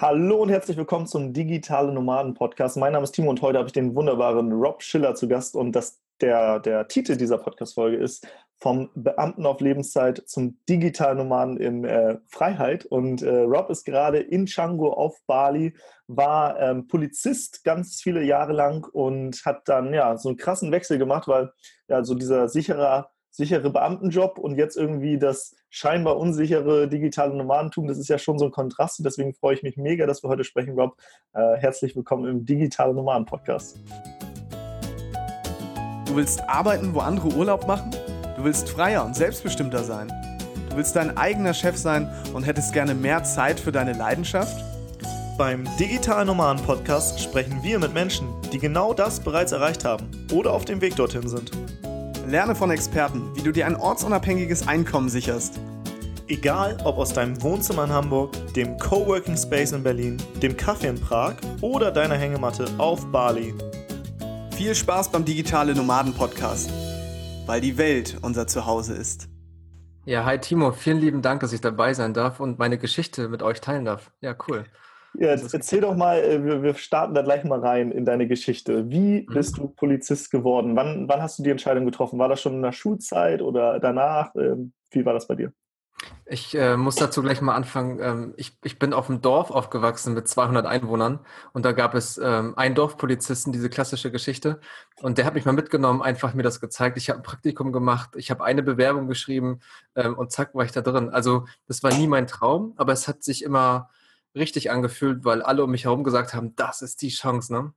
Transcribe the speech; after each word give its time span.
Hallo 0.00 0.40
und 0.40 0.48
herzlich 0.48 0.78
willkommen 0.78 1.06
zum 1.06 1.34
Digitale 1.34 1.92
Nomaden 1.92 2.32
Podcast. 2.32 2.78
Mein 2.78 2.94
Name 2.94 3.04
ist 3.04 3.12
Timo 3.12 3.28
und 3.28 3.42
heute 3.42 3.58
habe 3.58 3.66
ich 3.66 3.74
den 3.74 3.94
wunderbaren 3.94 4.50
Rob 4.50 4.82
Schiller 4.82 5.14
zu 5.14 5.28
Gast 5.28 5.54
und 5.54 5.72
das, 5.72 6.00
der, 6.22 6.58
der 6.58 6.88
Titel 6.88 7.18
dieser 7.18 7.36
Podcast-Folge 7.36 7.98
ist 7.98 8.26
Vom 8.62 8.88
Beamten 8.94 9.44
auf 9.44 9.60
Lebenszeit 9.60 10.22
zum 10.24 10.58
Digitalen 10.70 11.18
Nomaden 11.18 11.58
in 11.58 11.84
äh, 11.84 12.16
Freiheit. 12.28 12.86
Und 12.86 13.20
äh, 13.20 13.40
Rob 13.40 13.68
ist 13.68 13.84
gerade 13.84 14.20
in 14.20 14.46
Canggu 14.46 14.88
auf 14.88 15.18
Bali, 15.26 15.76
war 16.06 16.58
ähm, 16.58 16.86
Polizist 16.88 17.62
ganz 17.62 18.00
viele 18.00 18.22
Jahre 18.22 18.54
lang 18.54 18.88
und 18.90 19.44
hat 19.44 19.68
dann 19.68 19.92
ja 19.92 20.16
so 20.16 20.30
einen 20.30 20.38
krassen 20.38 20.72
Wechsel 20.72 20.96
gemacht, 20.96 21.28
weil 21.28 21.52
ja 21.88 22.04
so 22.04 22.14
dieser 22.14 22.48
sicherer 22.48 23.10
sichere 23.30 23.70
Beamtenjob 23.70 24.38
und 24.38 24.56
jetzt 24.56 24.76
irgendwie 24.76 25.18
das 25.18 25.54
scheinbar 25.70 26.16
unsichere 26.16 26.88
digitale 26.88 27.34
Nomadentum, 27.34 27.86
das 27.86 27.98
ist 27.98 28.08
ja 28.08 28.18
schon 28.18 28.38
so 28.38 28.46
ein 28.46 28.50
Kontrast. 28.50 28.98
Und 28.98 29.04
deswegen 29.04 29.34
freue 29.34 29.54
ich 29.54 29.62
mich 29.62 29.76
mega, 29.76 30.06
dass 30.06 30.22
wir 30.22 30.28
heute 30.28 30.44
sprechen, 30.44 30.78
Rob. 30.78 30.96
Äh, 31.32 31.56
herzlich 31.56 31.94
willkommen 31.94 32.28
im 32.28 32.44
Digitale 32.44 32.92
Nomaden 32.92 33.26
Podcast. 33.26 33.78
Du 36.06 36.16
willst 36.16 36.40
arbeiten, 36.48 36.92
wo 36.94 37.00
andere 37.00 37.28
Urlaub 37.28 37.68
machen? 37.68 37.92
Du 38.36 38.44
willst 38.44 38.68
freier 38.68 39.04
und 39.04 39.14
selbstbestimmter 39.14 39.84
sein? 39.84 40.08
Du 40.70 40.76
willst 40.76 40.96
dein 40.96 41.16
eigener 41.16 41.54
Chef 41.54 41.76
sein 41.76 42.10
und 42.34 42.44
hättest 42.44 42.72
gerne 42.72 42.94
mehr 42.94 43.22
Zeit 43.22 43.60
für 43.60 43.70
deine 43.70 43.92
Leidenschaft? 43.92 44.64
Beim 45.38 45.64
Digital 45.78 46.24
Nomaden 46.24 46.62
Podcast 46.64 47.20
sprechen 47.20 47.62
wir 47.62 47.78
mit 47.78 47.94
Menschen, 47.94 48.28
die 48.52 48.58
genau 48.58 48.92
das 48.92 49.20
bereits 49.20 49.52
erreicht 49.52 49.84
haben 49.84 50.10
oder 50.32 50.52
auf 50.52 50.64
dem 50.64 50.80
Weg 50.80 50.96
dorthin 50.96 51.28
sind. 51.28 51.50
Lerne 52.28 52.54
von 52.54 52.70
Experten, 52.70 53.34
wie 53.34 53.42
du 53.42 53.52
dir 53.52 53.66
ein 53.66 53.76
ortsunabhängiges 53.76 54.68
Einkommen 54.68 55.08
sicherst. 55.08 55.58
Egal 56.28 56.76
ob 56.84 56.98
aus 56.98 57.12
deinem 57.12 57.42
Wohnzimmer 57.42 57.84
in 57.84 57.90
Hamburg, 57.90 58.32
dem 58.54 58.78
Coworking 58.78 59.36
Space 59.36 59.72
in 59.72 59.82
Berlin, 59.82 60.16
dem 60.42 60.56
Kaffee 60.56 60.88
in 60.88 61.00
Prag 61.00 61.34
oder 61.60 61.90
deiner 61.90 62.16
Hängematte 62.16 62.68
auf 62.78 63.04
Bali. 63.10 63.54
Viel 64.56 64.74
Spaß 64.74 65.10
beim 65.10 65.24
Digitale 65.24 65.74
Nomaden 65.74 66.14
Podcast, 66.14 66.70
weil 67.46 67.60
die 67.60 67.76
Welt 67.78 68.18
unser 68.22 68.46
Zuhause 68.46 68.94
ist. 68.94 69.28
Ja, 70.04 70.24
hi 70.24 70.38
Timo, 70.38 70.72
vielen 70.72 70.98
lieben 70.98 71.22
Dank, 71.22 71.40
dass 71.40 71.52
ich 71.52 71.60
dabei 71.60 71.94
sein 71.94 72.14
darf 72.14 72.38
und 72.38 72.58
meine 72.58 72.78
Geschichte 72.78 73.28
mit 73.28 73.42
euch 73.42 73.60
teilen 73.60 73.84
darf. 73.84 74.12
Ja, 74.20 74.36
cool. 74.48 74.64
Ja, 75.14 75.28
erzähl 75.28 75.80
doch 75.80 75.96
mal, 75.96 76.18
äh, 76.18 76.44
wir, 76.44 76.62
wir, 76.62 76.74
starten 76.74 77.14
da 77.14 77.22
gleich 77.22 77.44
mal 77.44 77.60
rein 77.60 77.90
in 77.90 78.04
deine 78.04 78.28
Geschichte. 78.28 78.90
Wie 78.90 79.22
mhm. 79.22 79.34
bist 79.34 79.58
du 79.58 79.68
Polizist 79.68 80.30
geworden? 80.30 80.76
Wann, 80.76 81.08
wann 81.08 81.22
hast 81.22 81.38
du 81.38 81.42
die 81.42 81.50
Entscheidung 81.50 81.84
getroffen? 81.84 82.18
War 82.18 82.28
das 82.28 82.40
schon 82.40 82.54
in 82.54 82.62
der 82.62 82.72
Schulzeit 82.72 83.42
oder 83.42 83.80
danach? 83.80 84.34
Ähm, 84.36 84.72
wie 84.90 85.04
war 85.04 85.12
das 85.12 85.26
bei 85.26 85.34
dir? 85.34 85.52
Ich 86.26 86.54
äh, 86.54 86.76
muss 86.76 86.94
dazu 86.94 87.22
gleich 87.22 87.40
mal 87.40 87.54
anfangen. 87.54 87.98
Ähm, 88.00 88.34
ich, 88.36 88.56
ich 88.62 88.78
bin 88.78 88.92
auf 88.92 89.08
dem 89.08 89.20
Dorf 89.20 89.50
aufgewachsen 89.50 90.14
mit 90.14 90.28
200 90.28 90.64
Einwohnern 90.64 91.18
und 91.52 91.64
da 91.64 91.72
gab 91.72 91.94
es 91.94 92.18
ähm, 92.18 92.56
einen 92.56 92.74
Dorfpolizisten, 92.74 93.52
diese 93.52 93.68
klassische 93.68 94.10
Geschichte. 94.10 94.60
Und 95.02 95.18
der 95.18 95.24
hat 95.24 95.34
mich 95.34 95.44
mal 95.44 95.52
mitgenommen, 95.52 96.02
einfach 96.02 96.32
mir 96.34 96.42
das 96.42 96.60
gezeigt. 96.60 96.96
Ich 96.96 97.10
habe 97.10 97.20
ein 97.20 97.24
Praktikum 97.24 97.72
gemacht, 97.72 98.10
ich 98.16 98.30
habe 98.30 98.44
eine 98.44 98.62
Bewerbung 98.62 99.08
geschrieben 99.08 99.60
ähm, 99.96 100.16
und 100.16 100.30
zack 100.30 100.54
war 100.54 100.64
ich 100.64 100.72
da 100.72 100.80
drin. 100.82 101.10
Also 101.10 101.46
das 101.66 101.82
war 101.82 101.92
nie 101.92 102.06
mein 102.06 102.28
Traum, 102.28 102.74
aber 102.76 102.92
es 102.92 103.08
hat 103.08 103.24
sich 103.24 103.42
immer 103.42 103.90
richtig 104.34 104.70
angefühlt, 104.70 105.24
weil 105.24 105.42
alle 105.42 105.64
um 105.64 105.70
mich 105.70 105.84
herum 105.84 106.04
gesagt 106.04 106.34
haben, 106.34 106.54
das 106.56 106.82
ist 106.82 107.02
die 107.02 107.08
Chance, 107.08 107.52
ne? 107.52 107.72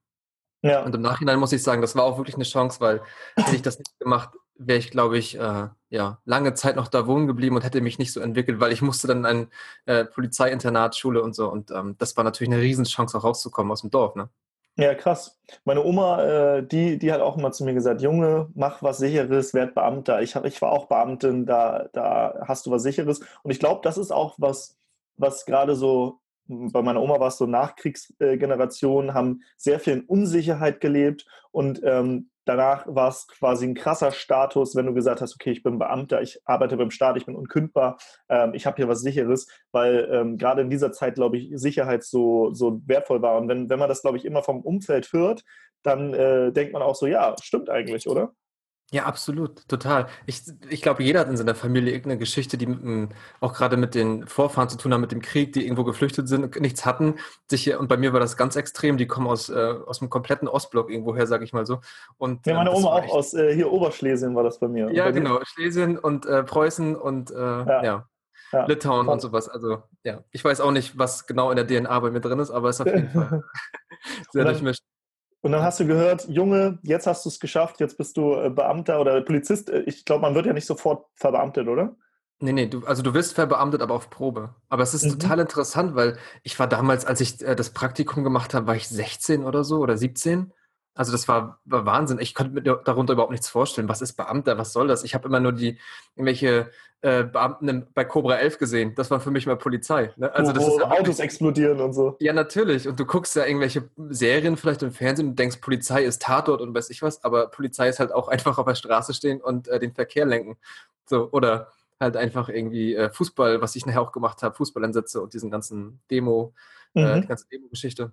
Ja. 0.62 0.84
Und 0.84 0.96
im 0.96 1.02
Nachhinein 1.02 1.40
muss 1.40 1.52
ich 1.52 1.62
sagen, 1.62 1.82
das 1.82 1.96
war 1.96 2.04
auch 2.04 2.18
wirklich 2.18 2.36
eine 2.36 2.46
Chance, 2.46 2.80
weil 2.80 3.02
hätte 3.36 3.56
ich 3.56 3.62
das 3.62 3.78
nicht 3.78 4.00
gemacht, 4.00 4.30
wäre 4.56 4.80
ich, 4.80 4.92
glaube 4.92 5.18
ich, 5.18 5.38
äh, 5.38 5.68
ja, 5.90 6.20
lange 6.26 6.54
Zeit 6.54 6.78
noch 6.78 6.88
da 6.88 7.06
wohnen 7.06 7.28
geblieben 7.28 7.56
und 7.56 7.64
hätte 7.64 7.82
mich 7.82 8.00
nicht 8.00 8.14
so 8.14 8.22
entwickelt, 8.22 8.60
weil 8.60 8.72
ich 8.72 8.82
musste 8.82 9.08
dann 9.08 9.26
ein 9.26 9.48
äh, 9.86 10.06
Polizeiinternat, 10.06 11.04
und 11.04 11.36
so. 11.36 11.52
Und 11.52 11.72
ähm, 11.72 11.96
das 11.98 12.16
war 12.16 12.24
natürlich 12.24 12.54
eine 12.54 12.62
Riesenchance, 12.62 13.18
auch 13.18 13.24
rauszukommen 13.24 13.72
aus 13.72 13.82
dem 13.82 13.92
Dorf, 13.92 14.16
ne? 14.16 14.30
Ja, 14.76 14.96
krass. 14.96 15.40
Meine 15.66 15.84
Oma, 15.84 16.24
äh, 16.24 16.66
die, 16.66 16.98
die 16.98 17.12
hat 17.12 17.22
auch 17.22 17.38
immer 17.38 17.52
zu 17.52 17.64
mir 17.64 17.76
gesagt, 17.76 18.02
Junge, 18.02 18.50
mach 18.56 18.82
was 18.82 18.98
Sicheres, 18.98 19.54
werd 19.54 19.76
Beamter. 19.76 20.22
Ich, 20.24 20.36
hab, 20.36 20.46
ich 20.46 20.60
war 20.64 20.72
auch 20.72 20.88
Beamtin, 20.88 21.46
da, 21.46 21.90
da 21.94 22.44
hast 22.48 22.66
du 22.66 22.72
was 22.72 22.82
Sicheres. 22.82 23.20
Und 23.44 23.52
ich 23.52 23.60
glaube, 23.60 23.82
das 23.84 24.00
ist 24.00 24.12
auch 24.12 24.34
was, 24.40 24.76
was 25.16 25.46
gerade 25.46 25.76
so 25.76 26.22
bei 26.48 26.82
meiner 26.82 27.02
Oma 27.02 27.20
war 27.20 27.30
es 27.30 27.38
so 27.38 27.46
Nachkriegsgenerationen, 27.46 29.14
haben 29.14 29.42
sehr 29.58 29.80
viel 29.80 29.94
in 29.94 30.02
Unsicherheit 30.02 30.82
gelebt 30.82 31.26
und 31.52 31.82
ähm, 31.84 32.30
danach 32.46 32.86
war 32.88 33.10
es 33.10 33.28
quasi 33.28 33.66
ein 33.66 33.76
krasser 33.76 34.12
Status, 34.12 34.76
wenn 34.76 34.86
du 34.86 34.94
gesagt 34.94 35.22
hast, 35.22 35.36
okay, 35.36 35.52
ich 35.52 35.64
bin 35.64 35.80
Beamter, 35.80 36.22
ich 36.22 36.42
arbeite 36.46 36.78
beim 36.78 36.92
Staat, 36.92 37.18
ich 37.18 37.26
bin 37.26 37.36
unkündbar, 37.36 37.98
ähm, 38.30 38.54
ich 38.54 38.66
habe 38.66 38.78
hier 38.78 38.88
was 38.88 39.02
Sicheres, 39.02 39.48
weil 39.72 40.10
ähm, 40.12 40.38
gerade 40.38 40.62
in 40.62 40.70
dieser 40.70 40.92
Zeit, 40.92 41.16
glaube 41.16 41.38
ich, 41.38 41.52
Sicherheit 41.56 42.04
so, 42.04 42.54
so 42.54 42.82
wertvoll 42.86 43.22
war. 43.22 43.38
Und 43.38 43.48
wenn, 43.48 43.70
wenn 43.70 43.80
man 43.80 43.90
das, 43.90 44.02
glaube 44.02 44.18
ich, 44.18 44.26
immer 44.26 44.44
vom 44.44 44.62
Umfeld 44.62 45.14
hört, 45.14 45.44
dann 45.84 46.14
äh, 46.14 46.52
denkt 46.52 46.74
man 46.74 46.82
auch 46.82 46.96
so, 46.96 47.08
ja, 47.08 47.36
stimmt 47.42 47.70
eigentlich, 47.70 48.08
oder? 48.08 48.34
Ja, 48.94 49.06
absolut, 49.06 49.68
total. 49.68 50.06
Ich, 50.28 50.44
ich 50.70 50.84
glaube, 50.84 51.02
jeder 51.02 51.22
hat 51.22 51.28
in 51.28 51.36
seiner 51.36 51.56
Familie 51.56 51.92
irgendeine 51.92 52.20
Geschichte, 52.20 52.60
die 52.60 52.68
mit, 52.68 53.10
auch 53.40 53.56
gerade 53.56 53.76
mit 53.76 53.96
den 53.96 54.28
Vorfahren 54.28 54.70
zu 54.70 54.78
tun 54.78 54.94
hat, 54.94 55.00
mit 55.00 55.12
dem 55.12 55.20
Krieg, 55.20 55.52
die 55.52 55.64
irgendwo 55.64 55.84
geflüchtet 55.84 56.28
sind, 56.28 56.62
nichts 56.62 56.86
hatten. 56.86 57.16
Sich 57.50 57.64
hier, 57.64 57.80
und 57.80 57.88
bei 57.88 57.98
mir 57.98 58.14
war 58.14 58.20
das 58.20 58.38
ganz 58.38 58.56
extrem. 58.56 58.98
Die 58.98 59.08
kommen 59.08 59.26
aus, 59.26 59.50
äh, 59.50 59.74
aus 59.88 59.98
dem 59.98 60.12
kompletten 60.12 60.48
Ostblock 60.48 60.92
irgendwoher, 60.92 61.26
sage 61.26 61.44
ich 61.44 61.54
mal 61.54 61.66
so. 61.66 61.80
Und, 62.20 62.46
ja, 62.46 62.54
meine 62.54 62.70
ähm, 62.70 62.76
Oma 62.76 62.90
auch 62.90 63.10
aus 63.10 63.34
äh, 63.34 63.56
hier 63.56 63.72
Oberschlesien 63.72 64.36
war 64.36 64.44
das 64.44 64.60
bei 64.60 64.68
mir. 64.68 64.92
Ja, 64.92 65.10
genau. 65.10 65.40
Schlesien 65.44 65.98
und 65.98 66.28
äh, 66.28 66.44
Preußen 66.44 66.96
und 66.96 67.32
äh, 67.32 67.36
ja. 67.36 67.84
ja. 67.84 68.08
Ja. 68.52 68.68
Litauen 68.68 69.08
und 69.08 69.20
sowas. 69.20 69.50
Also 69.50 69.82
ja, 70.04 70.24
ich 70.30 70.46
weiß 70.46 70.62
auch 70.62 70.70
nicht, 70.70 71.00
was 71.00 71.26
genau 71.26 71.50
in 71.50 71.56
der 71.56 71.66
DNA 71.66 72.00
bei 72.00 72.12
mir 72.12 72.22
drin 72.22 72.38
ist, 72.38 72.52
aber 72.52 72.70
es 72.70 72.80
ist 72.80 72.82
auf 72.86 72.94
jeden 72.94 73.10
Fall 73.10 73.44
sehr 74.32 74.46
durchmischt. 74.46 74.84
Und 75.44 75.52
dann 75.52 75.62
hast 75.62 75.78
du 75.82 75.86
gehört, 75.86 76.26
Junge, 76.30 76.80
jetzt 76.84 77.06
hast 77.06 77.26
du 77.26 77.30
es 77.30 77.38
geschafft, 77.38 77.82
jetzt 77.82 77.98
bist 77.98 78.16
du 78.16 78.34
äh, 78.34 78.50
Beamter 78.50 79.02
oder 79.02 79.20
Polizist. 79.22 79.70
Äh, 79.70 79.82
ich 79.82 80.06
glaube, 80.06 80.22
man 80.22 80.36
wird 80.36 80.46
ja 80.46 80.54
nicht 80.54 80.66
sofort 80.66 81.06
verbeamtet, 81.16 81.68
oder? 81.68 81.98
Nee, 82.40 82.54
nee, 82.54 82.68
du, 82.68 82.86
also 82.86 83.04
du 83.04 83.14
wirst 83.14 83.36
verbeamtet, 83.36 83.82
aber 83.82 83.94
auf 83.94 84.10
Probe. 84.10 84.56
Aber 84.70 84.84
es 84.84 84.94
ist 84.94 85.04
mhm. 85.04 85.20
total 85.20 85.40
interessant, 85.40 85.96
weil 85.96 86.18
ich 86.44 86.58
war 86.60 86.68
damals, 86.68 87.06
als 87.06 87.20
ich 87.20 87.42
äh, 87.42 87.58
das 87.58 87.72
Praktikum 87.72 88.24
gemacht 88.24 88.54
habe, 88.54 88.68
war 88.68 88.76
ich 88.78 88.88
16 88.88 89.44
oder 89.44 89.66
so 89.66 89.80
oder 89.80 89.98
17. 89.98 90.54
Also 90.96 91.12
das 91.12 91.28
war, 91.28 91.60
war 91.66 91.86
Wahnsinn. 91.86 92.20
Ich 92.20 92.36
konnte 92.36 92.54
mir 92.54 92.62
darunter 92.62 93.14
überhaupt 93.14 93.32
nichts 93.32 93.50
vorstellen. 93.50 93.90
Was 93.90 94.02
ist 94.02 94.14
Beamter? 94.14 94.58
Was 94.58 94.74
soll 94.74 94.88
das? 94.88 95.04
Ich 95.04 95.16
habe 95.16 95.28
immer 95.28 95.40
nur 95.40 95.52
die 95.52 95.80
irgendwelche 96.16 96.70
äh, 97.02 97.24
Beamten 97.24 97.88
bei 97.94 98.06
Cobra 98.06 98.36
11 98.36 98.60
gesehen. 98.60 98.96
Das 98.96 99.10
war 99.10 99.20
für 99.20 99.32
mich 99.32 99.48
mal 99.48 99.58
Polizei. 99.58 100.14
Ne? 100.18 100.34
Also 100.34 100.54
das 100.54 100.68
ist 100.68 100.82
Autos 100.84 101.20
explodieren 101.20 101.82
und 101.82 101.94
so. 101.94 102.16
Ja, 102.20 102.32
natürlich. 102.32 102.88
Und 102.88 103.00
du 103.00 103.06
guckst 103.06 103.36
ja 103.36 103.46
irgendwelche 103.46 103.90
Serien 104.10 104.56
vielleicht 104.56 104.84
im 104.84 104.92
Fernsehen 104.92 105.30
und 105.30 105.40
denkst, 105.40 105.58
Polizei 105.62 106.04
ist 106.04 106.22
Tatort 106.22 106.62
und 106.62 106.76
weiß 106.76 106.92
ich 106.92 107.02
was. 107.02 107.24
Aber 107.24 107.48
Polizei 107.48 107.90
ist 107.90 108.00
halt 108.00 108.12
auch 108.12 108.28
einfach 108.28 108.58
auf 108.60 108.66
der 108.66 108.76
Straße 108.76 109.14
stehen 109.14 109.42
und 109.42 109.68
äh, 109.68 109.80
den 109.80 109.94
Verkehr 109.94 110.26
lenken. 110.26 110.58
So 111.06 111.30
oder 111.32 111.70
halt 112.00 112.18
einfach 112.18 112.50
irgendwie 112.50 112.96
äh, 112.96 113.10
Fußball, 113.10 113.62
was 113.62 113.76
ich 113.76 113.86
nachher 113.86 114.02
auch 114.02 114.12
gemacht 114.12 114.44
habe, 114.44 114.56
Fußballansätze 114.56 115.22
und 115.22 115.34
diesen 115.34 115.50
ganzen 115.50 116.02
Demo, 116.12 116.54
äh, 116.94 117.18
mhm. 117.18 117.22
die 117.22 117.28
ganze 117.28 117.48
Demo-Geschichte. 117.50 118.12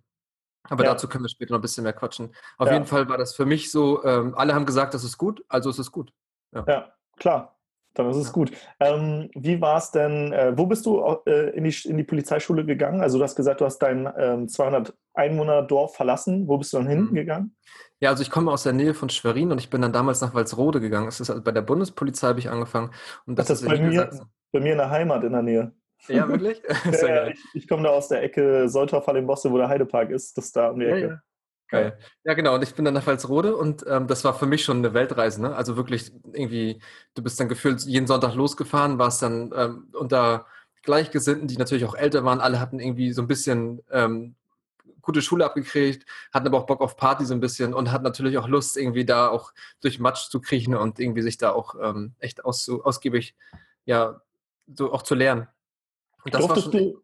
Aber 0.68 0.84
ja. 0.84 0.92
dazu 0.92 1.08
können 1.08 1.24
wir 1.24 1.28
später 1.28 1.52
noch 1.52 1.58
ein 1.58 1.62
bisschen 1.62 1.84
mehr 1.84 1.92
quatschen. 1.92 2.34
Auf 2.58 2.68
ja. 2.68 2.74
jeden 2.74 2.86
Fall 2.86 3.08
war 3.08 3.18
das 3.18 3.34
für 3.34 3.46
mich 3.46 3.70
so, 3.70 4.04
ähm, 4.04 4.34
alle 4.36 4.54
haben 4.54 4.66
gesagt, 4.66 4.94
das 4.94 5.04
ist 5.04 5.18
gut, 5.18 5.44
also 5.48 5.70
ist 5.70 5.78
es 5.78 5.90
gut. 5.90 6.12
Ja, 6.54 6.64
ja 6.66 6.92
klar. 7.16 7.56
Dann 7.94 8.08
ist 8.08 8.18
es 8.18 8.32
gut. 8.32 8.52
Ähm, 8.78 9.30
wie 9.34 9.60
war 9.60 9.76
es 9.76 9.90
denn, 9.90 10.32
äh, 10.32 10.56
wo 10.56 10.66
bist 10.66 10.86
du 10.86 11.02
äh, 11.26 11.50
in, 11.50 11.64
die, 11.64 11.74
in 11.88 11.96
die 11.96 12.04
Polizeischule 12.04 12.64
gegangen? 12.64 13.00
Also 13.00 13.18
du 13.18 13.24
hast 13.24 13.34
gesagt, 13.34 13.60
du 13.60 13.64
hast 13.64 13.78
dein 13.78 14.08
ähm, 14.16 14.48
200 14.48 14.94
Einwohner 15.12 15.62
Dorf 15.62 15.96
verlassen. 15.96 16.46
Wo 16.46 16.56
bist 16.56 16.72
du 16.72 16.76
dann 16.76 16.86
hinten 16.86 17.10
mhm. 17.10 17.16
gegangen? 17.16 17.56
Ja, 17.98 18.10
also 18.10 18.22
ich 18.22 18.30
komme 18.30 18.52
aus 18.52 18.62
der 18.62 18.72
Nähe 18.74 18.94
von 18.94 19.10
Schwerin 19.10 19.50
und 19.50 19.58
ich 19.58 19.70
bin 19.70 19.82
dann 19.82 19.92
damals 19.92 20.20
nach 20.20 20.34
Walsrode 20.34 20.80
gegangen. 20.80 21.08
Es 21.08 21.20
ist 21.20 21.30
also 21.30 21.42
bei 21.42 21.50
der 21.50 21.62
Bundespolizei 21.62 22.28
habe 22.28 22.38
ich 22.38 22.48
angefangen. 22.48 22.90
Und 23.26 23.38
das, 23.38 23.48
das 23.48 23.62
ist 23.62 23.68
bei 23.68 23.78
mir, 23.78 24.08
bei 24.52 24.60
mir 24.60 24.72
in 24.72 24.78
der 24.78 24.90
Heimat 24.90 25.24
in 25.24 25.32
der 25.32 25.42
Nähe. 25.42 25.72
Ja, 26.08 26.28
wirklich? 26.28 26.62
ja, 27.02 27.28
ich, 27.28 27.40
ich 27.54 27.68
komme 27.68 27.84
da 27.84 27.90
aus 27.90 28.08
der 28.08 28.22
Ecke 28.22 28.68
Soltau 28.68 29.00
in 29.14 29.26
Bosse, 29.26 29.50
wo 29.50 29.58
der 29.58 29.68
Heidepark 29.68 30.10
ist. 30.10 30.36
Das 30.36 30.46
ist 30.46 30.56
da 30.56 30.70
um 30.70 30.80
die 30.80 30.86
Ecke. 30.86 31.00
Ja, 31.00 31.08
ja. 31.08 31.22
Geil. 31.70 31.98
Ja, 32.24 32.34
genau. 32.34 32.56
Und 32.56 32.62
ich 32.64 32.74
bin 32.74 32.84
dann 32.84 32.94
nach 32.94 33.06
Walsrode 33.06 33.54
und 33.54 33.84
ähm, 33.88 34.08
das 34.08 34.24
war 34.24 34.34
für 34.34 34.46
mich 34.46 34.64
schon 34.64 34.78
eine 34.78 34.92
Weltreise. 34.92 35.40
Ne? 35.40 35.54
Also 35.54 35.76
wirklich 35.76 36.10
irgendwie, 36.32 36.80
du 37.14 37.22
bist 37.22 37.38
dann 37.38 37.48
gefühlt 37.48 37.82
jeden 37.82 38.08
Sonntag 38.08 38.34
losgefahren, 38.34 38.98
warst 38.98 39.22
dann 39.22 39.52
ähm, 39.54 39.88
unter 39.92 40.46
Gleichgesinnten, 40.82 41.46
die 41.46 41.56
natürlich 41.56 41.84
auch 41.84 41.94
älter 41.94 42.24
waren. 42.24 42.40
Alle 42.40 42.58
hatten 42.58 42.80
irgendwie 42.80 43.12
so 43.12 43.22
ein 43.22 43.28
bisschen 43.28 43.82
ähm, 43.90 44.34
gute 45.00 45.22
Schule 45.22 45.44
abgekriegt, 45.44 46.06
hatten 46.32 46.46
aber 46.46 46.58
auch 46.58 46.66
Bock 46.66 46.80
auf 46.80 46.96
Party 46.96 47.24
so 47.24 47.34
ein 47.34 47.40
bisschen 47.40 47.72
und 47.72 47.92
hatten 47.92 48.04
natürlich 48.04 48.36
auch 48.38 48.48
Lust, 48.48 48.76
irgendwie 48.76 49.04
da 49.04 49.28
auch 49.28 49.52
durch 49.80 50.00
Matsch 50.00 50.28
zu 50.28 50.40
kriechen 50.40 50.74
und 50.74 50.98
irgendwie 50.98 51.22
sich 51.22 51.38
da 51.38 51.52
auch 51.52 51.76
ähm, 51.80 52.14
echt 52.18 52.44
aus, 52.44 52.68
ausgiebig, 52.68 53.36
ja, 53.84 54.20
so 54.74 54.92
auch 54.92 55.02
zu 55.02 55.14
lernen. 55.14 55.46
Durftest 56.24 56.74
du, 56.74 57.00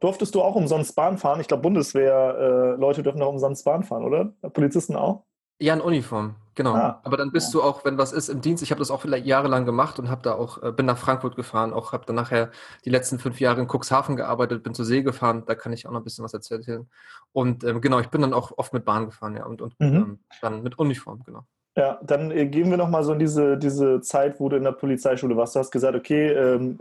durftest 0.00 0.34
du 0.34 0.42
auch 0.42 0.54
umsonst 0.54 0.94
Bahn 0.94 1.18
fahren? 1.18 1.40
Ich 1.40 1.48
glaube, 1.48 1.62
Bundeswehr-Leute 1.62 3.00
äh, 3.00 3.04
dürfen 3.04 3.22
auch 3.22 3.32
umsonst 3.32 3.64
Bahn 3.64 3.82
fahren, 3.82 4.04
oder? 4.04 4.32
Polizisten 4.50 4.96
auch? 4.96 5.24
Ja, 5.60 5.72
in 5.72 5.80
Uniform, 5.80 6.34
genau. 6.56 6.74
Ah, 6.74 7.00
Aber 7.04 7.16
dann 7.16 7.30
bist 7.30 7.54
ja. 7.54 7.60
du 7.60 7.66
auch, 7.66 7.84
wenn 7.84 7.96
was 7.96 8.12
ist, 8.12 8.28
im 8.28 8.40
Dienst. 8.40 8.62
Ich 8.62 8.72
habe 8.72 8.80
das 8.80 8.90
auch 8.90 9.04
jahrelang 9.04 9.64
gemacht 9.64 9.98
und 10.00 10.10
habe 10.10 10.22
da 10.22 10.34
auch, 10.34 10.62
äh, 10.62 10.72
bin 10.72 10.84
nach 10.84 10.98
Frankfurt 10.98 11.36
gefahren, 11.36 11.72
auch 11.72 11.92
habe 11.92 12.04
dann 12.06 12.16
nachher 12.16 12.50
die 12.84 12.90
letzten 12.90 13.20
fünf 13.20 13.38
Jahre 13.38 13.60
in 13.60 13.68
Cuxhaven 13.68 14.16
gearbeitet, 14.16 14.64
bin 14.64 14.74
zur 14.74 14.84
See 14.84 15.02
gefahren, 15.02 15.44
da 15.46 15.54
kann 15.54 15.72
ich 15.72 15.86
auch 15.86 15.92
noch 15.92 16.00
ein 16.00 16.04
bisschen 16.04 16.24
was 16.24 16.34
erzählen. 16.34 16.88
Und 17.32 17.62
ähm, 17.62 17.80
genau, 17.80 18.00
ich 18.00 18.08
bin 18.08 18.20
dann 18.20 18.34
auch 18.34 18.58
oft 18.58 18.72
mit 18.72 18.84
Bahn 18.84 19.06
gefahren, 19.06 19.36
ja, 19.36 19.46
und, 19.46 19.62
und 19.62 19.78
mhm. 19.78 19.94
ähm, 19.94 20.18
dann 20.40 20.62
mit 20.62 20.78
Uniform, 20.78 21.22
genau. 21.24 21.46
Ja, 21.76 21.98
dann 22.04 22.30
äh, 22.30 22.46
gehen 22.46 22.70
wir 22.70 22.76
nochmal 22.76 23.02
so 23.02 23.12
in 23.12 23.18
diese, 23.18 23.58
diese 23.58 24.00
Zeit, 24.00 24.38
wo 24.38 24.48
du 24.48 24.56
in 24.56 24.62
der 24.62 24.72
Polizeischule 24.72 25.36
warst. 25.36 25.56
Du 25.56 25.60
hast 25.60 25.72
gesagt, 25.72 25.96
okay, 25.96 26.28
ähm, 26.28 26.78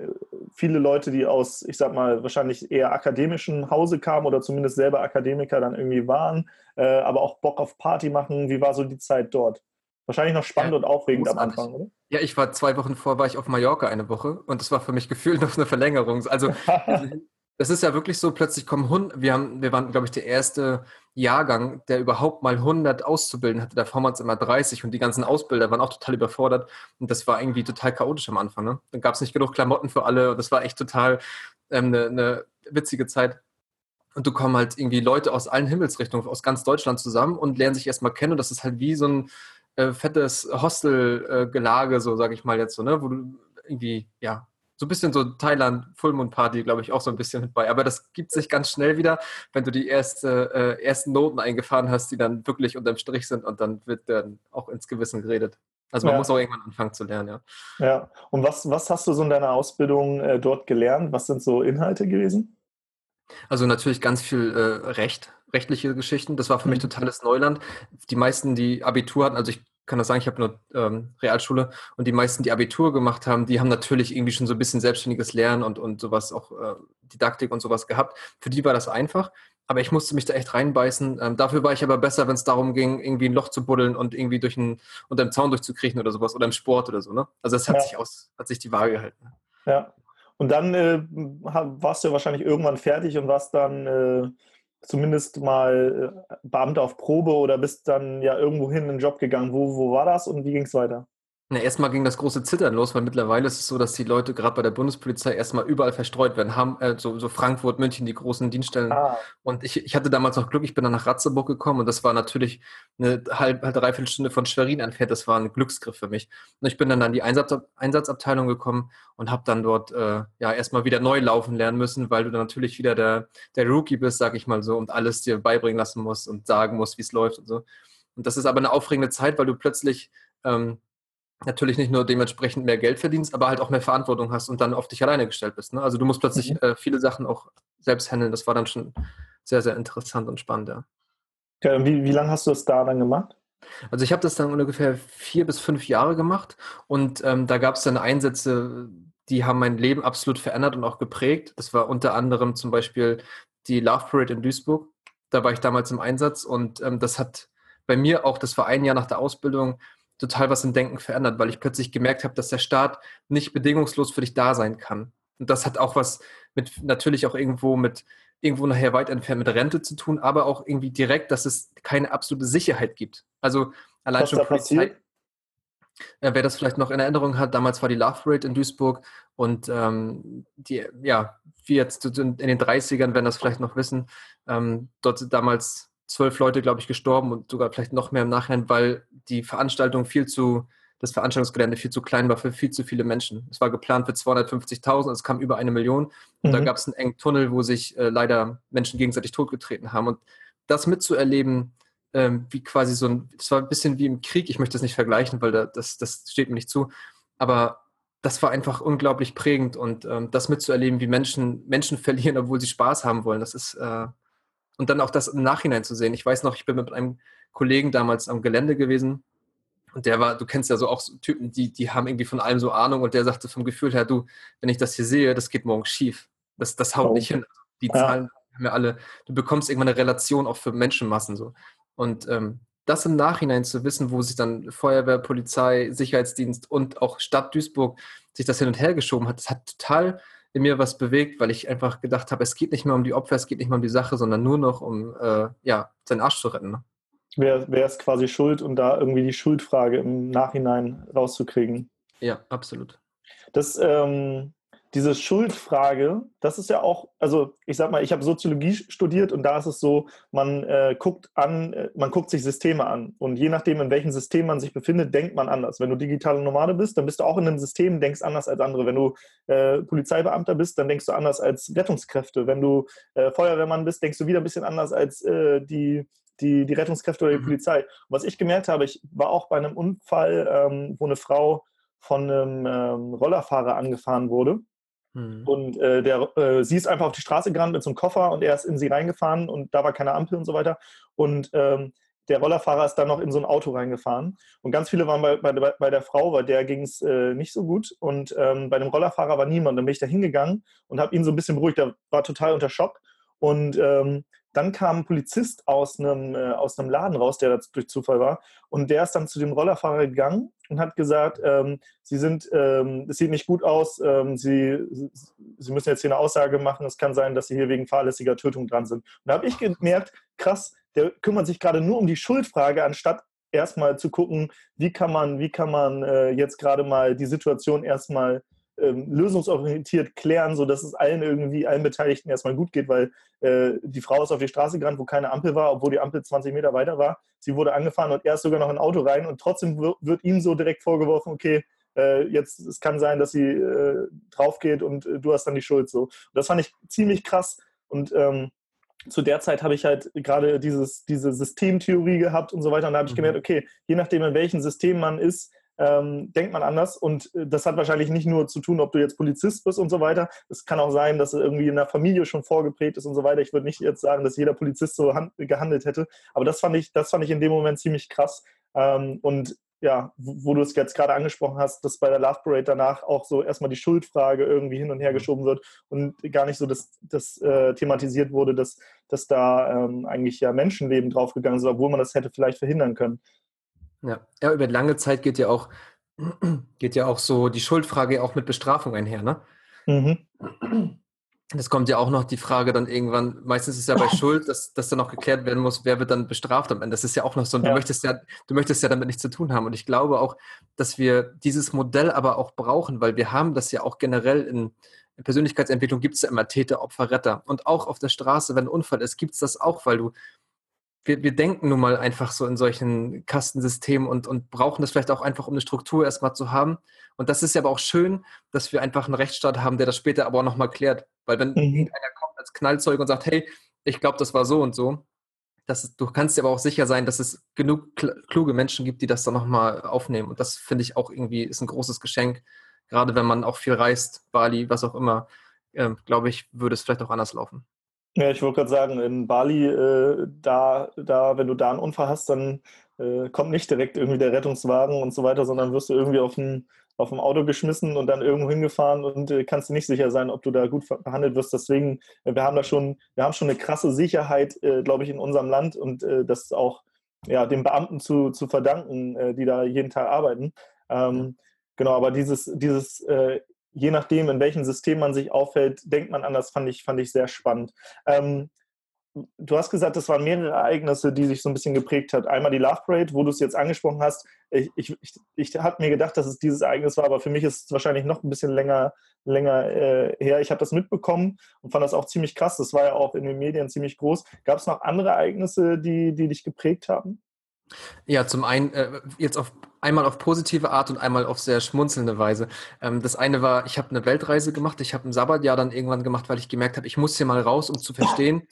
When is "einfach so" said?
411.98-412.46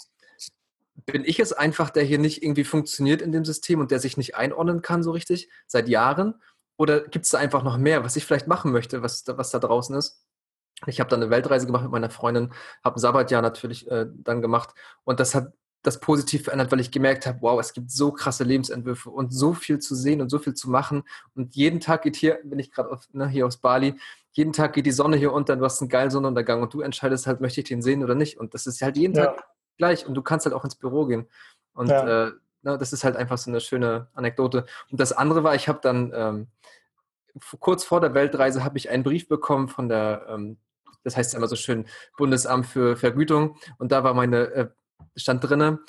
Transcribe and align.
bin 1.05 1.23
ich 1.25 1.39
es 1.39 1.53
einfach, 1.53 1.89
der 1.89 2.03
hier 2.03 2.19
nicht 2.19 2.43
irgendwie 2.43 2.63
funktioniert 2.63 3.21
in 3.21 3.31
dem 3.31 3.45
System 3.45 3.79
und 3.79 3.91
der 3.91 3.99
sich 3.99 4.17
nicht 4.17 4.35
einordnen 4.35 4.81
kann 4.81 5.03
so 5.03 5.11
richtig 5.11 5.49
seit 5.67 5.87
Jahren? 5.87 6.35
Oder 6.77 7.01
gibt 7.01 7.25
es 7.25 7.31
da 7.31 7.37
einfach 7.37 7.63
noch 7.63 7.77
mehr, 7.77 8.03
was 8.03 8.15
ich 8.15 8.25
vielleicht 8.25 8.47
machen 8.47 8.71
möchte, 8.71 9.01
was, 9.01 9.23
da- 9.23 9.37
was 9.37 9.51
da 9.51 9.59
draußen 9.59 9.95
ist? 9.95 10.23
Ich 10.87 10.99
habe 10.99 11.09
dann 11.09 11.21
eine 11.21 11.29
Weltreise 11.31 11.65
gemacht 11.67 11.83
mit 11.83 11.91
meiner 11.91 12.09
Freundin, 12.09 12.53
habe 12.83 12.97
ein 12.97 12.99
Sabbatjahr 12.99 13.41
natürlich 13.41 13.89
äh, 13.89 14.07
dann 14.09 14.41
gemacht 14.41 14.71
und 15.03 15.19
das 15.19 15.35
hat 15.35 15.53
das 15.83 15.99
positiv 15.99 16.43
verändert, 16.43 16.71
weil 16.71 16.79
ich 16.79 16.91
gemerkt 16.91 17.25
habe, 17.25 17.39
wow, 17.41 17.59
es 17.59 17.73
gibt 17.73 17.91
so 17.91 18.11
krasse 18.11 18.43
Lebensentwürfe 18.43 19.09
und 19.09 19.33
so 19.33 19.53
viel 19.53 19.79
zu 19.79 19.95
sehen 19.95 20.21
und 20.21 20.29
so 20.29 20.37
viel 20.39 20.53
zu 20.53 20.69
machen. 20.69 21.03
Und 21.35 21.55
jeden 21.55 21.79
Tag 21.79 22.03
geht 22.03 22.15
hier, 22.15 22.39
bin 22.43 22.59
ich 22.59 22.71
gerade 22.71 22.97
ne, 23.13 23.27
hier 23.27 23.47
aus 23.47 23.57
Bali, 23.57 23.95
jeden 24.33 24.53
Tag 24.53 24.73
geht 24.73 24.85
die 24.85 24.91
Sonne 24.91 25.17
hier 25.17 25.33
unter, 25.33 25.55
du 25.55 25.65
hast 25.65 25.81
einen 25.81 25.89
geilen 25.89 26.11
Sonnenuntergang 26.11 26.61
und 26.61 26.73
du 26.73 26.81
entscheidest 26.81 27.27
halt, 27.27 27.41
möchte 27.41 27.61
ich 27.61 27.67
den 27.67 27.81
sehen 27.81 28.03
oder 28.03 28.15
nicht. 28.15 28.37
Und 28.37 28.53
das 28.53 28.67
ist 28.67 28.81
halt 28.81 28.95
jeden 28.95 29.15
Ja. 29.15 29.27
Tag 29.27 29.43
gleich 29.77 30.05
und 30.05 30.13
du 30.13 30.21
kannst 30.21 30.45
halt 30.45 30.55
auch 30.55 30.63
ins 30.63 30.75
Büro 30.75 31.05
gehen. 31.05 31.27
Und 31.73 31.89
Ja. 31.89 32.27
äh, 32.27 32.31
na, 32.61 32.77
das 32.77 32.93
ist 32.93 33.03
halt 33.03 33.15
einfach 33.15 33.39
so 33.39 33.49
eine 33.49 33.59
schöne 33.59 34.07
Anekdote. 34.13 34.65
Und 34.91 34.99
das 34.99 35.11
andere 35.11 35.43
war, 35.43 35.55
ich 35.55 35.67
habe 35.67 35.79
dann 35.81 36.11
ähm, 36.13 36.47
kurz 37.59 37.83
vor 37.83 38.01
der 38.01 38.13
Weltreise 38.13 38.63
habe 38.63 38.77
ich 38.77 38.89
einen 38.89 39.03
Brief 39.03 39.27
bekommen 39.27 39.67
von 39.67 39.89
der, 39.89 40.25
ähm, 40.29 40.57
das 41.03 41.17
heißt 41.17 41.33
immer 41.33 41.47
so 41.47 41.55
schön, 41.55 41.85
Bundesamt 42.17 42.67
für 42.67 42.95
Vergütung. 42.95 43.57
Und 43.79 43.91
da 43.91 44.03
war 44.03 44.13
meine, 44.13 44.37
äh, 44.51 44.67
stand 45.15 45.43
drinne, 45.43 45.79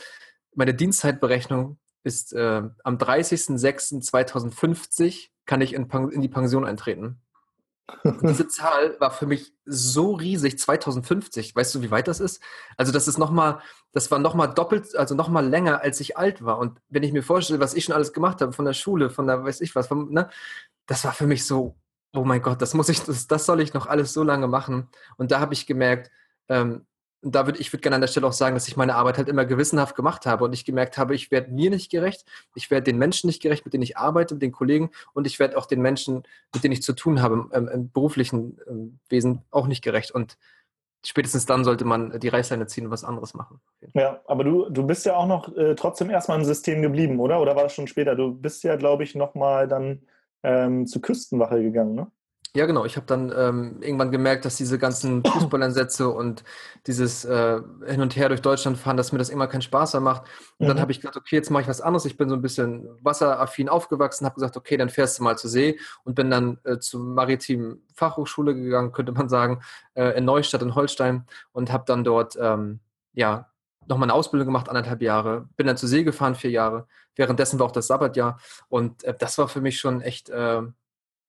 meine 0.54 0.74
Dienstzeitberechnung 0.74 1.78
ist 2.04 2.32
äh, 2.32 2.62
am 2.84 2.96
30.06.2050 2.96 5.30
kann 5.46 5.60
ich 5.60 5.74
in, 5.74 5.90
in 5.90 6.20
die 6.20 6.28
Pension 6.28 6.64
eintreten. 6.64 7.20
Und 8.04 8.22
diese 8.22 8.48
Zahl 8.48 8.96
war 9.00 9.10
für 9.10 9.26
mich 9.26 9.52
so 9.64 10.12
riesig, 10.12 10.58
2050. 10.58 11.54
Weißt 11.54 11.74
du, 11.74 11.82
wie 11.82 11.90
weit 11.90 12.08
das 12.08 12.20
ist? 12.20 12.42
Also 12.76 12.92
das 12.92 13.08
ist 13.08 13.18
noch 13.18 13.30
mal, 13.30 13.60
das 13.92 14.10
war 14.10 14.18
noch 14.18 14.34
mal 14.34 14.46
doppelt, 14.46 14.96
also 14.96 15.14
noch 15.14 15.28
mal 15.28 15.46
länger, 15.46 15.82
als 15.82 16.00
ich 16.00 16.16
alt 16.16 16.44
war. 16.44 16.58
Und 16.58 16.78
wenn 16.88 17.02
ich 17.02 17.12
mir 17.12 17.22
vorstelle, 17.22 17.60
was 17.60 17.74
ich 17.74 17.84
schon 17.84 17.94
alles 17.94 18.12
gemacht 18.12 18.40
habe, 18.40 18.52
von 18.52 18.64
der 18.64 18.72
Schule, 18.72 19.10
von 19.10 19.26
der, 19.26 19.44
weiß 19.44 19.60
ich 19.60 19.74
was, 19.74 19.88
vom, 19.88 20.10
ne, 20.10 20.30
das 20.86 21.04
war 21.04 21.12
für 21.12 21.26
mich 21.26 21.44
so, 21.44 21.76
oh 22.14 22.24
mein 22.24 22.42
Gott, 22.42 22.62
das 22.62 22.74
muss 22.74 22.88
ich, 22.88 23.00
das, 23.00 23.26
das 23.26 23.46
soll 23.46 23.60
ich 23.60 23.74
noch 23.74 23.86
alles 23.86 24.12
so 24.12 24.22
lange 24.22 24.48
machen. 24.48 24.88
Und 25.16 25.30
da 25.30 25.40
habe 25.40 25.54
ich 25.54 25.66
gemerkt, 25.66 26.10
ähm, 26.48 26.86
und 27.22 27.34
da 27.34 27.46
würde 27.46 27.60
ich 27.60 27.72
würde 27.72 27.82
gerne 27.82 27.96
an 27.96 28.00
der 28.00 28.08
Stelle 28.08 28.26
auch 28.26 28.32
sagen, 28.32 28.54
dass 28.54 28.68
ich 28.68 28.76
meine 28.76 28.96
Arbeit 28.96 29.16
halt 29.16 29.28
immer 29.28 29.44
gewissenhaft 29.44 29.94
gemacht 29.94 30.26
habe 30.26 30.44
und 30.44 30.52
ich 30.52 30.64
gemerkt 30.64 30.98
habe, 30.98 31.14
ich 31.14 31.30
werde 31.30 31.52
mir 31.52 31.70
nicht 31.70 31.90
gerecht, 31.90 32.24
ich 32.54 32.70
werde 32.70 32.84
den 32.84 32.98
Menschen 32.98 33.28
nicht 33.28 33.40
gerecht, 33.40 33.64
mit 33.64 33.74
denen 33.74 33.84
ich 33.84 33.96
arbeite, 33.96 34.34
mit 34.34 34.42
den 34.42 34.52
Kollegen 34.52 34.90
und 35.12 35.26
ich 35.26 35.38
werde 35.38 35.56
auch 35.56 35.66
den 35.66 35.80
Menschen, 35.80 36.24
mit 36.52 36.64
denen 36.64 36.72
ich 36.72 36.82
zu 36.82 36.92
tun 36.92 37.22
habe 37.22 37.48
im, 37.52 37.68
im 37.68 37.90
beruflichen 37.92 38.58
ähm, 38.68 38.98
Wesen 39.08 39.42
auch 39.50 39.68
nicht 39.68 39.82
gerecht. 39.82 40.10
Und 40.10 40.36
spätestens 41.04 41.46
dann 41.46 41.64
sollte 41.64 41.84
man 41.84 42.18
die 42.18 42.28
Reißleine 42.28 42.66
ziehen 42.66 42.86
und 42.86 42.90
was 42.90 43.04
anderes 43.04 43.34
machen. 43.34 43.60
Ja, 43.94 44.20
aber 44.26 44.44
du, 44.44 44.68
du 44.68 44.84
bist 44.84 45.06
ja 45.06 45.16
auch 45.16 45.26
noch 45.26 45.56
äh, 45.56 45.74
trotzdem 45.74 46.10
erstmal 46.10 46.38
im 46.38 46.44
System 46.44 46.82
geblieben, 46.82 47.20
oder? 47.20 47.40
Oder 47.40 47.54
war 47.54 47.64
das 47.64 47.74
schon 47.74 47.86
später? 47.86 48.16
Du 48.16 48.34
bist 48.34 48.64
ja, 48.64 48.76
glaube 48.76 49.04
ich, 49.04 49.14
nochmal 49.14 49.68
dann 49.68 50.02
ähm, 50.42 50.86
zur 50.86 51.02
Küstenwache 51.02 51.62
gegangen, 51.62 51.94
ne? 51.94 52.10
Ja, 52.54 52.66
genau. 52.66 52.84
Ich 52.84 52.96
habe 52.96 53.06
dann 53.06 53.32
ähm, 53.34 53.80
irgendwann 53.80 54.10
gemerkt, 54.10 54.44
dass 54.44 54.56
diese 54.56 54.78
ganzen 54.78 55.24
Fußballeinsätze 55.26 56.10
und 56.10 56.44
dieses 56.86 57.24
äh, 57.24 57.60
Hin 57.86 58.02
und 58.02 58.14
Her 58.14 58.28
durch 58.28 58.42
Deutschland 58.42 58.76
fahren, 58.76 58.98
dass 58.98 59.10
mir 59.10 59.18
das 59.18 59.30
immer 59.30 59.46
keinen 59.46 59.62
Spaß 59.62 59.94
mehr 59.94 60.02
macht. 60.02 60.24
Und 60.58 60.66
mhm. 60.66 60.68
dann 60.68 60.80
habe 60.80 60.92
ich 60.92 61.00
gedacht, 61.00 61.16
okay, 61.16 61.36
jetzt 61.36 61.50
mache 61.50 61.62
ich 61.62 61.68
was 61.68 61.80
anderes. 61.80 62.04
Ich 62.04 62.18
bin 62.18 62.28
so 62.28 62.34
ein 62.34 62.42
bisschen 62.42 62.86
wasseraffin 63.00 63.70
aufgewachsen, 63.70 64.26
habe 64.26 64.34
gesagt, 64.34 64.58
okay, 64.58 64.76
dann 64.76 64.90
fährst 64.90 65.18
du 65.18 65.22
mal 65.22 65.38
zur 65.38 65.48
See 65.48 65.78
und 66.04 66.14
bin 66.14 66.30
dann 66.30 66.58
äh, 66.64 66.78
zur 66.78 67.00
maritimen 67.00 67.86
Fachhochschule 67.94 68.54
gegangen, 68.54 68.92
könnte 68.92 69.12
man 69.12 69.30
sagen, 69.30 69.62
äh, 69.94 70.18
in 70.18 70.26
Neustadt 70.26 70.60
in 70.60 70.74
Holstein 70.74 71.24
und 71.52 71.72
habe 71.72 71.84
dann 71.86 72.04
dort 72.04 72.36
ähm, 72.38 72.80
ja 73.14 73.48
nochmal 73.88 74.06
eine 74.06 74.14
Ausbildung 74.14 74.46
gemacht, 74.46 74.68
anderthalb 74.68 75.00
Jahre. 75.00 75.48
Bin 75.56 75.66
dann 75.66 75.78
zur 75.78 75.88
See 75.88 76.04
gefahren, 76.04 76.34
vier 76.34 76.50
Jahre. 76.50 76.86
Währenddessen 77.16 77.58
war 77.58 77.66
auch 77.66 77.72
das 77.72 77.86
Sabbatjahr. 77.86 78.38
Und 78.68 79.04
äh, 79.04 79.14
das 79.18 79.38
war 79.38 79.48
für 79.48 79.62
mich 79.62 79.80
schon 79.80 80.02
echt 80.02 80.28
äh, 80.28 80.62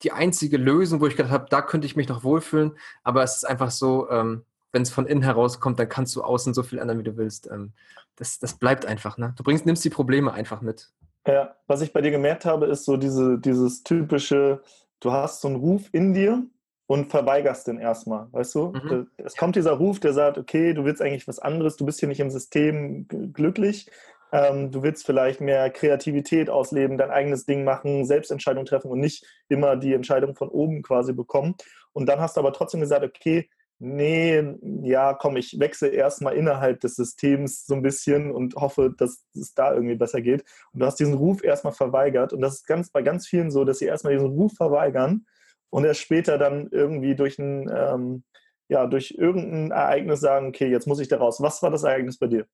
die 0.01 0.12
einzige 0.12 0.57
Lösung, 0.57 1.00
wo 1.00 1.07
ich 1.07 1.15
gedacht 1.15 1.31
habe, 1.31 1.47
da 1.50 1.62
könnte 1.62 1.85
ich 1.85 1.95
mich 1.95 2.09
noch 2.09 2.23
wohlfühlen. 2.23 2.77
Aber 3.03 3.23
es 3.23 3.38
ist 3.38 3.45
einfach 3.45 3.71
so, 3.71 4.09
ähm, 4.09 4.43
wenn 4.71 4.81
es 4.81 4.89
von 4.89 5.05
innen 5.05 5.21
herauskommt, 5.21 5.79
dann 5.79 5.88
kannst 5.88 6.15
du 6.15 6.23
außen 6.23 6.53
so 6.53 6.63
viel 6.63 6.79
ändern, 6.79 7.00
wie 7.00 7.03
du 7.03 7.15
willst. 7.15 7.50
Ähm, 7.50 7.71
das, 8.15 8.39
das 8.39 8.55
bleibt 8.55 8.85
einfach. 8.85 9.17
Ne? 9.17 9.33
Du 9.38 9.43
bringst, 9.43 9.65
nimmst 9.65 9.85
die 9.85 9.89
Probleme 9.89 10.33
einfach 10.33 10.62
mit. 10.62 10.91
Ja, 11.25 11.55
was 11.67 11.81
ich 11.81 11.93
bei 11.93 12.01
dir 12.01 12.12
gemerkt 12.12 12.45
habe, 12.45 12.65
ist 12.65 12.83
so 12.83 12.97
diese, 12.97 13.39
dieses 13.39 13.83
typische, 13.83 14.62
du 15.00 15.12
hast 15.12 15.41
so 15.41 15.47
einen 15.47 15.57
Ruf 15.57 15.83
in 15.93 16.13
dir 16.13 16.43
und 16.85 17.09
verweigerst 17.09 17.67
den 17.67 17.79
erstmal, 17.79 18.27
weißt 18.31 18.55
du? 18.55 18.73
Mhm. 18.73 19.07
Es 19.17 19.35
kommt 19.38 19.55
dieser 19.55 19.71
Ruf, 19.71 20.00
der 20.00 20.13
sagt, 20.13 20.38
okay, 20.38 20.73
du 20.73 20.83
willst 20.83 21.01
eigentlich 21.01 21.27
was 21.27 21.39
anderes, 21.39 21.77
du 21.77 21.85
bist 21.85 22.00
hier 22.00 22.09
nicht 22.09 22.19
im 22.19 22.29
System 22.29 23.07
glücklich, 23.07 23.89
ähm, 24.33 24.71
du 24.71 24.81
willst 24.81 25.05
vielleicht 25.05 25.41
mehr 25.41 25.69
Kreativität 25.69 26.49
ausleben, 26.49 26.97
dein 26.97 27.11
eigenes 27.11 27.45
Ding 27.45 27.63
machen, 27.63 28.03
Selbstentscheidungen 28.05 28.65
treffen 28.65 28.89
und 28.89 28.99
nicht 28.99 29.23
immer 29.47 29.77
die 29.77 29.93
Entscheidung 29.93 30.35
von 30.35 30.49
oben 30.49 30.81
quasi 30.81 31.13
bekommen. 31.13 31.55
Und 31.93 32.07
dann 32.09 32.19
hast 32.19 32.35
du 32.35 32.41
aber 32.41 32.51
trotzdem 32.51 32.81
gesagt, 32.81 33.05
okay, 33.05 33.47
nee, 33.77 34.43
ja, 34.81 35.13
komm, 35.13 35.37
ich 35.37 35.59
wechsle 35.59 35.89
erstmal 35.89 36.33
innerhalb 36.35 36.79
des 36.81 36.95
Systems 36.95 37.65
so 37.67 37.75
ein 37.75 37.83
bisschen 37.83 38.31
und 38.31 38.55
hoffe, 38.55 38.93
dass 38.97 39.23
es 39.35 39.53
da 39.53 39.73
irgendwie 39.73 39.95
besser 39.95 40.21
geht. 40.21 40.43
Und 40.73 40.79
du 40.79 40.85
hast 40.87 40.99
diesen 40.99 41.13
Ruf 41.13 41.43
erstmal 41.43 41.73
verweigert. 41.73 42.33
Und 42.33 42.41
das 42.41 42.55
ist 42.55 42.67
ganz 42.67 42.89
bei 42.89 43.03
ganz 43.03 43.27
vielen 43.27 43.51
so, 43.51 43.65
dass 43.65 43.79
sie 43.79 43.85
erstmal 43.85 44.13
diesen 44.13 44.29
Ruf 44.31 44.53
verweigern 44.55 45.27
und 45.69 45.85
erst 45.85 46.01
später 46.01 46.39
dann 46.39 46.69
irgendwie 46.71 47.15
durch 47.15 47.37
ein, 47.37 47.69
ähm, 47.75 48.23
ja, 48.67 48.87
durch 48.87 49.15
irgendein 49.17 49.71
Ereignis 49.71 50.21
sagen, 50.21 50.47
okay, 50.47 50.69
jetzt 50.69 50.87
muss 50.87 50.99
ich 50.99 51.07
da 51.07 51.17
raus. 51.17 51.39
Was 51.41 51.61
war 51.61 51.69
das 51.69 51.83
Ereignis 51.83 52.17
bei 52.17 52.27
dir? 52.27 52.47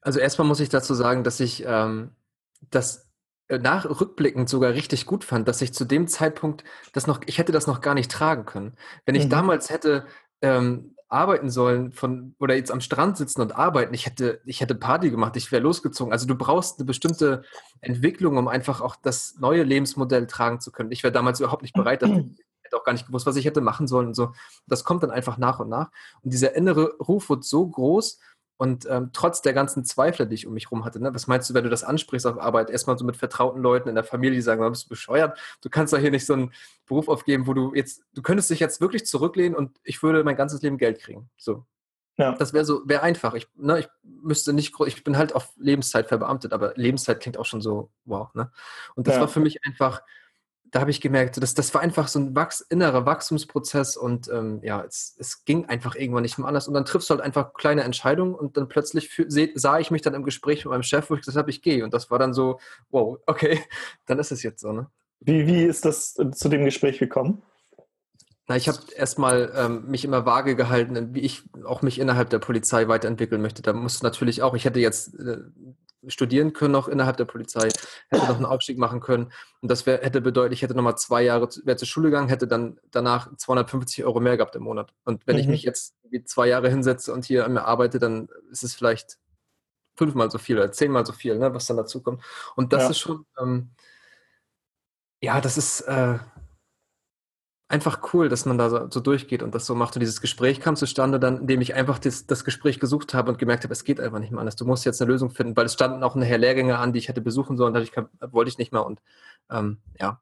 Also 0.00 0.20
erstmal 0.20 0.46
muss 0.46 0.60
ich 0.60 0.68
dazu 0.68 0.94
sagen, 0.94 1.24
dass 1.24 1.40
ich 1.40 1.64
ähm, 1.66 2.12
das 2.70 3.08
äh, 3.48 3.58
nach 3.58 3.84
rückblickend 3.86 4.48
sogar 4.48 4.72
richtig 4.72 5.06
gut 5.06 5.24
fand, 5.24 5.48
dass 5.48 5.62
ich 5.62 5.72
zu 5.72 5.84
dem 5.84 6.06
Zeitpunkt 6.06 6.64
das 6.92 7.06
noch, 7.06 7.20
ich 7.26 7.38
hätte 7.38 7.52
das 7.52 7.66
noch 7.66 7.80
gar 7.80 7.94
nicht 7.94 8.10
tragen 8.10 8.44
können. 8.44 8.76
Wenn 9.06 9.14
ich 9.14 9.24
mhm. 9.24 9.30
damals 9.30 9.70
hätte 9.70 10.06
ähm, 10.42 10.94
arbeiten 11.08 11.48
sollen 11.48 11.90
von 11.90 12.34
oder 12.38 12.54
jetzt 12.54 12.70
am 12.70 12.82
Strand 12.82 13.16
sitzen 13.16 13.40
und 13.40 13.56
arbeiten, 13.56 13.94
ich 13.94 14.04
hätte, 14.04 14.40
ich 14.44 14.60
hätte 14.60 14.74
Party 14.74 15.10
gemacht, 15.10 15.36
ich 15.36 15.50
wäre 15.50 15.62
losgezogen. 15.62 16.12
Also 16.12 16.26
du 16.26 16.34
brauchst 16.34 16.78
eine 16.78 16.86
bestimmte 16.86 17.42
Entwicklung, 17.80 18.36
um 18.36 18.48
einfach 18.48 18.82
auch 18.82 18.96
das 18.96 19.36
neue 19.38 19.62
Lebensmodell 19.62 20.26
tragen 20.26 20.60
zu 20.60 20.70
können. 20.70 20.92
Ich 20.92 21.02
wäre 21.02 21.12
damals 21.12 21.40
überhaupt 21.40 21.62
nicht 21.62 21.74
bereit 21.74 22.02
dafür. 22.02 22.18
Ich 22.18 22.44
hätte 22.62 22.76
auch 22.76 22.84
gar 22.84 22.92
nicht 22.92 23.06
gewusst, 23.06 23.24
was 23.24 23.36
ich 23.36 23.46
hätte 23.46 23.62
machen 23.62 23.86
sollen 23.86 24.08
und 24.08 24.14
so. 24.14 24.32
Das 24.66 24.84
kommt 24.84 25.02
dann 25.02 25.10
einfach 25.10 25.38
nach 25.38 25.58
und 25.58 25.70
nach. 25.70 25.90
Und 26.20 26.34
dieser 26.34 26.54
innere 26.54 26.96
Ruf 26.98 27.30
wird 27.30 27.44
so 27.44 27.66
groß, 27.66 28.18
und 28.58 28.86
ähm, 28.90 29.10
trotz 29.12 29.40
der 29.40 29.52
ganzen 29.52 29.84
Zweifler, 29.84 30.26
die 30.26 30.34
ich 30.34 30.46
um 30.46 30.52
mich 30.52 30.66
herum 30.66 30.84
hatte, 30.84 31.00
ne, 31.00 31.14
was 31.14 31.28
meinst 31.28 31.48
du, 31.48 31.54
wenn 31.54 31.62
du 31.62 31.70
das 31.70 31.84
ansprichst 31.84 32.26
auf 32.26 32.40
Arbeit, 32.40 32.70
erstmal 32.70 32.98
so 32.98 33.04
mit 33.04 33.16
vertrauten 33.16 33.62
Leuten 33.62 33.88
in 33.88 33.94
der 33.94 34.02
Familie, 34.02 34.34
die 34.34 34.42
sagen, 34.42 34.68
bist 34.68 34.86
du 34.86 34.88
bescheuert? 34.88 35.38
Du 35.62 35.70
kannst 35.70 35.92
doch 35.92 35.98
hier 35.98 36.10
nicht 36.10 36.26
so 36.26 36.32
einen 36.34 36.52
Beruf 36.86 37.08
aufgeben, 37.08 37.46
wo 37.46 37.54
du 37.54 37.72
jetzt, 37.72 38.02
du 38.14 38.20
könntest 38.20 38.50
dich 38.50 38.58
jetzt 38.58 38.80
wirklich 38.80 39.06
zurücklehnen 39.06 39.56
und 39.56 39.78
ich 39.84 40.02
würde 40.02 40.24
mein 40.24 40.36
ganzes 40.36 40.60
Leben 40.60 40.76
Geld 40.76 40.98
kriegen. 40.98 41.30
So. 41.36 41.64
Ja. 42.16 42.32
Das 42.32 42.52
wäre 42.52 42.64
so, 42.64 42.82
wäre 42.84 43.02
einfach. 43.02 43.34
Ich, 43.34 43.46
ne, 43.54 43.78
ich 43.78 43.88
müsste 44.02 44.52
nicht, 44.52 44.74
ich 44.86 45.04
bin 45.04 45.16
halt 45.16 45.36
auf 45.36 45.52
Lebenszeit 45.56 46.08
verbeamtet, 46.08 46.52
aber 46.52 46.72
Lebenszeit 46.74 47.20
klingt 47.20 47.38
auch 47.38 47.46
schon 47.46 47.60
so, 47.60 47.92
wow. 48.06 48.34
Ne? 48.34 48.50
Und 48.96 49.06
das 49.06 49.14
ja. 49.14 49.20
war 49.20 49.28
für 49.28 49.38
mich 49.38 49.64
einfach, 49.64 50.02
da 50.70 50.80
habe 50.80 50.90
ich 50.90 51.00
gemerkt, 51.00 51.42
das, 51.42 51.54
das 51.54 51.72
war 51.74 51.80
einfach 51.80 52.08
so 52.08 52.18
ein 52.18 52.34
Wachs, 52.34 52.60
innerer 52.60 53.06
Wachstumsprozess 53.06 53.96
und 53.96 54.28
ähm, 54.28 54.60
ja, 54.62 54.84
es, 54.84 55.16
es 55.18 55.44
ging 55.44 55.66
einfach 55.66 55.94
irgendwann 55.94 56.22
nicht 56.22 56.38
mehr 56.38 56.46
anders. 56.46 56.68
Und 56.68 56.74
dann 56.74 56.84
triffst 56.84 57.08
du 57.08 57.14
halt 57.14 57.22
einfach 57.22 57.54
kleine 57.54 57.84
Entscheidungen 57.84 58.34
und 58.34 58.56
dann 58.56 58.68
plötzlich 58.68 59.08
für, 59.08 59.30
seh, 59.30 59.52
sah 59.54 59.78
ich 59.78 59.90
mich 59.90 60.02
dann 60.02 60.14
im 60.14 60.24
Gespräch 60.24 60.64
mit 60.64 60.72
meinem 60.72 60.82
Chef, 60.82 61.08
wo 61.10 61.14
ich 61.14 61.20
gesagt 61.20 61.36
habe, 61.36 61.50
ich 61.50 61.62
gehe. 61.62 61.84
Und 61.84 61.94
das 61.94 62.10
war 62.10 62.18
dann 62.18 62.34
so, 62.34 62.60
wow, 62.90 63.18
okay, 63.26 63.60
dann 64.06 64.18
ist 64.18 64.32
es 64.32 64.42
jetzt 64.42 64.60
so. 64.60 64.72
Ne? 64.72 64.88
Wie, 65.20 65.46
wie 65.46 65.64
ist 65.64 65.84
das 65.84 66.14
zu 66.14 66.48
dem 66.48 66.64
Gespräch 66.64 66.98
gekommen? 66.98 67.42
Na, 68.48 68.56
ich 68.56 68.66
habe 68.66 68.78
erstmal 68.96 69.52
ähm, 69.54 69.84
mich 69.88 70.06
immer 70.06 70.24
vage 70.24 70.56
gehalten, 70.56 71.14
wie 71.14 71.20
ich 71.20 71.42
auch 71.66 71.82
mich 71.82 71.98
innerhalb 71.98 72.30
der 72.30 72.38
Polizei 72.38 72.88
weiterentwickeln 72.88 73.42
möchte. 73.42 73.60
Da 73.60 73.74
musste 73.74 74.04
natürlich 74.04 74.42
auch, 74.42 74.54
ich 74.54 74.64
hätte 74.64 74.80
jetzt 74.80 75.14
äh, 75.18 75.38
studieren 76.08 76.52
können 76.52 76.72
noch 76.72 76.88
innerhalb 76.88 77.16
der 77.16 77.24
Polizei, 77.24 77.68
hätte 78.08 78.26
noch 78.26 78.36
einen 78.36 78.44
Aufstieg 78.44 78.78
machen 78.78 79.00
können. 79.00 79.32
Und 79.60 79.70
das 79.70 79.86
wär, 79.86 79.98
hätte 80.02 80.20
bedeutet, 80.20 80.52
ich 80.54 80.62
hätte 80.62 80.74
nochmal 80.74 80.98
zwei 80.98 81.22
Jahre 81.22 81.48
wäre 81.64 81.76
zur 81.76 81.88
Schule 81.88 82.08
gegangen, 82.08 82.28
hätte 82.28 82.46
dann 82.46 82.78
danach 82.90 83.34
250 83.36 84.04
Euro 84.04 84.20
mehr 84.20 84.36
gehabt 84.36 84.56
im 84.56 84.62
Monat. 84.62 84.92
Und 85.04 85.26
wenn 85.26 85.36
mhm. 85.36 85.40
ich 85.42 85.48
mich 85.48 85.62
jetzt 85.62 85.94
zwei 86.24 86.48
Jahre 86.48 86.68
hinsetze 86.68 87.12
und 87.12 87.24
hier 87.24 87.44
an 87.44 87.52
mir 87.52 87.64
arbeite, 87.64 87.98
dann 87.98 88.28
ist 88.50 88.64
es 88.64 88.74
vielleicht 88.74 89.18
fünfmal 89.96 90.30
so 90.30 90.38
viel 90.38 90.56
oder 90.56 90.72
zehnmal 90.72 91.04
so 91.04 91.12
viel, 91.12 91.36
ne, 91.38 91.52
was 91.52 91.66
dann 91.66 91.76
dazu 91.76 92.02
kommt. 92.02 92.22
Und 92.56 92.72
das 92.72 92.84
ja. 92.84 92.90
ist 92.90 92.98
schon, 92.98 93.26
ähm, 93.40 93.70
ja, 95.20 95.40
das 95.40 95.58
ist, 95.58 95.80
äh, 95.82 96.18
einfach 97.68 98.12
cool, 98.12 98.28
dass 98.28 98.46
man 98.46 98.56
da 98.56 98.70
so, 98.70 98.90
so, 98.90 99.00
durchgeht 99.00 99.42
und 99.42 99.54
das 99.54 99.66
so 99.66 99.74
macht. 99.74 99.94
Und 99.94 100.00
dieses 100.00 100.20
Gespräch 100.20 100.60
kam 100.60 100.74
zustande 100.74 101.20
dann, 101.20 101.42
indem 101.42 101.60
ich 101.60 101.74
einfach 101.74 101.98
das, 101.98 102.26
das 102.26 102.44
Gespräch 102.44 102.80
gesucht 102.80 103.12
habe 103.12 103.30
und 103.30 103.38
gemerkt 103.38 103.64
habe, 103.64 103.72
es 103.72 103.84
geht 103.84 104.00
einfach 104.00 104.18
nicht 104.18 104.30
mehr 104.30 104.40
anders. 104.40 104.56
Du 104.56 104.64
musst 104.64 104.86
jetzt 104.86 105.02
eine 105.02 105.10
Lösung 105.10 105.30
finden, 105.30 105.56
weil 105.56 105.66
es 105.66 105.74
standen 105.74 106.02
auch 106.02 106.14
nachher 106.14 106.38
Lehrgänge 106.38 106.78
an, 106.78 106.92
die 106.92 106.98
ich 106.98 107.08
hätte 107.08 107.20
besuchen 107.20 107.56
sollen, 107.56 107.74
dadurch 107.74 107.92
kam, 107.92 108.08
wollte 108.20 108.48
ich 108.48 108.58
nicht 108.58 108.72
mehr 108.72 108.86
und 108.86 109.00
ähm, 109.50 109.78
ja, 110.00 110.20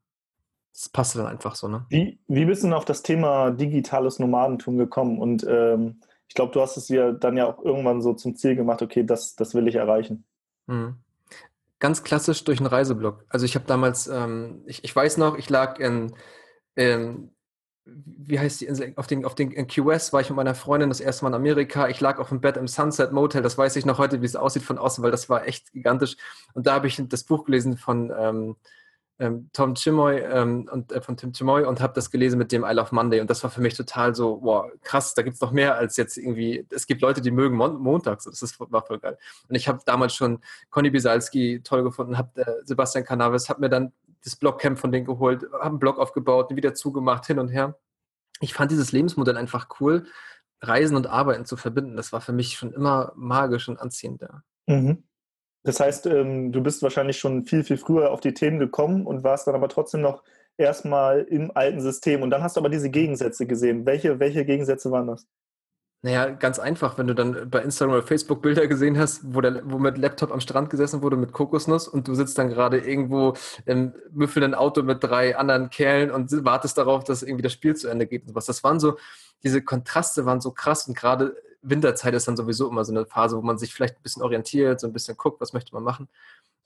das 0.73 0.89
passte 0.89 1.19
dann 1.19 1.29
einfach 1.29 1.55
so. 1.55 1.69
Ne? 1.69 1.87
Wie, 1.89 2.19
wie 2.27 2.45
bist 2.45 2.63
du 2.63 2.67
denn 2.67 2.75
auf 2.75 2.85
das 2.85 3.03
Thema 3.03 3.51
digitales 3.51 4.19
Nomadentum 4.19 4.77
gekommen? 4.77 5.19
Und 5.19 5.47
ähm, 5.49 6.01
ich 6.29 6.35
glaube, 6.35 6.53
du 6.53 6.61
hast 6.61 6.77
es 6.77 6.87
dir 6.87 7.13
dann 7.13 7.37
ja 7.37 7.47
auch 7.47 7.65
irgendwann 7.65 8.03
so 8.03 8.13
zum 8.13 8.35
Ziel 8.35 8.57
gemacht, 8.57 8.83
okay, 8.83 9.05
das, 9.05 9.37
das 9.37 9.55
will 9.55 9.69
ich 9.69 9.77
erreichen. 9.77 10.25
Mhm 10.67 10.97
ganz 11.79 12.03
klassisch 12.03 12.43
durch 12.45 12.59
einen 12.59 12.69
Reiseblog. 12.69 13.27
Also 13.29 13.45
ich 13.45 13.55
habe 13.55 13.67
damals, 13.67 14.07
ähm, 14.07 14.63
ich, 14.67 14.83
ich 14.83 14.97
weiß 14.97 15.19
noch, 15.19 15.37
ich 15.37 15.51
lag 15.51 15.79
in, 15.79 16.15
in 16.75 17.31
wie 17.87 18.39
heißt 18.39 18.61
die 18.61 18.67
Insel? 18.67 18.93
Auf 18.97 19.07
den, 19.07 19.25
auf 19.25 19.35
den 19.35 19.53
in 19.53 19.69
QS 19.69 20.13
war 20.13 20.21
ich 20.21 20.29
mit 20.29 20.37
meiner 20.37 20.55
Freundin 20.55 20.89
das 20.89 21.01
erste 21.01 21.25
Mal 21.25 21.31
in 21.31 21.35
Amerika. 21.35 21.89
Ich 21.89 22.01
lag 22.01 22.19
auf 22.19 22.31
dem 22.31 22.41
Bett 22.41 22.57
im 22.57 22.67
Sunset 22.67 23.13
Motel. 23.13 23.43
Das 23.43 23.57
weiß 23.57 23.77
ich 23.77 23.87
noch 23.87 23.99
heute, 23.99 24.23
wie 24.23 24.27
es 24.27 24.35
aussieht 24.35 24.65
von 24.65 24.79
außen, 24.79 25.05
weil 25.05 25.13
das 25.13 25.29
war 25.29 25.47
echt 25.47 25.73
gigantisch. 25.73 26.17
Und 26.55 26.67
da 26.67 26.75
habe 26.75 26.89
ich 26.89 27.01
das 27.09 27.25
Buch 27.25 27.45
gelesen 27.45 27.77
von 27.77 28.13
ähm, 28.17 28.57
ähm, 29.19 29.49
Tom 29.53 29.75
Chimoy 29.75 30.19
ähm, 30.19 30.69
und 30.71 30.93
äh, 30.93 31.01
von 31.01 31.17
Tim 31.17 31.33
Chimoy 31.33 31.65
und 31.65 31.81
habe 31.81 31.95
das 31.95 32.11
gelesen 32.11 32.39
mit 32.39 32.53
dem 32.53 32.65
I 32.65 32.73
Love 32.73 32.95
Monday. 32.95 33.21
Und 33.21 33.31
das 33.31 33.43
war 33.45 33.51
für 33.51 33.61
mich 33.61 33.75
total 33.75 34.15
so, 34.15 34.41
wow, 34.43 34.71
krass, 34.83 35.15
da 35.15 35.23
gibt 35.23 35.37
es 35.37 35.41
noch 35.41 35.53
mehr 35.53 35.77
als 35.77 35.97
jetzt 35.97 36.19
irgendwie. 36.19 36.67
Es 36.71 36.87
gibt 36.87 37.03
Leute, 37.03 37.21
die 37.21 37.31
mögen 37.31 37.57
Mon 37.57 37.81
montags. 37.81 38.25
Das 38.25 38.43
ist, 38.43 38.59
war 38.59 38.85
voll 38.85 38.99
geil. 38.99 39.17
Und 39.49 39.55
ich 39.55 39.69
habe 39.69 39.81
damals 39.87 40.15
schon 40.15 40.41
Conny 40.71 40.91
Bisalski 40.91 41.61
toll 41.63 41.83
gefunden, 41.83 42.19
habe 42.19 42.43
äh, 42.43 42.65
Sebastian 42.65 43.05
Canaves, 43.05 43.49
habe 43.49 43.61
mir 43.61 43.69
dann 43.69 43.93
das 44.27 44.37
Blockcamp 44.37 44.79
von 44.79 44.91
denen 44.91 45.07
geholt, 45.07 45.45
habe 45.53 45.65
einen 45.67 45.79
Blog 45.79 45.99
aufgebaut, 45.99 46.55
wieder 46.55 46.75
zugemacht, 46.75 47.27
hin 47.27 47.39
und 47.39 47.49
her. 47.49 47.79
Ich 48.41 48.55
fand 48.55 48.73
dieses 48.73 48.91
Lebensmodell 48.91 49.37
einfach 49.37 49.69
cool, 49.81 50.07
Reisen 50.61 50.97
und 50.97 51.07
Arbeiten 51.07 51.45
zu 51.45 51.57
verbinden. 51.57 51.97
Das 51.97 52.13
war 52.13 52.21
für 52.21 52.33
mich 52.33 52.55
schon 52.55 52.73
immer 52.73 53.13
magisch 53.15 53.69
und 53.69 53.79
anziehend. 53.79 54.23
Ja. 54.23 54.43
Mhm. 54.67 55.05
Das 55.63 55.79
heißt, 55.79 56.07
ähm, 56.07 56.51
du 56.51 56.61
bist 56.61 56.83
wahrscheinlich 56.83 57.19
schon 57.19 57.45
viel, 57.45 57.63
viel 57.63 57.77
früher 57.77 58.11
auf 58.11 58.21
die 58.21 58.35
Themen 58.35 58.59
gekommen 58.59 59.07
und 59.07 59.23
warst 59.23 59.47
dann 59.47 59.55
aber 59.55 59.69
trotzdem 59.69 60.01
noch 60.01 60.25
erstmal 60.57 61.21
im 61.23 61.53
alten 61.55 61.81
System. 61.81 62.23
Und 62.23 62.31
dann 62.31 62.43
hast 62.43 62.57
du 62.57 62.61
aber 62.61 62.69
diese 62.69 62.91
Gegensätze 62.91 63.47
gesehen. 63.47 63.87
Welche, 63.87 64.19
welche 64.19 64.45
Gegensätze 64.45 64.91
waren 64.91 65.07
das? 65.07 65.27
Naja, 66.07 66.31
ganz 66.31 66.61
einfach, 66.61 66.99
wenn 66.99 67.09
du 67.09 67.17
dann 67.17 67.51
bei 67.51 67.61
Instagram 67.63 67.97
oder 67.97 68.07
Facebook 68.07 68.41
Bilder 68.41 68.69
gesehen 68.69 68.97
hast, 68.97 69.23
wo, 69.25 69.41
der, 69.41 69.69
wo 69.69 69.77
mit 69.77 69.99
Laptop 69.99 70.31
am 70.31 70.39
Strand 70.39 70.71
gesessen 70.71 71.03
wurde 71.03 71.17
mit 71.17 71.33
Kokosnuss 71.33 71.89
und 71.89 72.07
du 72.07 72.15
sitzt 72.15 72.39
dann 72.39 72.49
gerade 72.49 72.79
irgendwo 72.79 73.35
im 73.65 73.93
müffelnden 74.13 74.55
Auto 74.55 74.85
mit 74.85 75.03
drei 75.03 75.37
anderen 75.37 75.69
Kerlen 75.69 76.13
und 76.13 76.31
wartest 76.45 76.79
darauf, 76.79 77.03
dass 77.03 77.25
irgendwie 77.25 77.43
das 77.43 77.55
Spiel 77.55 77.75
zu 77.75 77.89
Ende 77.89 78.07
geht 78.07 78.29
und 78.29 78.37
was. 78.37 78.47
Das 78.47 78.63
waren 78.63 78.79
so, 78.79 78.99
diese 79.43 79.63
Kontraste 79.63 80.25
waren 80.27 80.41
so 80.41 80.53
krass 80.53 80.87
und 80.87 80.97
gerade 80.97 81.35
Winterzeit 81.63 82.15
ist 82.15 82.29
dann 82.29 82.37
sowieso 82.37 82.71
immer 82.71 82.85
so 82.85 82.93
eine 82.93 83.05
Phase, 83.05 83.37
wo 83.37 83.43
man 83.43 83.59
sich 83.59 83.75
vielleicht 83.75 83.97
ein 83.97 84.03
bisschen 84.05 84.23
orientiert, 84.23 84.79
so 84.79 84.87
ein 84.87 84.93
bisschen 84.93 85.17
guckt, 85.17 85.41
was 85.41 85.55
möchte 85.55 85.75
man 85.75 85.83
machen. 85.83 86.09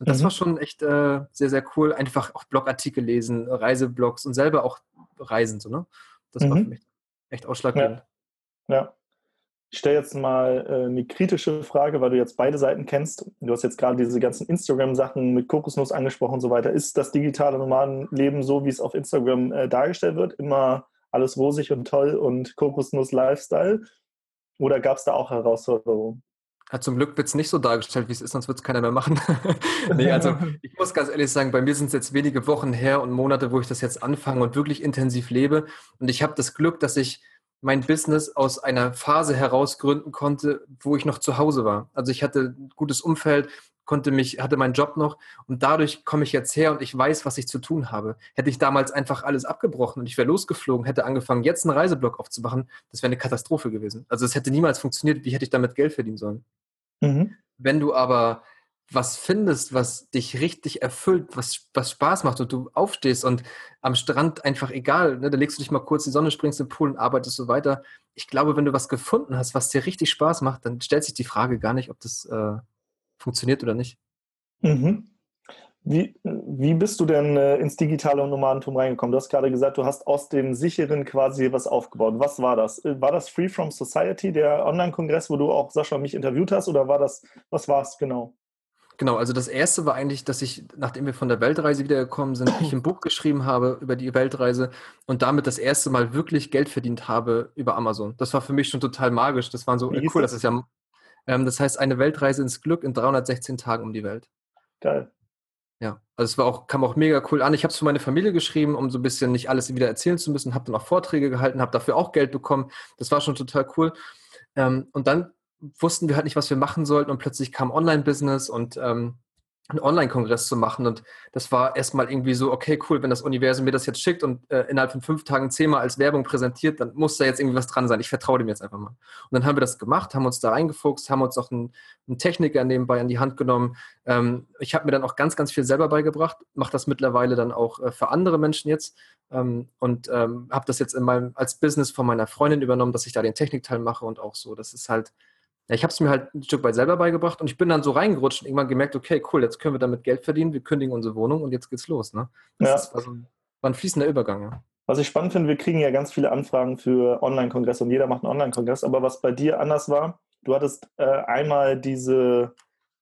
Und 0.00 0.06
das 0.06 0.18
mhm. 0.18 0.24
war 0.24 0.30
schon 0.32 0.58
echt 0.58 0.82
äh, 0.82 1.22
sehr, 1.32 1.48
sehr 1.48 1.64
cool. 1.78 1.94
Einfach 1.94 2.34
auch 2.34 2.44
Blogartikel 2.44 3.02
lesen, 3.02 3.48
Reiseblogs 3.48 4.26
und 4.26 4.34
selber 4.34 4.64
auch 4.64 4.80
reisen. 5.18 5.60
So, 5.60 5.70
ne? 5.70 5.86
Das 6.30 6.42
mhm. 6.42 6.50
war 6.50 6.56
für 6.58 6.64
mich 6.64 6.82
echt 7.30 7.46
ausschlaggebend. 7.46 8.02
Ja. 8.68 8.74
ja. 8.74 8.94
Ich 9.72 9.78
stelle 9.78 9.96
jetzt 9.96 10.16
mal 10.16 10.66
äh, 10.68 10.86
eine 10.86 11.04
kritische 11.04 11.62
Frage, 11.62 12.00
weil 12.00 12.10
du 12.10 12.16
jetzt 12.16 12.36
beide 12.36 12.58
Seiten 12.58 12.86
kennst. 12.86 13.30
Du 13.40 13.52
hast 13.52 13.62
jetzt 13.62 13.78
gerade 13.78 14.04
diese 14.04 14.18
ganzen 14.18 14.48
Instagram-Sachen 14.48 15.32
mit 15.32 15.46
Kokosnuss 15.46 15.92
angesprochen 15.92 16.34
und 16.34 16.40
so 16.40 16.50
weiter. 16.50 16.72
Ist 16.72 16.96
das 16.96 17.12
digitale 17.12 17.56
Nomadenleben 17.56 18.42
so, 18.42 18.64
wie 18.64 18.68
es 18.68 18.80
auf 18.80 18.94
Instagram 18.94 19.52
äh, 19.52 19.68
dargestellt 19.68 20.16
wird? 20.16 20.32
Immer 20.34 20.88
alles 21.12 21.36
rosig 21.36 21.70
und 21.70 21.86
toll 21.86 22.16
und 22.16 22.56
Kokosnuss-Lifestyle? 22.56 23.82
Oder 24.58 24.80
gab 24.80 24.96
es 24.96 25.04
da 25.04 25.12
auch 25.12 25.30
Herausforderungen? 25.30 26.22
Ja, 26.72 26.80
zum 26.80 26.96
Glück 26.96 27.16
wird 27.16 27.28
es 27.28 27.34
nicht 27.34 27.48
so 27.48 27.58
dargestellt, 27.58 28.08
wie 28.08 28.12
es 28.12 28.20
ist, 28.20 28.32
sonst 28.32 28.48
wird 28.48 28.58
es 28.58 28.64
keiner 28.64 28.80
mehr 28.80 28.92
machen. 28.92 29.20
nee, 29.96 30.10
also 30.10 30.36
ich 30.62 30.76
muss 30.78 30.94
ganz 30.94 31.10
ehrlich 31.10 31.30
sagen, 31.30 31.52
bei 31.52 31.62
mir 31.62 31.76
sind 31.76 31.86
es 31.86 31.92
jetzt 31.92 32.12
wenige 32.12 32.48
Wochen 32.48 32.72
her 32.72 33.00
und 33.02 33.12
Monate, 33.12 33.52
wo 33.52 33.60
ich 33.60 33.68
das 33.68 33.80
jetzt 33.80 34.02
anfange 34.02 34.42
und 34.42 34.56
wirklich 34.56 34.82
intensiv 34.82 35.30
lebe. 35.30 35.66
Und 35.98 36.08
ich 36.08 36.22
habe 36.22 36.34
das 36.36 36.54
Glück, 36.54 36.80
dass 36.80 36.96
ich 36.96 37.22
mein 37.60 37.82
Business 37.82 38.34
aus 38.36 38.58
einer 38.58 38.92
Phase 38.92 39.34
heraus 39.34 39.78
gründen 39.78 40.12
konnte, 40.12 40.64
wo 40.80 40.96
ich 40.96 41.04
noch 41.04 41.18
zu 41.18 41.38
Hause 41.38 41.64
war. 41.64 41.90
Also 41.92 42.10
ich 42.10 42.22
hatte 42.22 42.54
ein 42.58 42.70
gutes 42.74 43.00
Umfeld, 43.00 43.48
konnte 43.84 44.12
mich, 44.12 44.38
hatte 44.38 44.56
meinen 44.56 44.72
Job 44.72 44.96
noch 44.96 45.18
und 45.46 45.62
dadurch 45.62 46.04
komme 46.04 46.22
ich 46.22 46.32
jetzt 46.32 46.54
her 46.54 46.70
und 46.70 46.80
ich 46.80 46.96
weiß, 46.96 47.26
was 47.26 47.38
ich 47.38 47.48
zu 47.48 47.58
tun 47.58 47.90
habe. 47.90 48.16
Hätte 48.34 48.48
ich 48.48 48.58
damals 48.58 48.92
einfach 48.92 49.24
alles 49.24 49.44
abgebrochen 49.44 50.00
und 50.00 50.06
ich 50.06 50.16
wäre 50.16 50.28
losgeflogen, 50.28 50.86
hätte 50.86 51.04
angefangen, 51.04 51.42
jetzt 51.42 51.66
einen 51.66 51.76
Reiseblock 51.76 52.20
aufzumachen, 52.20 52.70
das 52.90 53.02
wäre 53.02 53.08
eine 53.08 53.18
Katastrophe 53.18 53.70
gewesen. 53.70 54.06
Also 54.08 54.24
es 54.24 54.34
hätte 54.34 54.50
niemals 54.50 54.78
funktioniert. 54.78 55.24
Wie 55.24 55.30
hätte 55.30 55.44
ich 55.44 55.50
damit 55.50 55.74
Geld 55.74 55.92
verdienen 55.92 56.18
sollen? 56.18 56.44
Mhm. 57.00 57.34
Wenn 57.58 57.80
du 57.80 57.92
aber 57.92 58.42
was 58.92 59.16
findest, 59.16 59.72
was 59.72 60.10
dich 60.10 60.40
richtig 60.40 60.82
erfüllt, 60.82 61.36
was, 61.36 61.68
was 61.74 61.92
Spaß 61.92 62.24
macht 62.24 62.40
und 62.40 62.52
du 62.52 62.70
aufstehst 62.72 63.24
und 63.24 63.42
am 63.80 63.94
Strand 63.94 64.44
einfach 64.44 64.70
egal, 64.70 65.18
ne, 65.18 65.30
da 65.30 65.38
legst 65.38 65.58
du 65.58 65.62
dich 65.62 65.70
mal 65.70 65.80
kurz 65.80 66.06
in 66.06 66.10
die 66.10 66.14
Sonne, 66.14 66.30
springst 66.30 66.60
im 66.60 66.68
Pool 66.68 66.90
und 66.90 66.98
arbeitest 66.98 67.36
so 67.36 67.46
weiter. 67.46 67.82
Ich 68.14 68.26
glaube, 68.26 68.56
wenn 68.56 68.64
du 68.64 68.72
was 68.72 68.88
gefunden 68.88 69.36
hast, 69.36 69.54
was 69.54 69.68
dir 69.68 69.86
richtig 69.86 70.10
Spaß 70.10 70.42
macht, 70.42 70.66
dann 70.66 70.80
stellt 70.80 71.04
sich 71.04 71.14
die 71.14 71.24
Frage 71.24 71.58
gar 71.58 71.72
nicht, 71.72 71.90
ob 71.90 72.00
das 72.00 72.24
äh, 72.24 72.56
funktioniert 73.18 73.62
oder 73.62 73.74
nicht. 73.74 73.96
Mhm. 74.60 75.10
Wie, 75.82 76.14
wie 76.24 76.74
bist 76.74 77.00
du 77.00 77.06
denn 77.06 77.38
äh, 77.38 77.56
ins 77.56 77.76
digitale 77.76 78.26
Nomadentum 78.26 78.76
reingekommen? 78.76 79.12
Du 79.12 79.16
hast 79.16 79.30
gerade 79.30 79.50
gesagt, 79.50 79.78
du 79.78 79.84
hast 79.86 80.06
aus 80.06 80.28
dem 80.28 80.52
sicheren 80.52 81.06
quasi 81.06 81.52
was 81.52 81.66
aufgebaut. 81.66 82.14
Was 82.18 82.40
war 82.42 82.54
das? 82.54 82.84
Äh, 82.84 83.00
war 83.00 83.12
das 83.12 83.30
Free 83.30 83.48
From 83.48 83.70
Society, 83.70 84.30
der 84.30 84.66
Online-Kongress, 84.66 85.30
wo 85.30 85.36
du 85.36 85.50
auch 85.50 85.70
Sascha 85.70 85.96
mich 85.96 86.14
interviewt 86.14 86.52
hast, 86.52 86.68
oder 86.68 86.86
war 86.86 86.98
das, 86.98 87.22
was 87.48 87.66
war 87.66 87.80
es 87.80 87.96
genau? 87.96 88.34
Genau, 89.00 89.16
also 89.16 89.32
das 89.32 89.48
erste 89.48 89.86
war 89.86 89.94
eigentlich, 89.94 90.24
dass 90.26 90.42
ich, 90.42 90.62
nachdem 90.76 91.06
wir 91.06 91.14
von 91.14 91.28
der 91.28 91.40
Weltreise 91.40 91.84
wiedergekommen 91.84 92.34
sind, 92.34 92.52
ich 92.60 92.74
ein 92.74 92.82
Buch 92.82 93.00
geschrieben 93.00 93.46
habe 93.46 93.78
über 93.80 93.96
die 93.96 94.12
Weltreise 94.12 94.70
und 95.06 95.22
damit 95.22 95.46
das 95.46 95.56
erste 95.56 95.88
Mal 95.88 96.12
wirklich 96.12 96.50
Geld 96.50 96.68
verdient 96.68 97.08
habe 97.08 97.50
über 97.54 97.76
Amazon. 97.76 98.14
Das 98.18 98.34
war 98.34 98.42
für 98.42 98.52
mich 98.52 98.68
schon 98.68 98.78
total 98.78 99.10
magisch. 99.10 99.48
Das 99.48 99.66
war 99.66 99.78
so, 99.78 99.90
äh, 99.90 100.06
cool, 100.14 100.20
das? 100.20 100.32
das 100.32 100.34
ist 100.34 100.42
ja, 100.42 100.62
ähm, 101.26 101.46
das 101.46 101.58
heißt 101.58 101.80
eine 101.80 101.96
Weltreise 101.96 102.42
ins 102.42 102.60
Glück 102.60 102.84
in 102.84 102.92
316 102.92 103.56
Tagen 103.56 103.84
um 103.84 103.94
die 103.94 104.04
Welt. 104.04 104.28
Geil. 104.82 105.10
Ja, 105.80 106.02
also 106.18 106.32
es 106.32 106.36
war 106.36 106.44
auch, 106.44 106.66
kam 106.66 106.84
auch 106.84 106.94
mega 106.94 107.22
cool 107.32 107.40
an. 107.40 107.54
Ich 107.54 107.64
habe 107.64 107.72
es 107.72 107.78
für 107.78 107.86
meine 107.86 108.00
Familie 108.00 108.34
geschrieben, 108.34 108.74
um 108.74 108.90
so 108.90 108.98
ein 108.98 109.02
bisschen 109.02 109.32
nicht 109.32 109.48
alles 109.48 109.74
wieder 109.74 109.86
erzählen 109.86 110.18
zu 110.18 110.30
müssen, 110.30 110.54
habe 110.54 110.66
dann 110.66 110.74
auch 110.74 110.84
Vorträge 110.84 111.30
gehalten, 111.30 111.62
habe 111.62 111.72
dafür 111.72 111.96
auch 111.96 112.12
Geld 112.12 112.32
bekommen. 112.32 112.70
Das 112.98 113.10
war 113.10 113.22
schon 113.22 113.34
total 113.34 113.66
cool. 113.78 113.94
Ähm, 114.56 114.88
und 114.92 115.06
dann 115.06 115.32
wussten 115.78 116.08
wir 116.08 116.16
halt 116.16 116.24
nicht, 116.24 116.36
was 116.36 116.50
wir 116.50 116.56
machen 116.56 116.86
sollten 116.86 117.10
und 117.10 117.18
plötzlich 117.18 117.52
kam 117.52 117.70
Online-Business 117.70 118.48
und 118.48 118.76
ähm, 118.76 119.18
einen 119.70 119.80
Online-Kongress 119.80 120.46
zu 120.46 120.56
machen. 120.56 120.86
Und 120.86 121.02
das 121.32 121.52
war 121.52 121.76
erstmal 121.76 122.10
irgendwie 122.10 122.34
so, 122.34 122.52
okay, 122.52 122.78
cool, 122.88 123.02
wenn 123.02 123.10
das 123.10 123.22
Universum 123.22 123.64
mir 123.64 123.70
das 123.70 123.86
jetzt 123.86 124.00
schickt 124.00 124.22
und 124.22 124.50
äh, 124.50 124.62
innerhalb 124.68 124.92
von 124.92 125.00
fünf 125.00 125.24
Tagen 125.24 125.50
zehnmal 125.50 125.80
als 125.80 125.98
Werbung 125.98 126.24
präsentiert, 126.24 126.80
dann 126.80 126.92
muss 126.94 127.16
da 127.16 127.24
jetzt 127.24 127.40
irgendwie 127.40 127.56
was 127.56 127.66
dran 127.66 127.88
sein. 127.88 128.00
Ich 128.00 128.08
vertraue 128.08 128.38
dem 128.38 128.48
jetzt 128.48 128.62
einfach 128.62 128.78
mal. 128.78 128.90
Und 128.90 128.96
dann 129.30 129.44
haben 129.44 129.56
wir 129.56 129.60
das 129.60 129.78
gemacht, 129.78 130.14
haben 130.14 130.26
uns 130.26 130.40
da 130.40 130.50
reingefuchst, 130.50 131.10
haben 131.10 131.22
uns 131.22 131.38
auch 131.38 131.50
einen, 131.50 131.72
einen 132.08 132.18
Techniker 132.18 132.64
nebenbei 132.64 133.00
an 133.00 133.08
die 133.08 133.18
Hand 133.18 133.36
genommen. 133.36 133.76
Ähm, 134.06 134.48
ich 134.58 134.74
habe 134.74 134.86
mir 134.86 134.92
dann 134.92 135.04
auch 135.04 135.16
ganz, 135.16 135.36
ganz 135.36 135.52
viel 135.52 135.64
selber 135.64 135.88
beigebracht, 135.88 136.38
mache 136.54 136.72
das 136.72 136.86
mittlerweile 136.86 137.36
dann 137.36 137.52
auch 137.52 137.80
äh, 137.80 137.92
für 137.92 138.08
andere 138.08 138.38
Menschen 138.38 138.68
jetzt 138.68 138.98
ähm, 139.30 139.68
und 139.78 140.08
ähm, 140.12 140.48
habe 140.50 140.66
das 140.66 140.78
jetzt 140.78 140.94
in 140.94 141.04
meinem, 141.04 141.32
als 141.34 141.56
Business 141.56 141.90
von 141.90 142.06
meiner 142.06 142.26
Freundin 142.26 142.62
übernommen, 142.62 142.92
dass 142.92 143.06
ich 143.06 143.12
da 143.12 143.22
den 143.22 143.34
Technikteil 143.34 143.78
mache 143.78 144.04
und 144.04 144.18
auch 144.18 144.34
so. 144.34 144.54
Das 144.54 144.72
ist 144.72 144.88
halt 144.88 145.12
ja, 145.70 145.74
ich 145.76 145.84
habe 145.84 145.92
es 145.92 146.00
mir 146.00 146.08
halt 146.08 146.34
ein 146.34 146.42
Stück 146.42 146.64
weit 146.64 146.74
selber 146.74 146.96
beigebracht 146.96 147.40
und 147.40 147.48
ich 147.48 147.56
bin 147.56 147.68
dann 147.68 147.84
so 147.84 147.92
reingerutscht 147.92 148.42
und 148.42 148.48
irgendwann 148.48 148.66
gemerkt, 148.66 148.96
okay, 148.96 149.22
cool, 149.32 149.44
jetzt 149.44 149.60
können 149.60 149.76
wir 149.76 149.78
damit 149.78 150.02
Geld 150.02 150.24
verdienen, 150.24 150.52
wir 150.52 150.64
kündigen 150.64 150.92
unsere 150.92 151.14
Wohnung 151.14 151.42
und 151.42 151.52
jetzt 151.52 151.70
geht's 151.70 151.86
los. 151.86 152.12
Ne? 152.12 152.28
Das 152.58 152.68
ja. 152.68 152.74
ist, 152.74 152.94
also, 152.96 153.12
war 153.60 153.70
ein 153.70 153.74
fließender 153.74 154.08
Übergang. 154.08 154.42
Ja. 154.42 154.64
Was 154.86 154.98
ich 154.98 155.06
spannend 155.06 155.32
finde, 155.32 155.48
wir 155.48 155.56
kriegen 155.56 155.78
ja 155.78 155.92
ganz 155.92 156.12
viele 156.12 156.32
Anfragen 156.32 156.76
für 156.76 157.22
Online-Kongresse 157.22 157.84
und 157.84 157.92
jeder 157.92 158.08
macht 158.08 158.24
einen 158.24 158.32
Online-Kongress, 158.32 158.82
aber 158.82 159.00
was 159.00 159.20
bei 159.20 159.30
dir 159.30 159.60
anders 159.60 159.88
war, 159.88 160.18
du 160.42 160.56
hattest 160.56 160.88
äh, 160.96 161.04
einmal 161.04 161.80
diese, 161.80 162.52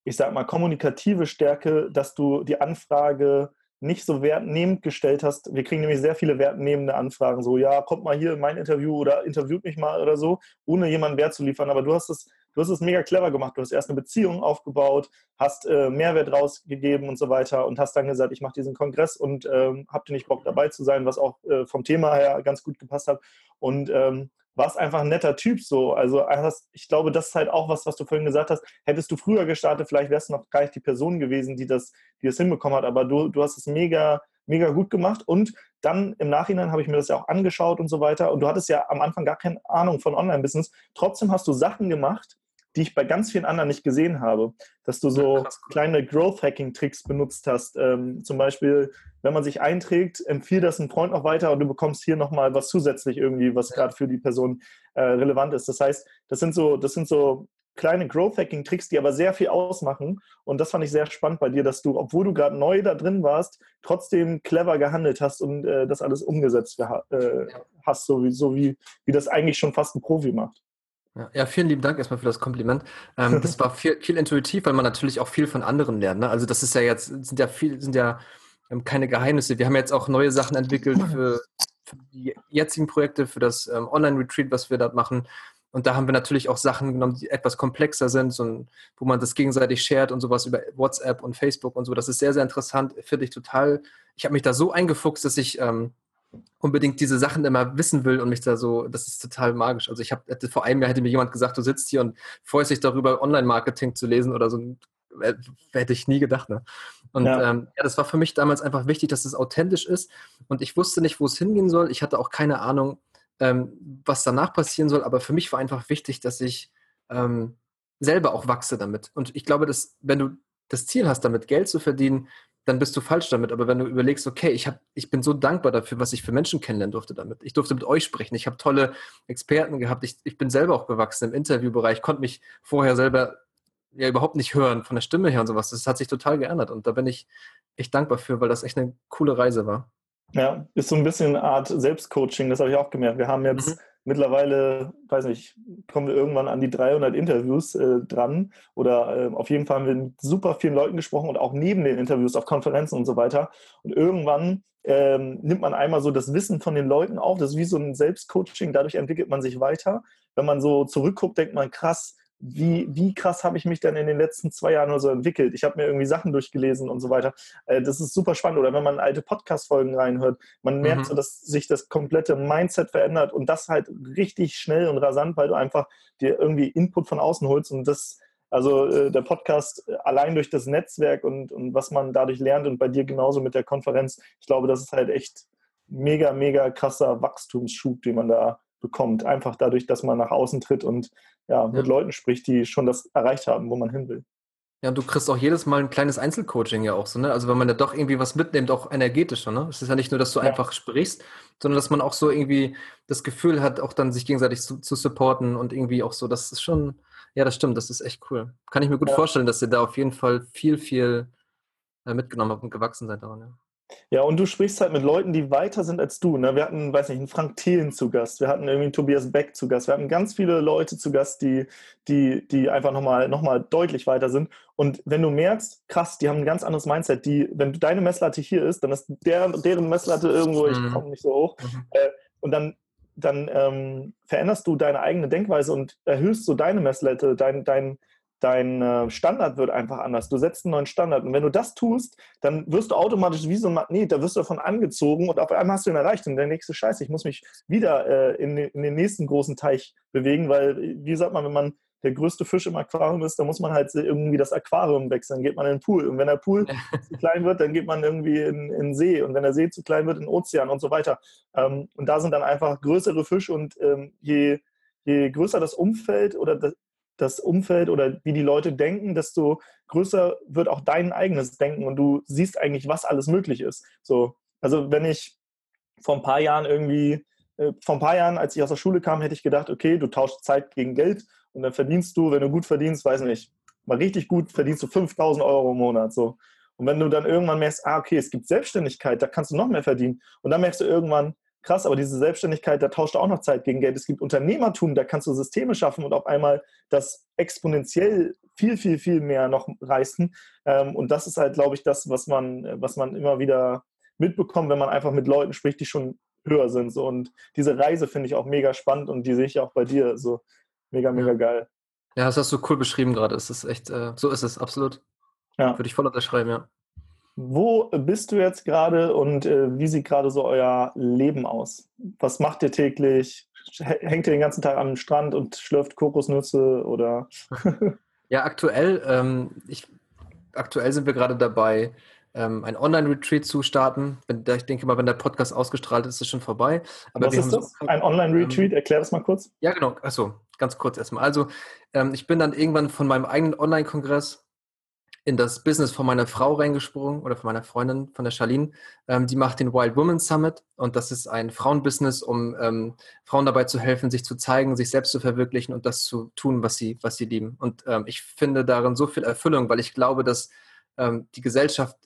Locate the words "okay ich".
124.27-124.67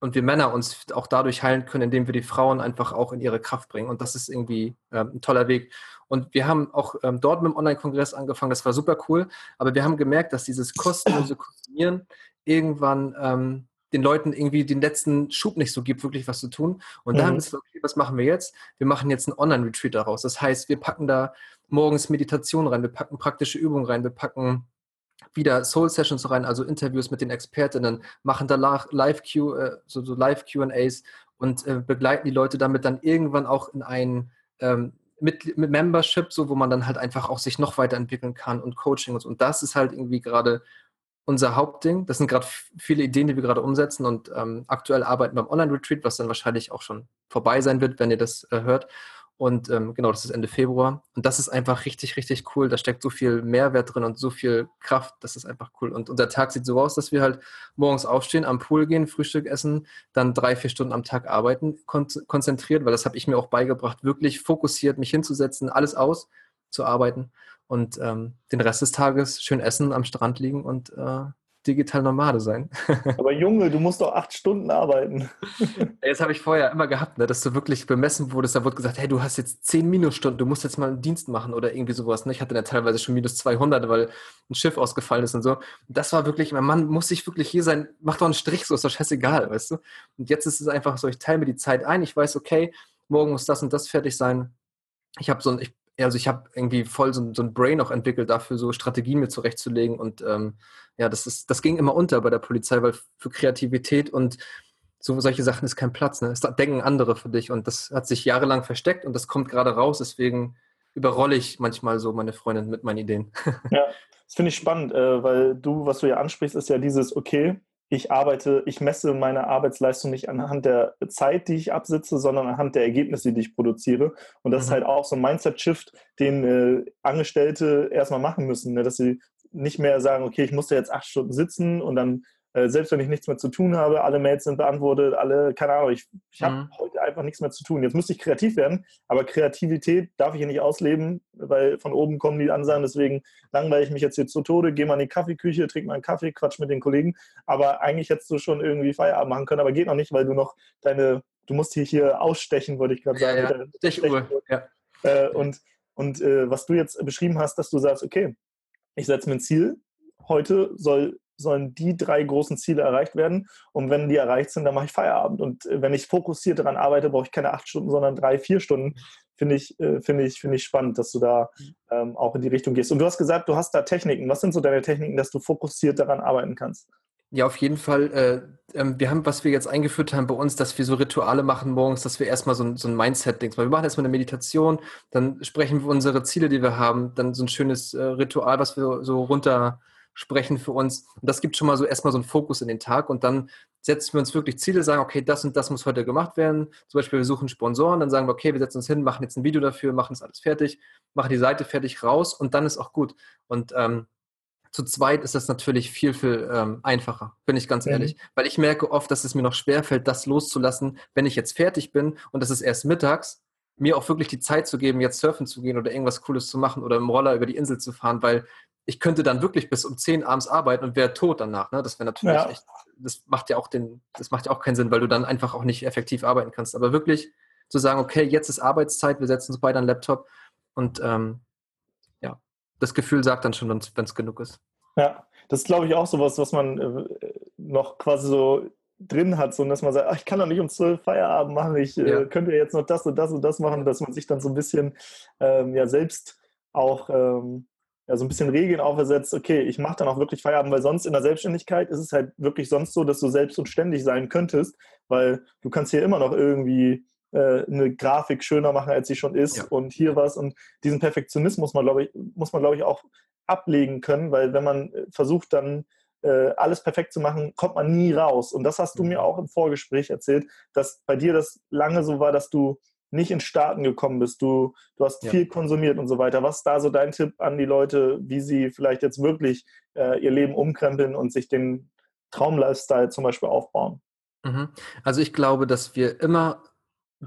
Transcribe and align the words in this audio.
und 0.00 0.16
wir 0.16 0.24
Männer 0.24 0.52
uns 0.52 0.84
auch 0.92 1.06
dadurch 1.06 1.44
heilen 1.44 1.66
können, 1.66 1.84
indem 1.84 2.08
wir 2.08 2.12
die 2.12 2.22
Frauen 2.22 2.60
einfach 2.60 2.92
auch 2.92 3.12
in 3.12 3.20
ihre 3.20 3.38
Kraft 3.38 3.68
bringen. 3.68 3.88
Und 3.88 4.00
das 4.00 4.16
ist 4.16 4.28
irgendwie 4.28 4.74
ähm, 4.90 5.12
ein 5.14 5.20
toller 5.20 5.46
Weg. 5.46 5.72
Und 6.08 6.32
wir 6.34 6.46
haben 6.46 6.72
auch 6.72 6.96
ähm, 7.02 7.20
dort 7.20 7.42
mit 7.42 7.52
dem 7.52 7.56
Online-Kongress 7.56 8.14
angefangen, 8.14 8.50
das 8.50 8.64
war 8.64 8.72
super 8.72 8.96
cool, 9.08 9.28
aber 9.58 9.74
wir 9.74 9.84
haben 9.84 9.96
gemerkt, 9.96 10.32
dass 10.32 10.44
dieses 10.44 10.74
kostenlose 10.74 11.36
Konsumieren 11.36 12.06
irgendwann 12.44 13.14
ähm, 13.20 13.66
den 13.92 14.02
Leuten 14.02 14.32
irgendwie 14.32 14.64
den 14.64 14.80
letzten 14.80 15.30
Schub 15.30 15.56
nicht 15.56 15.72
so 15.72 15.82
gibt, 15.82 16.02
wirklich 16.02 16.26
was 16.26 16.40
zu 16.40 16.48
tun. 16.48 16.82
Und 17.04 17.14
mhm. 17.14 17.18
da 17.18 17.26
haben 17.26 17.34
wir 17.34 17.36
gesagt, 17.36 17.62
okay, 17.68 17.78
was 17.82 17.96
machen 17.96 18.18
wir 18.18 18.24
jetzt? 18.24 18.54
Wir 18.78 18.86
machen 18.86 19.08
jetzt 19.08 19.28
einen 19.28 19.38
Online-Retreat 19.38 19.94
daraus. 19.94 20.22
Das 20.22 20.42
heißt, 20.42 20.68
wir 20.68 20.78
packen 20.78 21.06
da 21.06 21.32
morgens 21.68 22.08
Meditation 22.08 22.66
rein, 22.66 22.82
wir 22.82 22.88
packen 22.88 23.18
praktische 23.18 23.58
Übungen 23.58 23.86
rein, 23.86 24.02
wir 24.02 24.10
packen 24.10 24.66
wieder 25.32 25.64
Soul 25.64 25.88
Sessions 25.90 26.28
rein, 26.30 26.44
also 26.44 26.64
Interviews 26.64 27.10
mit 27.10 27.20
den 27.20 27.30
Expertinnen, 27.30 28.02
machen 28.22 28.48
da 28.48 28.56
Live-Q, 28.56 29.54
äh, 29.54 29.76
so, 29.86 30.04
so 30.04 30.14
Live-QAs 30.14 31.02
und 31.38 31.66
äh, 31.66 31.80
begleiten 31.80 32.26
die 32.26 32.34
Leute 32.34 32.58
damit 32.58 32.84
dann 32.84 33.00
irgendwann 33.00 33.46
auch 33.46 33.72
in 33.74 33.82
ein 33.82 34.30
ähm, 34.60 34.92
mit, 35.20 35.56
mit 35.56 35.70
Membership, 35.70 36.32
so 36.32 36.48
wo 36.48 36.54
man 36.54 36.70
dann 36.70 36.86
halt 36.86 36.98
einfach 36.98 37.28
auch 37.28 37.38
sich 37.38 37.58
noch 37.58 37.78
weiterentwickeln 37.78 38.34
kann 38.34 38.62
und 38.62 38.76
Coaching 38.76 39.14
und 39.14 39.20
so. 39.20 39.28
Und 39.28 39.40
das 39.40 39.62
ist 39.62 39.74
halt 39.74 39.92
irgendwie 39.92 40.20
gerade 40.20 40.62
unser 41.24 41.56
Hauptding. 41.56 42.06
Das 42.06 42.18
sind 42.18 42.26
gerade 42.26 42.46
viele 42.78 43.02
Ideen, 43.02 43.28
die 43.28 43.36
wir 43.36 43.42
gerade 43.42 43.62
umsetzen 43.62 44.04
und 44.06 44.30
ähm, 44.34 44.64
aktuell 44.68 45.02
arbeiten 45.02 45.36
beim 45.36 45.48
Online-Retreat, 45.48 46.04
was 46.04 46.16
dann 46.16 46.28
wahrscheinlich 46.28 46.72
auch 46.72 46.82
schon 46.82 47.08
vorbei 47.28 47.60
sein 47.60 47.80
wird, 47.80 47.98
wenn 47.98 48.10
ihr 48.10 48.18
das 48.18 48.46
äh, 48.50 48.60
hört. 48.62 48.88
Und 49.36 49.68
ähm, 49.68 49.94
genau, 49.94 50.12
das 50.12 50.24
ist 50.24 50.30
Ende 50.30 50.46
Februar. 50.46 51.02
Und 51.16 51.26
das 51.26 51.40
ist 51.40 51.48
einfach 51.48 51.86
richtig, 51.86 52.16
richtig 52.16 52.44
cool. 52.54 52.68
Da 52.68 52.78
steckt 52.78 53.02
so 53.02 53.10
viel 53.10 53.42
Mehrwert 53.42 53.94
drin 53.94 54.04
und 54.04 54.16
so 54.18 54.30
viel 54.30 54.68
Kraft. 54.80 55.14
Das 55.20 55.34
ist 55.34 55.44
einfach 55.44 55.72
cool. 55.80 55.92
Und 55.92 56.08
unser 56.08 56.28
Tag 56.28 56.52
sieht 56.52 56.64
so 56.64 56.80
aus, 56.80 56.94
dass 56.94 57.10
wir 57.10 57.20
halt 57.20 57.40
morgens 57.74 58.06
aufstehen, 58.06 58.44
am 58.44 58.60
Pool 58.60 58.86
gehen, 58.86 59.08
Frühstück 59.08 59.46
essen, 59.46 59.86
dann 60.12 60.34
drei, 60.34 60.54
vier 60.54 60.70
Stunden 60.70 60.92
am 60.92 61.02
Tag 61.02 61.28
arbeiten, 61.28 61.78
kon 61.86 62.06
konzentriert, 62.28 62.84
weil 62.84 62.92
das 62.92 63.06
habe 63.06 63.16
ich 63.16 63.26
mir 63.26 63.36
auch 63.36 63.48
beigebracht, 63.48 64.04
wirklich 64.04 64.40
fokussiert 64.40 64.98
mich 64.98 65.10
hinzusetzen, 65.10 65.68
alles 65.68 65.94
aus 65.94 66.28
zu 66.70 66.84
arbeiten 66.84 67.32
und 67.66 67.98
ähm, 68.00 68.34
den 68.52 68.60
Rest 68.60 68.82
des 68.82 68.92
Tages 68.92 69.42
schön 69.42 69.60
essen, 69.60 69.92
am 69.92 70.04
Strand 70.04 70.38
liegen 70.38 70.64
und 70.64 70.92
äh, 70.96 71.24
digital 71.66 72.02
Nomade 72.02 72.40
sein. 72.40 72.70
Aber 73.18 73.32
Junge, 73.32 73.70
du 73.70 73.78
musst 73.78 74.00
doch 74.00 74.12
acht 74.12 74.32
Stunden 74.32 74.70
arbeiten. 74.70 75.30
Das 76.00 76.20
habe 76.20 76.32
ich 76.32 76.40
vorher 76.40 76.70
immer 76.70 76.86
gehabt, 76.86 77.18
ne, 77.18 77.26
dass 77.26 77.40
du 77.40 77.54
wirklich 77.54 77.86
bemessen 77.86 78.30
wurdest. 78.30 78.54
Da 78.54 78.64
wurde 78.64 78.76
gesagt, 78.76 78.98
hey, 78.98 79.08
du 79.08 79.22
hast 79.22 79.36
jetzt 79.36 79.66
zehn 79.66 79.88
Minusstunden, 79.88 80.38
du 80.38 80.46
musst 80.46 80.62
jetzt 80.62 80.78
mal 80.78 80.90
einen 80.90 81.02
Dienst 81.02 81.28
machen 81.28 81.54
oder 81.54 81.74
irgendwie 81.74 81.94
sowas. 81.94 82.26
Ne? 82.26 82.32
Ich 82.32 82.40
hatte 82.40 82.54
dann 82.54 82.64
teilweise 82.64 82.98
schon 82.98 83.14
minus 83.14 83.36
200, 83.36 83.88
weil 83.88 84.10
ein 84.48 84.54
Schiff 84.54 84.76
ausgefallen 84.78 85.24
ist 85.24 85.34
und 85.34 85.42
so. 85.42 85.56
das 85.88 86.12
war 86.12 86.26
wirklich, 86.26 86.52
mein 86.52 86.62
Mann 86.62 86.86
muss 86.86 87.08
sich 87.08 87.26
wirklich 87.26 87.48
hier 87.48 87.62
sein, 87.62 87.88
mach 88.00 88.18
doch 88.18 88.26
einen 88.26 88.34
Strich, 88.34 88.66
so 88.66 88.74
ist 88.74 88.84
doch 88.84 88.90
scheißegal, 88.90 89.50
weißt 89.50 89.72
du. 89.72 89.78
Und 90.18 90.30
jetzt 90.30 90.46
ist 90.46 90.60
es 90.60 90.68
einfach 90.68 90.98
so, 90.98 91.08
ich 91.08 91.18
teile 91.18 91.38
mir 91.38 91.46
die 91.46 91.56
Zeit 91.56 91.84
ein, 91.84 92.02
ich 92.02 92.14
weiß, 92.14 92.36
okay, 92.36 92.72
morgen 93.08 93.32
muss 93.32 93.46
das 93.46 93.62
und 93.62 93.72
das 93.72 93.88
fertig 93.88 94.16
sein. 94.16 94.54
Ich 95.18 95.30
habe 95.30 95.42
so 95.42 95.50
ein, 95.50 95.58
ich 95.60 95.74
also 95.98 96.16
ich 96.16 96.26
habe 96.26 96.50
irgendwie 96.54 96.84
voll 96.84 97.14
so, 97.14 97.32
so, 97.32 97.42
ein 97.42 97.54
Brain 97.54 97.80
auch 97.80 97.90
entwickelt 97.90 98.30
dafür, 98.30 98.58
so 98.58 98.72
Strategien 98.72 99.20
mir 99.20 99.28
zurechtzulegen. 99.28 99.98
Und 99.98 100.22
ähm, 100.22 100.58
ja, 100.96 101.08
das 101.08 101.26
ist, 101.26 101.50
das 101.50 101.62
ging 101.62 101.76
immer 101.76 101.94
unter 101.94 102.20
bei 102.20 102.30
der 102.30 102.38
Polizei, 102.38 102.82
weil 102.82 102.94
für 103.18 103.30
Kreativität 103.30 104.10
und 104.10 104.38
so 104.98 105.20
solche 105.20 105.42
Sachen 105.42 105.66
ist 105.66 105.76
kein 105.76 105.92
Platz. 105.92 106.22
Ne? 106.22 106.30
Das 106.30 106.40
denken 106.40 106.80
andere 106.80 107.14
für 107.14 107.28
dich. 107.28 107.50
Und 107.50 107.66
das 107.66 107.90
hat 107.94 108.06
sich 108.06 108.24
jahrelang 108.24 108.64
versteckt 108.64 109.04
und 109.04 109.12
das 109.12 109.28
kommt 109.28 109.48
gerade 109.48 109.70
raus. 109.70 109.98
Deswegen 109.98 110.56
überrolle 110.94 111.36
ich 111.36 111.60
manchmal 111.60 111.98
so 111.98 112.12
meine 112.12 112.32
Freundin 112.32 112.70
mit 112.70 112.84
meinen 112.84 112.98
Ideen. 112.98 113.32
Ja, 113.70 113.84
das 114.24 114.34
finde 114.34 114.48
ich 114.48 114.56
spannend, 114.56 114.92
äh, 114.92 115.22
weil 115.22 115.54
du, 115.54 115.84
was 115.84 115.98
du 115.98 116.06
ja 116.06 116.16
ansprichst, 116.16 116.56
ist 116.56 116.70
ja 116.70 116.78
dieses, 116.78 117.14
okay, 117.14 117.60
ich 117.94 118.10
arbeite, 118.10 118.62
ich 118.66 118.80
messe 118.80 119.14
meine 119.14 119.46
Arbeitsleistung 119.46 120.10
nicht 120.10 120.28
anhand 120.28 120.64
der 120.64 120.94
Zeit, 121.08 121.48
die 121.48 121.54
ich 121.54 121.72
absitze, 121.72 122.18
sondern 122.18 122.46
anhand 122.46 122.74
der 122.74 122.82
Ergebnisse, 122.82 123.32
die 123.32 123.40
ich 123.40 123.54
produziere. 123.54 124.14
Und 124.42 124.52
das 124.52 124.62
mhm. 124.62 124.64
ist 124.64 124.70
halt 124.72 124.84
auch 124.84 125.04
so 125.04 125.16
ein 125.16 125.22
Mindset-Shift, 125.22 125.92
den 126.18 126.44
äh, 126.44 126.90
Angestellte 127.02 127.88
erstmal 127.92 128.20
machen 128.20 128.46
müssen, 128.46 128.74
ne? 128.74 128.82
dass 128.82 128.96
sie 128.96 129.20
nicht 129.52 129.78
mehr 129.78 130.00
sagen, 130.00 130.24
okay, 130.24 130.44
ich 130.44 130.52
musste 130.52 130.74
jetzt 130.74 130.92
acht 130.92 131.06
Stunden 131.06 131.32
sitzen 131.32 131.80
und 131.80 131.96
dann 131.96 132.24
äh, 132.54 132.68
selbst 132.68 132.92
wenn 132.92 133.00
ich 133.00 133.08
nichts 133.08 133.26
mehr 133.28 133.36
zu 133.36 133.48
tun 133.48 133.76
habe, 133.76 134.02
alle 134.02 134.18
Mails 134.18 134.44
sind 134.44 134.56
beantwortet, 134.56 135.14
alle, 135.14 135.54
keine 135.54 135.74
Ahnung, 135.74 135.90
ich, 135.90 136.06
ich 136.30 136.42
habe 136.42 136.54
mhm. 136.54 136.70
heute 136.78 137.02
einfach 137.02 137.22
nichts 137.22 137.40
mehr 137.40 137.50
zu 137.50 137.64
tun. 137.64 137.82
Jetzt 137.82 137.94
müsste 137.94 138.12
ich 138.12 138.18
kreativ 138.18 138.56
werden, 138.56 138.86
aber 139.08 139.24
Kreativität 139.24 140.10
darf 140.16 140.34
ich 140.34 140.38
hier 140.38 140.46
nicht 140.46 140.60
ausleben, 140.60 141.22
weil 141.32 141.78
von 141.78 141.92
oben 141.92 142.18
kommen 142.18 142.38
die 142.38 142.50
Ansagen, 142.50 142.82
deswegen 142.82 143.22
langweile 143.52 143.84
ich 143.84 143.90
mich 143.90 144.02
jetzt 144.02 144.14
hier 144.14 144.26
zu 144.26 144.42
Tode, 144.42 144.72
gehe 144.72 144.86
mal 144.86 144.94
in 144.94 145.00
die 145.00 145.08
Kaffeeküche, 145.08 145.66
trinke 145.66 145.88
mal 145.88 145.94
einen 145.94 146.02
Kaffee, 146.02 146.32
quatsch 146.32 146.58
mit 146.58 146.70
den 146.70 146.80
Kollegen, 146.80 147.14
aber 147.44 147.82
eigentlich 147.82 148.10
hättest 148.10 148.30
du 148.30 148.38
schon 148.38 148.60
irgendwie 148.60 148.94
Feierabend 148.94 149.30
machen 149.30 149.46
können, 149.46 149.60
aber 149.60 149.72
geht 149.72 149.86
noch 149.86 149.94
nicht, 149.94 150.12
weil 150.12 150.24
du 150.24 150.32
noch 150.32 150.54
deine, 150.80 151.22
du 151.46 151.54
musst 151.54 151.74
hier, 151.74 151.84
hier 151.84 152.20
ausstechen, 152.20 152.78
wollte 152.78 152.94
ich 152.94 153.02
gerade 153.02 153.18
sagen. 153.18 153.38
Ja, 153.38 153.58
ja. 153.58 153.90
Stechuhr. 153.90 154.28
Ja. 154.48 154.68
Äh, 155.02 155.28
und 155.28 155.60
und 155.94 156.20
äh, 156.20 156.50
was 156.50 156.66
du 156.66 156.74
jetzt 156.74 157.04
beschrieben 157.04 157.38
hast, 157.38 157.56
dass 157.56 157.70
du 157.70 157.78
sagst, 157.78 158.02
okay, 158.02 158.36
ich 158.96 159.06
setze 159.06 159.28
mir 159.28 159.36
ein 159.36 159.40
Ziel, 159.40 159.76
heute 160.28 160.70
soll 160.76 161.18
sollen 161.36 161.74
die 161.74 161.96
drei 161.96 162.22
großen 162.22 162.56
Ziele 162.56 162.82
erreicht 162.82 163.16
werden. 163.16 163.46
Und 163.72 163.90
wenn 163.90 164.08
die 164.08 164.16
erreicht 164.16 164.50
sind, 164.50 164.64
dann 164.64 164.74
mache 164.74 164.86
ich 164.86 164.92
Feierabend. 164.92 165.40
Und 165.40 165.66
äh, 165.66 165.82
wenn 165.82 165.94
ich 165.94 166.06
fokussiert 166.06 166.58
daran 166.58 166.76
arbeite, 166.76 167.10
brauche 167.10 167.26
ich 167.26 167.32
keine 167.32 167.52
acht 167.52 167.68
Stunden, 167.68 167.90
sondern 167.90 168.16
drei, 168.16 168.38
vier 168.38 168.60
Stunden. 168.60 168.94
Finde 169.36 169.56
ich, 169.56 169.78
äh, 169.80 170.00
finde 170.00 170.24
ich, 170.24 170.40
finde 170.40 170.56
ich 170.56 170.64
spannend, 170.64 170.96
dass 170.98 171.10
du 171.10 171.18
da 171.18 171.50
ähm, 171.90 172.16
auch 172.16 172.34
in 172.34 172.42
die 172.42 172.48
Richtung 172.48 172.74
gehst. 172.74 172.92
Und 172.92 172.98
du 172.98 173.04
hast 173.04 173.18
gesagt, 173.18 173.48
du 173.48 173.56
hast 173.56 173.72
da 173.74 173.82
Techniken. 173.82 174.28
Was 174.28 174.40
sind 174.40 174.52
so 174.52 174.60
deine 174.60 174.82
Techniken, 174.82 175.16
dass 175.16 175.30
du 175.30 175.40
fokussiert 175.40 175.98
daran 175.98 176.20
arbeiten 176.20 176.54
kannst? 176.54 176.88
Ja, 177.30 177.46
auf 177.46 177.56
jeden 177.56 177.76
Fall. 177.76 178.12
Äh, 178.12 178.78
äh, 178.78 178.94
wir 178.96 179.10
haben, 179.10 179.26
was 179.26 179.42
wir 179.42 179.50
jetzt 179.50 179.66
eingeführt 179.66 180.14
haben 180.14 180.28
bei 180.28 180.34
uns, 180.36 180.54
dass 180.54 180.78
wir 180.78 180.84
so 180.84 180.94
Rituale 180.94 181.42
machen 181.42 181.72
morgens, 181.72 182.02
dass 182.02 182.20
wir 182.20 182.28
erstmal 182.28 182.54
so 182.54 182.62
ein, 182.62 182.76
so 182.76 182.86
ein 182.86 182.96
Mindset-Ding 182.96 183.50
machen. 183.50 183.66
Wir 183.66 183.70
machen 183.70 183.82
erstmal 183.82 184.04
eine 184.04 184.12
Meditation, 184.12 184.78
dann 185.10 185.42
sprechen 185.42 185.82
wir 185.82 185.88
unsere 185.88 186.22
Ziele, 186.22 186.48
die 186.48 186.62
wir 186.62 186.76
haben, 186.76 187.12
dann 187.16 187.34
so 187.34 187.42
ein 187.42 187.48
schönes 187.48 187.92
äh, 187.92 188.02
Ritual, 188.02 188.60
was 188.60 188.76
wir 188.76 189.02
so 189.02 189.24
runter 189.24 189.80
sprechen 190.14 190.58
für 190.58 190.72
uns. 190.72 191.06
Und 191.20 191.28
das 191.28 191.40
gibt 191.40 191.56
schon 191.56 191.66
mal 191.66 191.76
so 191.76 191.84
erstmal 191.84 192.12
so 192.12 192.18
einen 192.18 192.24
Fokus 192.24 192.62
in 192.62 192.68
den 192.68 192.80
Tag 192.80 193.10
und 193.10 193.24
dann 193.24 193.50
setzen 193.80 194.14
wir 194.14 194.20
uns 194.20 194.34
wirklich 194.34 194.58
Ziele, 194.58 194.82
sagen, 194.82 195.02
okay, 195.02 195.22
das 195.22 195.44
und 195.44 195.56
das 195.56 195.70
muss 195.70 195.84
heute 195.84 196.04
gemacht 196.04 196.36
werden. 196.36 196.68
Zum 196.88 196.98
Beispiel, 196.98 197.18
wir 197.18 197.24
suchen 197.24 197.48
Sponsoren, 197.48 198.00
dann 198.00 198.10
sagen 198.10 198.26
wir, 198.26 198.32
okay, 198.32 198.52
wir 198.52 198.60
setzen 198.60 198.78
uns 198.78 198.86
hin, 198.86 199.02
machen 199.02 199.22
jetzt 199.22 199.36
ein 199.36 199.44
Video 199.44 199.60
dafür, 199.60 199.92
machen 199.92 200.14
es 200.14 200.22
alles 200.22 200.38
fertig, 200.38 200.78
machen 201.12 201.28
die 201.28 201.36
Seite 201.36 201.64
fertig 201.64 202.02
raus 202.02 202.32
und 202.32 202.54
dann 202.54 202.64
ist 202.64 202.78
auch 202.78 202.92
gut. 202.92 203.14
Und 203.46 203.74
ähm, 203.76 204.06
zu 204.70 204.84
zweit 204.84 205.22
ist 205.22 205.34
das 205.34 205.46
natürlich 205.48 205.90
viel, 205.90 206.14
viel 206.14 206.48
ähm, 206.52 206.80
einfacher, 206.82 207.36
bin 207.46 207.56
ich 207.56 207.68
ganz 207.68 207.86
mhm. 207.86 207.92
ehrlich. 207.92 208.16
Weil 208.34 208.46
ich 208.46 208.58
merke 208.58 208.90
oft, 208.90 209.10
dass 209.10 209.24
es 209.24 209.34
mir 209.34 209.42
noch 209.42 209.54
schwerfällt, 209.54 210.08
das 210.08 210.26
loszulassen, 210.26 210.98
wenn 211.14 211.26
ich 211.26 211.36
jetzt 211.36 211.56
fertig 211.56 211.92
bin 211.92 212.18
und 212.32 212.42
das 212.42 212.50
ist 212.50 212.60
erst 212.60 212.84
mittags, 212.84 213.42
mir 213.76 213.96
auch 213.96 214.08
wirklich 214.08 214.28
die 214.28 214.40
Zeit 214.40 214.66
zu 214.66 214.78
geben, 214.78 215.00
jetzt 215.00 215.20
surfen 215.20 215.46
zu 215.46 215.60
gehen 215.60 215.76
oder 215.76 215.90
irgendwas 215.90 216.22
Cooles 216.22 216.46
zu 216.46 216.58
machen 216.58 216.82
oder 216.82 216.96
im 216.96 217.10
Roller 217.10 217.34
über 217.34 217.46
die 217.46 217.56
Insel 217.56 217.78
zu 217.78 217.92
fahren, 217.92 218.22
weil 218.22 218.46
ich 218.86 219.00
könnte 219.00 219.22
dann 219.22 219.42
wirklich 219.42 219.70
bis 219.70 219.84
um 219.84 219.96
10 219.96 220.24
abends 220.24 220.46
arbeiten 220.46 220.84
und 220.84 220.96
wäre 220.96 221.14
tot 221.14 221.40
danach. 221.40 221.72
Ne? 221.72 221.82
Das 221.82 221.98
wäre 221.98 222.06
natürlich 222.06 222.36
ja. 222.36 222.48
echt, 222.50 222.64
das 222.98 223.22
macht 223.26 223.50
ja 223.50 223.56
auch 223.56 223.68
den, 223.68 224.02
das 224.12 224.30
macht 224.30 224.46
ja 224.46 224.52
auch 224.52 224.60
keinen 224.60 224.76
Sinn, 224.76 224.90
weil 224.90 225.00
du 225.00 225.06
dann 225.06 225.24
einfach 225.24 225.54
auch 225.54 225.64
nicht 225.64 225.86
effektiv 225.86 226.24
arbeiten 226.24 226.50
kannst. 226.50 226.76
Aber 226.76 226.92
wirklich 226.92 227.32
zu 227.68 227.78
sagen, 227.78 228.00
okay, 228.00 228.22
jetzt 228.22 228.48
ist 228.48 228.60
Arbeitszeit, 228.60 229.20
wir 229.20 229.26
setzen 229.26 229.52
uns 229.52 229.60
beide 229.60 229.78
an 229.78 229.84
den 229.84 229.88
Laptop 229.88 230.28
und 230.74 231.00
ähm, 231.02 231.40
ja, 232.20 232.40
das 232.78 232.94
Gefühl 232.94 233.24
sagt 233.24 233.44
dann 233.44 233.54
schon, 233.54 233.68
wenn 233.68 234.04
es 234.04 234.14
genug 234.14 234.40
ist. 234.40 234.60
Ja, 234.96 235.26
das 235.48 235.60
ist, 235.60 235.66
glaube 235.66 235.86
ich, 235.86 235.94
auch 235.94 236.06
sowas, 236.06 236.38
was 236.38 236.52
man 236.52 236.78
äh, 236.78 237.30
noch 237.56 237.98
quasi 237.98 238.28
so 238.28 238.70
drin 238.98 239.38
hat, 239.38 239.54
so 239.54 239.64
dass 239.64 239.82
man 239.82 239.92
sagt, 239.92 240.08
ach, 240.08 240.16
ich 240.16 240.24
kann 240.24 240.38
doch 240.38 240.46
nicht 240.46 240.60
um 240.60 240.68
zwölf 240.68 241.02
Feierabend 241.02 241.54
machen, 241.54 241.76
ich 241.76 241.98
äh, 241.98 242.08
ja. 242.08 242.20
äh, 242.20 242.26
könnte 242.26 242.52
jetzt 242.52 242.74
noch 242.74 242.86
das 242.86 243.06
und 243.06 243.16
das 243.16 243.32
und 243.32 243.42
das 243.42 243.58
machen, 243.58 243.84
dass 243.84 244.00
man 244.00 244.12
sich 244.12 244.26
dann 244.26 244.40
so 244.40 244.48
ein 244.48 244.54
bisschen 244.54 244.96
ähm, 245.40 245.74
ja 245.74 245.86
selbst 245.86 246.38
auch 246.72 247.10
ähm, 247.10 247.66
ja, 248.06 248.16
so 248.16 248.24
ein 248.24 248.28
bisschen 248.28 248.50
Regeln 248.50 248.80
aufersetzt, 248.80 249.32
okay, 249.32 249.62
ich 249.62 249.78
mache 249.78 249.96
dann 249.96 250.08
auch 250.08 250.18
wirklich 250.18 250.42
Feierabend, 250.42 250.72
weil 250.72 250.82
sonst 250.82 251.06
in 251.06 251.12
der 251.12 251.22
Selbstständigkeit 251.22 251.88
ist 251.90 252.00
es 252.00 252.12
halt 252.12 252.32
wirklich 252.36 252.68
sonst 252.68 252.92
so, 252.92 253.04
dass 253.04 253.20
du 253.20 253.28
selbst 253.28 253.58
und 253.58 253.68
ständig 253.68 254.04
sein 254.04 254.28
könntest, 254.28 254.76
weil 255.08 255.44
du 255.62 255.70
kannst 255.70 255.90
hier 255.90 256.02
immer 256.02 256.18
noch 256.18 256.32
irgendwie 256.32 257.06
äh, 257.32 257.64
eine 257.64 257.94
Grafik 257.94 258.44
schöner 258.44 258.72
machen, 258.72 258.92
als 258.92 259.08
sie 259.08 259.16
schon 259.16 259.34
ist 259.34 259.56
ja. 259.56 259.64
und 259.70 259.92
hier 259.92 260.16
was 260.16 260.36
und 260.36 260.54
diesen 260.82 261.00
Perfektionismus 261.00 261.58
muss 261.58 261.74
man, 261.74 261.84
glaube 261.84 262.04
ich, 262.04 262.10
muss 262.34 262.52
man, 262.52 262.60
glaube 262.60 262.76
ich, 262.76 262.82
auch 262.82 263.02
ablegen 263.46 264.00
können, 264.00 264.30
weil 264.30 264.52
wenn 264.52 264.64
man 264.64 264.92
äh, 264.92 265.06
versucht, 265.10 265.52
dann 265.52 265.86
äh, 266.22 266.52
alles 266.56 266.82
perfekt 266.82 267.12
zu 267.12 267.20
machen, 267.20 267.54
kommt 267.56 267.74
man 267.74 267.94
nie 267.94 268.12
raus. 268.12 268.52
Und 268.52 268.64
das 268.64 268.78
hast 268.78 268.98
du 268.98 269.04
mir 269.04 269.18
mhm. 269.18 269.24
auch 269.24 269.38
im 269.38 269.48
Vorgespräch 269.48 270.10
erzählt, 270.10 270.46
dass 270.72 271.02
bei 271.06 271.16
dir 271.16 271.32
das 271.32 271.60
lange 271.70 272.02
so 272.02 272.18
war, 272.18 272.32
dass 272.32 272.48
du 272.50 272.78
nicht 273.14 273.30
ins 273.30 273.44
Starten 273.44 273.82
gekommen 273.82 274.18
bist. 274.18 274.42
Du, 274.42 274.74
du 274.96 275.04
hast 275.04 275.22
ja. 275.22 275.30
viel 275.30 275.46
konsumiert 275.46 275.98
und 275.98 276.08
so 276.08 276.18
weiter. 276.18 276.42
Was 276.42 276.58
ist 276.58 276.64
da 276.64 276.80
so 276.80 276.90
dein 276.90 277.12
Tipp 277.12 277.34
an 277.38 277.56
die 277.56 277.64
Leute, 277.64 278.18
wie 278.22 278.40
sie 278.40 278.70
vielleicht 278.70 279.02
jetzt 279.02 279.22
wirklich 279.22 279.64
äh, 279.96 280.18
ihr 280.20 280.30
Leben 280.30 280.54
umkrempeln 280.54 281.14
und 281.14 281.32
sich 281.32 281.48
den 281.48 281.90
Traum-Lifestyle 282.30 283.08
zum 283.08 283.24
Beispiel 283.24 283.48
aufbauen? 283.48 284.02
Mhm. 284.44 284.68
Also 285.02 285.20
ich 285.20 285.32
glaube, 285.32 285.66
dass 285.66 285.96
wir 285.96 286.20
immer 286.20 286.62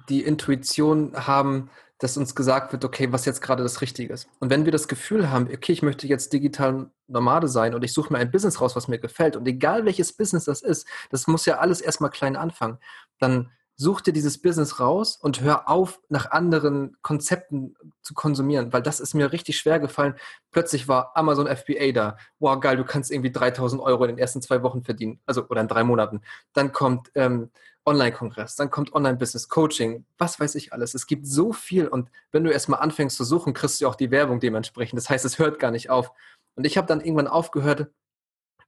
die 0.10 0.24
Intuition 0.24 1.14
haben, 1.16 1.70
dass 2.00 2.18
uns 2.18 2.36
gesagt 2.36 2.74
wird, 2.74 2.86
okay, 2.86 3.12
was 3.12 3.26
jetzt 3.26 3.42
gerade 3.42 3.64
das 3.64 3.82
Richtige 3.82 4.14
ist. 4.14 4.30
Und 4.40 4.52
wenn 4.52 4.66
wir 4.66 4.72
das 4.72 4.88
Gefühl 4.88 5.32
haben, 5.32 5.50
okay, 5.52 5.72
ich 5.72 5.82
möchte 5.82 6.06
jetzt 6.08 6.32
digital 6.32 6.92
Nomade 7.08 7.48
sein 7.48 7.74
und 7.74 7.84
ich 7.84 7.94
suche 7.94 8.14
mir 8.14 8.20
ein 8.20 8.30
Business 8.30 8.62
raus, 8.62 8.76
was 8.76 8.88
mir 8.88 9.00
gefällt, 9.00 9.36
und 9.36 9.48
egal 9.48 9.86
welches 9.86 10.14
Business 10.14 10.46
das 10.46 10.62
ist, 10.62 10.86
das 11.10 11.26
muss 11.26 11.46
ja 11.46 11.58
alles 11.58 11.82
erstmal 11.82 12.12
klein 12.12 12.36
anfangen, 12.36 12.78
dann 13.20 13.52
such 13.78 14.02
dir 14.02 14.12
dieses 14.12 14.42
Business 14.42 14.80
raus 14.80 15.18
und 15.22 15.42
hör 15.42 15.70
auf, 15.70 16.02
nach 16.10 16.32
anderen 16.32 16.98
Konzepten 17.04 17.76
zu 18.02 18.16
konsumieren, 18.16 18.74
weil 18.74 18.82
das 18.82 19.00
ist 19.00 19.14
mir 19.14 19.32
richtig 19.32 19.58
schwer 19.58 19.80
gefallen. 19.80 20.16
Plötzlich 20.52 20.88
war 20.88 21.16
Amazon 21.16 21.48
FBA 21.48 21.92
da. 21.92 22.18
Wow, 22.40 22.60
geil, 22.60 22.76
du 22.76 22.84
kannst 22.84 23.12
irgendwie 23.12 23.32
3000 23.32 23.82
Euro 23.82 24.04
in 24.06 24.10
den 24.10 24.18
ersten 24.18 24.42
zwei 24.42 24.64
Wochen 24.64 24.84
verdienen, 24.84 25.20
also 25.28 25.48
oder 25.48 25.62
in 25.62 25.68
drei 25.68 25.84
Monaten. 25.84 26.22
Dann 26.54 26.72
kommt 26.72 27.12
ähm, 27.14 27.52
Online-Kongress, 27.86 28.56
dann 28.56 28.72
kommt 28.72 28.94
Online-Business-Coaching, 28.94 30.06
was 30.18 30.40
weiß 30.40 30.56
ich 30.56 30.74
alles. 30.74 30.96
Es 30.96 31.06
gibt 31.06 31.28
so 31.28 31.54
viel 31.54 31.88
und 31.88 32.10
wenn 32.32 32.44
du 32.44 32.52
erstmal 32.52 32.82
anfängst 32.82 33.16
zu 33.16 33.24
suchen, 33.24 33.54
kriegst 33.54 33.80
du 33.80 33.88
auch 33.88 33.96
die 33.96 34.12
Werbung 34.12 34.40
dementsprechend. 34.40 34.98
Das 34.98 35.10
heißt, 35.10 35.24
es 35.24 35.38
hört 35.38 35.60
gar 35.60 35.72
nicht 35.72 35.90
auf. 35.92 36.12
Und 36.56 36.66
ich 36.66 36.78
habe 36.78 36.88
dann 36.88 37.00
irgendwann 37.00 37.28
aufgehört, 37.28 37.88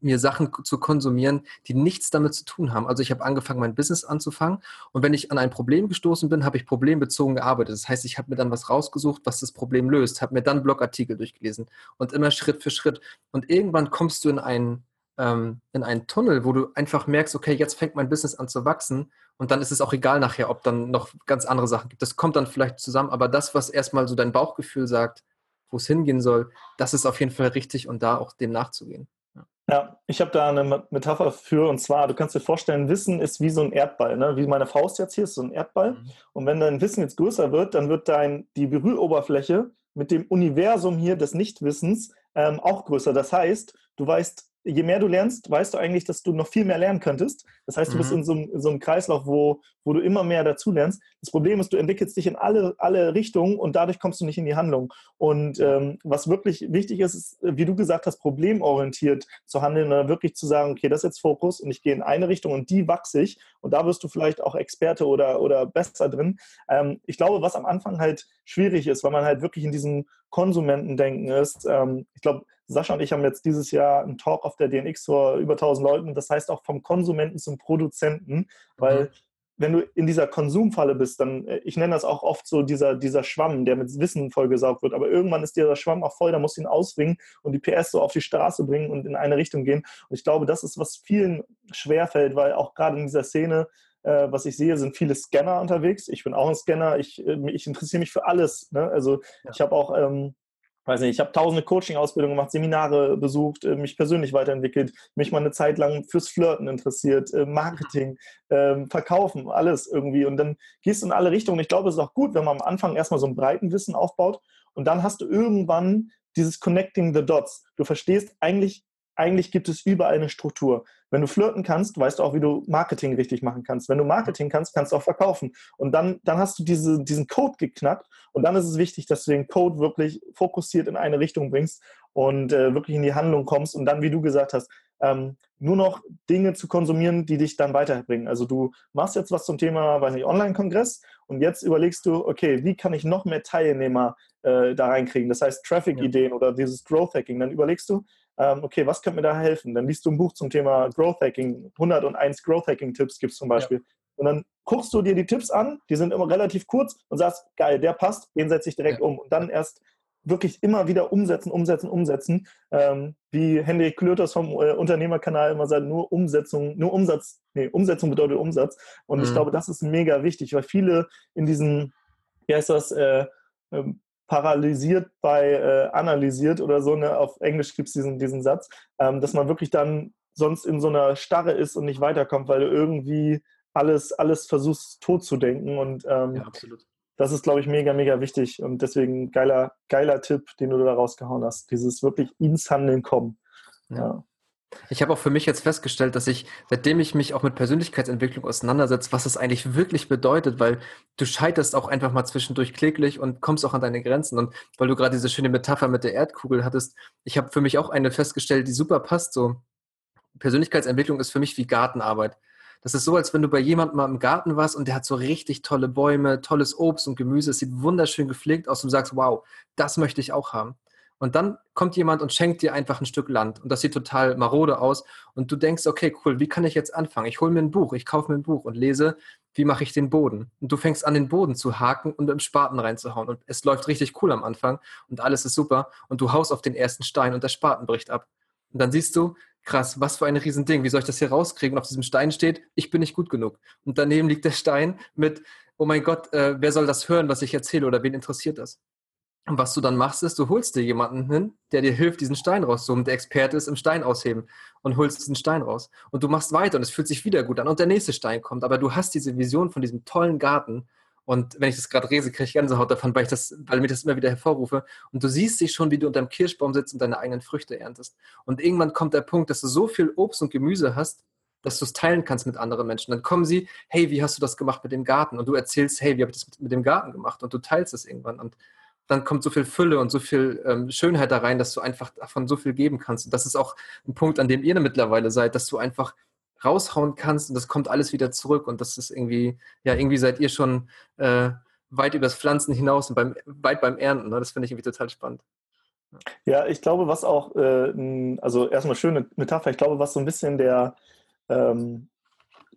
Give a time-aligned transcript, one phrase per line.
[0.01, 2.87] mir Sachen zu konsumieren, die nichts damit zu tun haben.
[2.87, 4.59] Also ich habe angefangen, mein Business anzufangen
[4.91, 7.73] und wenn ich an ein Problem gestoßen bin, habe ich problembezogen gearbeitet.
[7.73, 10.63] Das heißt, ich habe mir dann was rausgesucht, was das Problem löst, habe mir dann
[10.63, 11.67] Blogartikel durchgelesen
[11.97, 13.01] und immer Schritt für Schritt.
[13.31, 14.83] Und irgendwann kommst du in einen
[15.19, 18.65] ähm, in einen Tunnel, wo du einfach merkst, okay, jetzt fängt mein Business an zu
[18.65, 22.01] wachsen und dann ist es auch egal nachher, ob dann noch ganz andere Sachen gibt.
[22.01, 25.23] Das kommt dann vielleicht zusammen, aber das, was erstmal so dein Bauchgefühl sagt,
[25.69, 29.07] wo es hingehen soll, das ist auf jeden Fall richtig und da auch dem nachzugehen.
[29.69, 33.39] Ja, ich habe da eine Metapher für und zwar, du kannst dir vorstellen, Wissen ist
[33.39, 34.35] wie so ein Erdball, ne?
[34.35, 35.91] wie meine Faust jetzt hier ist so ein Erdball.
[35.91, 36.11] Mhm.
[36.33, 40.97] Und wenn dein Wissen jetzt größer wird, dann wird dein, die Berühroberfläche mit dem Universum
[40.97, 43.13] hier des Nichtwissens ähm, auch größer.
[43.13, 46.65] Das heißt, du weißt je mehr du lernst, weißt du eigentlich, dass du noch viel
[46.65, 47.45] mehr lernen könntest.
[47.65, 47.99] Das heißt, du mhm.
[47.99, 51.01] bist in so, einem, in so, einem, Kreislauf, wo, wo du immer mehr dazu lernst.
[51.21, 54.37] Das Problem ist, du entwickelst dich in alle, alle Richtungen und dadurch kommst du nicht
[54.37, 54.93] in die Handlung.
[55.17, 60.07] Und ähm, was wirklich wichtig ist, ist, wie du gesagt hast, problemorientiert zu handeln oder
[60.07, 62.69] wirklich zu sagen, okay, das ist jetzt Fokus und ich gehe in eine Richtung und
[62.69, 66.37] die wachse ich und da wirst du vielleicht auch Experte oder, oder besser drin.
[66.69, 70.05] Ähm, ich glaube, was am Anfang halt schwierig ist, weil man halt wirklich in diesem
[70.29, 71.65] Konsumentendenken ist.
[71.65, 75.05] Ähm, ich glaube, Sascha und ich haben jetzt dieses Jahr einen Talk auf der DNX
[75.05, 76.13] vor über 1000 Leuten.
[76.13, 78.47] Das heißt auch vom Konsumenten zum Produzenten,
[78.77, 79.09] weil mhm.
[79.57, 82.95] wenn du in dieser Konsumfalle bist, dann, äh, ich nenne das auch oft so dieser,
[82.95, 84.93] dieser Schwamm, der mit Wissen vollgesaugt wird.
[84.93, 87.91] Aber irgendwann ist dieser Schwamm auch voll, da musst du ihn ausringen und die PS
[87.91, 89.83] so auf die Straße bringen und in eine Richtung gehen.
[90.07, 93.67] Und ich glaube, das ist, was vielen schwerfällt, weil auch gerade in dieser Szene,
[94.03, 96.07] äh, was ich sehe, sind viele Scanner unterwegs.
[96.07, 96.99] Ich bin auch ein Scanner.
[96.99, 98.71] Ich, äh, ich interessiere mich für alles.
[98.71, 98.87] Ne?
[98.89, 99.51] Also ja.
[99.53, 100.35] ich habe auch ähm,
[100.89, 105.37] weiß nicht, ich habe tausende Coaching-Ausbildungen gemacht, Seminare besucht, äh, mich persönlich weiterentwickelt, mich mal
[105.37, 108.17] eine Zeit lang fürs Flirten interessiert, äh, Marketing,
[108.49, 110.25] ähm, Verkaufen, alles irgendwie.
[110.25, 111.59] Und dann gehst du in alle Richtungen.
[111.59, 113.95] Ich glaube, es ist auch gut, wenn man am Anfang erstmal so ein breiten Wissen
[113.95, 114.41] aufbaut
[114.73, 117.63] und dann hast du irgendwann dieses Connecting the Dots.
[117.75, 118.83] Du verstehst eigentlich,
[119.19, 120.85] eigentlich gibt es überall eine Struktur.
[121.11, 123.89] Wenn du flirten kannst, weißt du auch, wie du Marketing richtig machen kannst.
[123.89, 125.51] Wenn du Marketing kannst, kannst du auch verkaufen.
[125.77, 128.07] Und dann, dann hast du diese, diesen Code geknackt.
[128.31, 131.83] Und dann ist es wichtig, dass du den Code wirklich fokussiert in eine Richtung bringst
[132.13, 133.75] und äh, wirklich in die Handlung kommst.
[133.75, 134.69] Und dann, wie du gesagt hast,
[135.01, 138.27] ähm, nur noch Dinge zu konsumieren, die dich dann weiterbringen.
[138.27, 142.63] Also du machst jetzt was zum Thema, weiß nicht, Online-Kongress und jetzt überlegst du, okay,
[142.63, 145.29] wie kann ich noch mehr Teilnehmer äh, da reinkriegen?
[145.29, 146.35] Das heißt Traffic-Ideen ja.
[146.35, 147.39] oder dieses Growth-Hacking.
[147.39, 148.03] Dann überlegst du,
[148.39, 149.73] okay, was könnte mir da helfen?
[149.75, 153.37] Dann liest du ein Buch zum Thema Growth Hacking, 101 Growth Hacking Tipps gibt es
[153.37, 153.77] zum Beispiel.
[153.77, 153.83] Ja.
[154.15, 157.45] Und dann guckst du dir die Tipps an, die sind immer relativ kurz und sagst,
[157.57, 159.05] geil, der passt, den setze ich direkt ja.
[159.05, 159.19] um.
[159.19, 159.81] Und dann erst
[160.23, 162.47] wirklich immer wieder umsetzen, umsetzen, umsetzen.
[162.71, 168.09] Ähm, wie Hendrik Klöters vom äh, Unternehmerkanal immer sagt, nur Umsetzung, nur Umsatz, nee, Umsetzung
[168.09, 168.77] bedeutet Umsatz.
[169.05, 169.25] Und mhm.
[169.25, 171.93] ich glaube, das ist mega wichtig, weil viele in diesen,
[172.47, 173.25] wie heißt das, äh,
[173.71, 177.17] ähm, paralysiert bei äh, analysiert oder so, ne?
[177.17, 178.69] auf Englisch gibt es diesen, diesen Satz,
[178.99, 182.61] ähm, dass man wirklich dann sonst in so einer Starre ist und nicht weiterkommt, weil
[182.61, 186.45] du irgendwie alles, alles versuchst tot zu denken und ähm, ja,
[187.17, 190.93] das ist, glaube ich, mega, mega wichtig und deswegen geiler, geiler Tipp, den du da
[190.93, 193.37] rausgehauen hast, dieses wirklich ins Handeln kommen.
[193.89, 193.97] Ja.
[193.97, 194.23] ja.
[194.89, 198.45] Ich habe auch für mich jetzt festgestellt, dass ich, seitdem ich mich auch mit Persönlichkeitsentwicklung
[198.45, 200.79] auseinandersetze, was es eigentlich wirklich bedeutet, weil
[201.17, 204.37] du scheiterst auch einfach mal zwischendurch kläglich und kommst auch an deine Grenzen.
[204.37, 207.77] Und weil du gerade diese schöne Metapher mit der Erdkugel hattest, ich habe für mich
[207.77, 209.33] auch eine festgestellt, die super passt.
[209.33, 209.61] So,
[210.37, 212.37] Persönlichkeitsentwicklung ist für mich wie Gartenarbeit.
[212.81, 215.05] Das ist so, als wenn du bei jemandem mal im Garten warst und der hat
[215.05, 217.51] so richtig tolle Bäume, tolles Obst und Gemüse.
[217.51, 219.45] Es sieht wunderschön gepflegt aus und du sagst, wow,
[219.75, 220.75] das möchte ich auch haben.
[221.19, 223.61] Und dann kommt jemand und schenkt dir einfach ein Stück Land.
[223.61, 225.03] Und das sieht total marode aus.
[225.33, 227.27] Und du denkst, okay, cool, wie kann ich jetzt anfangen?
[227.27, 229.17] Ich hole mir ein Buch, ich kaufe mir ein Buch und lese,
[229.53, 230.49] wie mache ich den Boden?
[230.61, 233.27] Und du fängst an, den Boden zu haken und im Spaten reinzuhauen.
[233.27, 235.91] Und es läuft richtig cool am Anfang und alles ist super.
[236.07, 238.27] Und du haust auf den ersten Stein und der Spaten bricht ab.
[238.71, 241.77] Und dann siehst du, krass, was für ein Riesending, wie soll ich das hier rauskriegen?
[241.77, 243.59] Und auf diesem Stein steht, ich bin nicht gut genug.
[243.83, 245.43] Und daneben liegt der Stein mit,
[245.77, 248.79] oh mein Gott, äh, wer soll das hören, was ich erzähle oder wen interessiert das?
[249.49, 252.35] Und was du dann machst, ist, du holst dir jemanden hin, der dir hilft, diesen
[252.35, 253.03] Stein rauszuholen.
[253.03, 254.47] Der Experte ist im Stein ausheben
[254.83, 255.89] und holst diesen Stein raus.
[256.11, 258.43] Und du machst weiter und es fühlt sich wieder gut an und der nächste Stein
[258.43, 258.63] kommt.
[258.63, 260.87] Aber du hast diese Vision von diesem tollen Garten.
[261.25, 263.87] Und wenn ich das gerade lese, kriege ich Gänsehaut davon, weil ich das, weil mir
[263.87, 264.85] das immer wieder hervorrufe.
[265.11, 267.79] Und du siehst dich schon, wie du unter dem Kirschbaum sitzt und deine eigenen Früchte
[267.79, 268.15] erntest.
[268.45, 271.23] Und irgendwann kommt der Punkt, dass du so viel Obst und Gemüse hast,
[271.63, 273.13] dass du es teilen kannst mit anderen Menschen.
[273.13, 275.39] Dann kommen sie, hey, wie hast du das gemacht mit dem Garten?
[275.39, 277.41] Und du erzählst, hey, wie habe ich das mit dem Garten gemacht?
[277.41, 278.39] Und du teilst es irgendwann.
[278.39, 278.55] Und
[279.09, 282.11] dann kommt so viel Fülle und so viel ähm, Schönheit da rein, dass du einfach
[282.11, 283.25] davon so viel geben kannst.
[283.25, 283.75] Und das ist auch
[284.07, 286.15] ein Punkt, an dem ihr mittlerweile seid, dass du einfach
[286.63, 288.67] raushauen kannst und das kommt alles wieder zurück.
[288.67, 291.49] Und das ist irgendwie, ja, irgendwie seid ihr schon äh,
[291.89, 294.29] weit übers Pflanzen hinaus und beim, weit beim Ernten.
[294.29, 294.37] Ne?
[294.37, 295.41] Das finde ich irgendwie total spannend.
[296.45, 300.25] Ja, ich glaube, was auch, äh, also erstmal schöne Metapher, ich glaube, was so ein
[300.25, 300.95] bisschen der
[301.49, 302.09] ähm,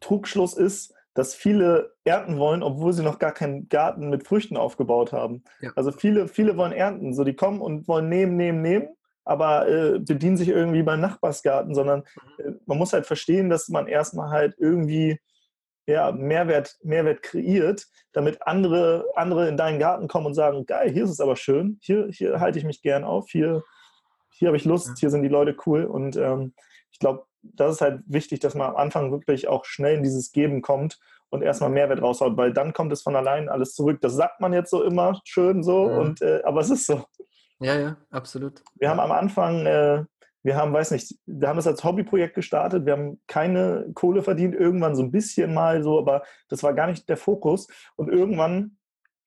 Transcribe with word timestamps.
Trugschluss 0.01 0.55
ist, 0.55 0.95
dass 1.15 1.35
viele 1.35 1.95
ernten 2.05 2.39
wollen, 2.39 2.63
obwohl 2.63 2.93
sie 2.93 3.03
noch 3.03 3.19
gar 3.19 3.33
keinen 3.33 3.69
Garten 3.69 4.09
mit 4.09 4.27
Früchten 4.27 4.57
aufgebaut 4.57 5.13
haben. 5.13 5.45
Ja. 5.61 5.73
Also 5.77 5.93
viele, 5.93 6.29
viele 6.29 6.57
wollen 6.57 6.73
ernten. 6.73 7.13
So, 7.15 7.25
die 7.25 7.37
kommen 7.37 7.61
und 7.61 7.87
wollen 7.89 8.09
nehmen, 8.09 8.37
nehmen, 8.37 8.63
nehmen. 8.63 8.89
aber 9.25 9.69
äh, 9.69 9.99
bedienen 9.99 10.37
sich 10.37 10.49
irgendwie 10.49 10.83
beim 10.83 11.01
Nachbarsgarten, 11.01 11.75
sondern 11.75 12.05
mhm. 12.39 12.45
äh, 12.45 12.53
man 12.67 12.79
muss 12.79 12.93
halt 12.93 13.07
verstehen, 13.07 13.51
dass 13.51 13.69
man 13.69 13.87
erstmal 13.87 14.31
halt 14.31 14.55
irgendwie 14.59 15.19
ja, 15.87 16.13
Mehrwert, 16.13 16.77
Mehrwert 16.83 17.23
kreiert, 17.23 17.87
damit 18.13 18.47
andere, 18.47 19.07
andere 19.17 19.49
in 19.49 19.57
deinen 19.57 19.79
Garten 19.79 20.09
kommen 20.09 20.27
und 20.27 20.35
sagen, 20.35 20.65
geil, 20.65 20.91
hier 20.91 21.05
ist 21.05 21.11
es 21.11 21.21
aber 21.21 21.37
schön, 21.37 21.79
hier, 21.83 22.09
hier 22.11 22.41
halte 22.41 22.59
ich 22.59 22.65
mich 22.65 22.83
gern 22.83 23.05
auf, 23.05 23.29
hier, 23.31 23.65
hier 24.31 24.49
habe 24.49 24.57
ich 24.57 24.65
Lust, 24.65 24.99
hier 24.99 25.11
sind 25.11 25.23
die 25.23 25.29
Leute 25.29 25.57
cool. 25.67 25.85
Und 25.85 26.17
ähm, 26.17 26.55
ich 26.91 26.99
glaube, 26.99 27.27
das 27.43 27.75
ist 27.75 27.81
halt 27.81 28.03
wichtig, 28.07 28.41
dass 28.41 28.55
man 28.55 28.71
am 28.71 28.77
Anfang 28.77 29.11
wirklich 29.11 29.49
auch 29.49 29.65
schnell 29.65 29.97
in 29.97 30.03
dieses 30.03 30.33
Geben 30.33 30.63
kommt 30.63 30.99
und 31.31 31.43
erstmal 31.43 31.71
Mehrwert 31.71 32.03
raushaut, 32.03 32.37
weil 32.37 32.53
dann 32.53 32.73
kommt 32.73 32.93
es 32.93 33.03
von 33.03 33.17
allein 33.17 33.49
alles 33.49 33.75
zurück. 33.75 34.01
Das 34.01 34.15
sagt 34.15 34.41
man 34.41 34.53
jetzt 34.53 34.71
so 34.71 34.83
immer 34.83 35.21
schön 35.25 35.63
so, 35.63 35.89
ja. 35.89 35.99
und, 35.99 36.23
äh, 36.23 36.43
aber 36.45 36.61
es 36.61 36.71
ist 36.71 36.87
so. 36.87 37.05
Ja, 37.61 37.79
ja, 37.79 37.97
absolut. 38.11 38.63
Wir 38.75 38.91
haben 38.91 39.01
am 39.01 39.13
Anfang, 39.13 39.67
äh, 39.67 40.05
wir 40.43 40.57
haben, 40.57 40.73
weiß 40.73 40.91
nicht, 40.91 41.15
wir 41.27 41.49
haben 41.49 41.57
das 41.57 41.67
als 41.67 41.85
Hobbyprojekt 41.85 42.35
gestartet, 42.35 42.85
wir 42.85 42.95
haben 42.95 43.21
keine 43.29 43.87
Kohle 43.95 44.23
verdient, 44.23 44.55
irgendwann 44.55 44.97
so 44.97 45.03
ein 45.03 45.13
bisschen 45.13 45.55
mal 45.55 45.83
so, 45.83 45.99
aber 45.99 46.23
das 46.49 46.63
war 46.63 46.75
gar 46.75 46.89
nicht 46.89 47.09
der 47.09 47.17
Fokus. 47.17 47.69
Und 47.97 48.09
irgendwann 48.09 48.77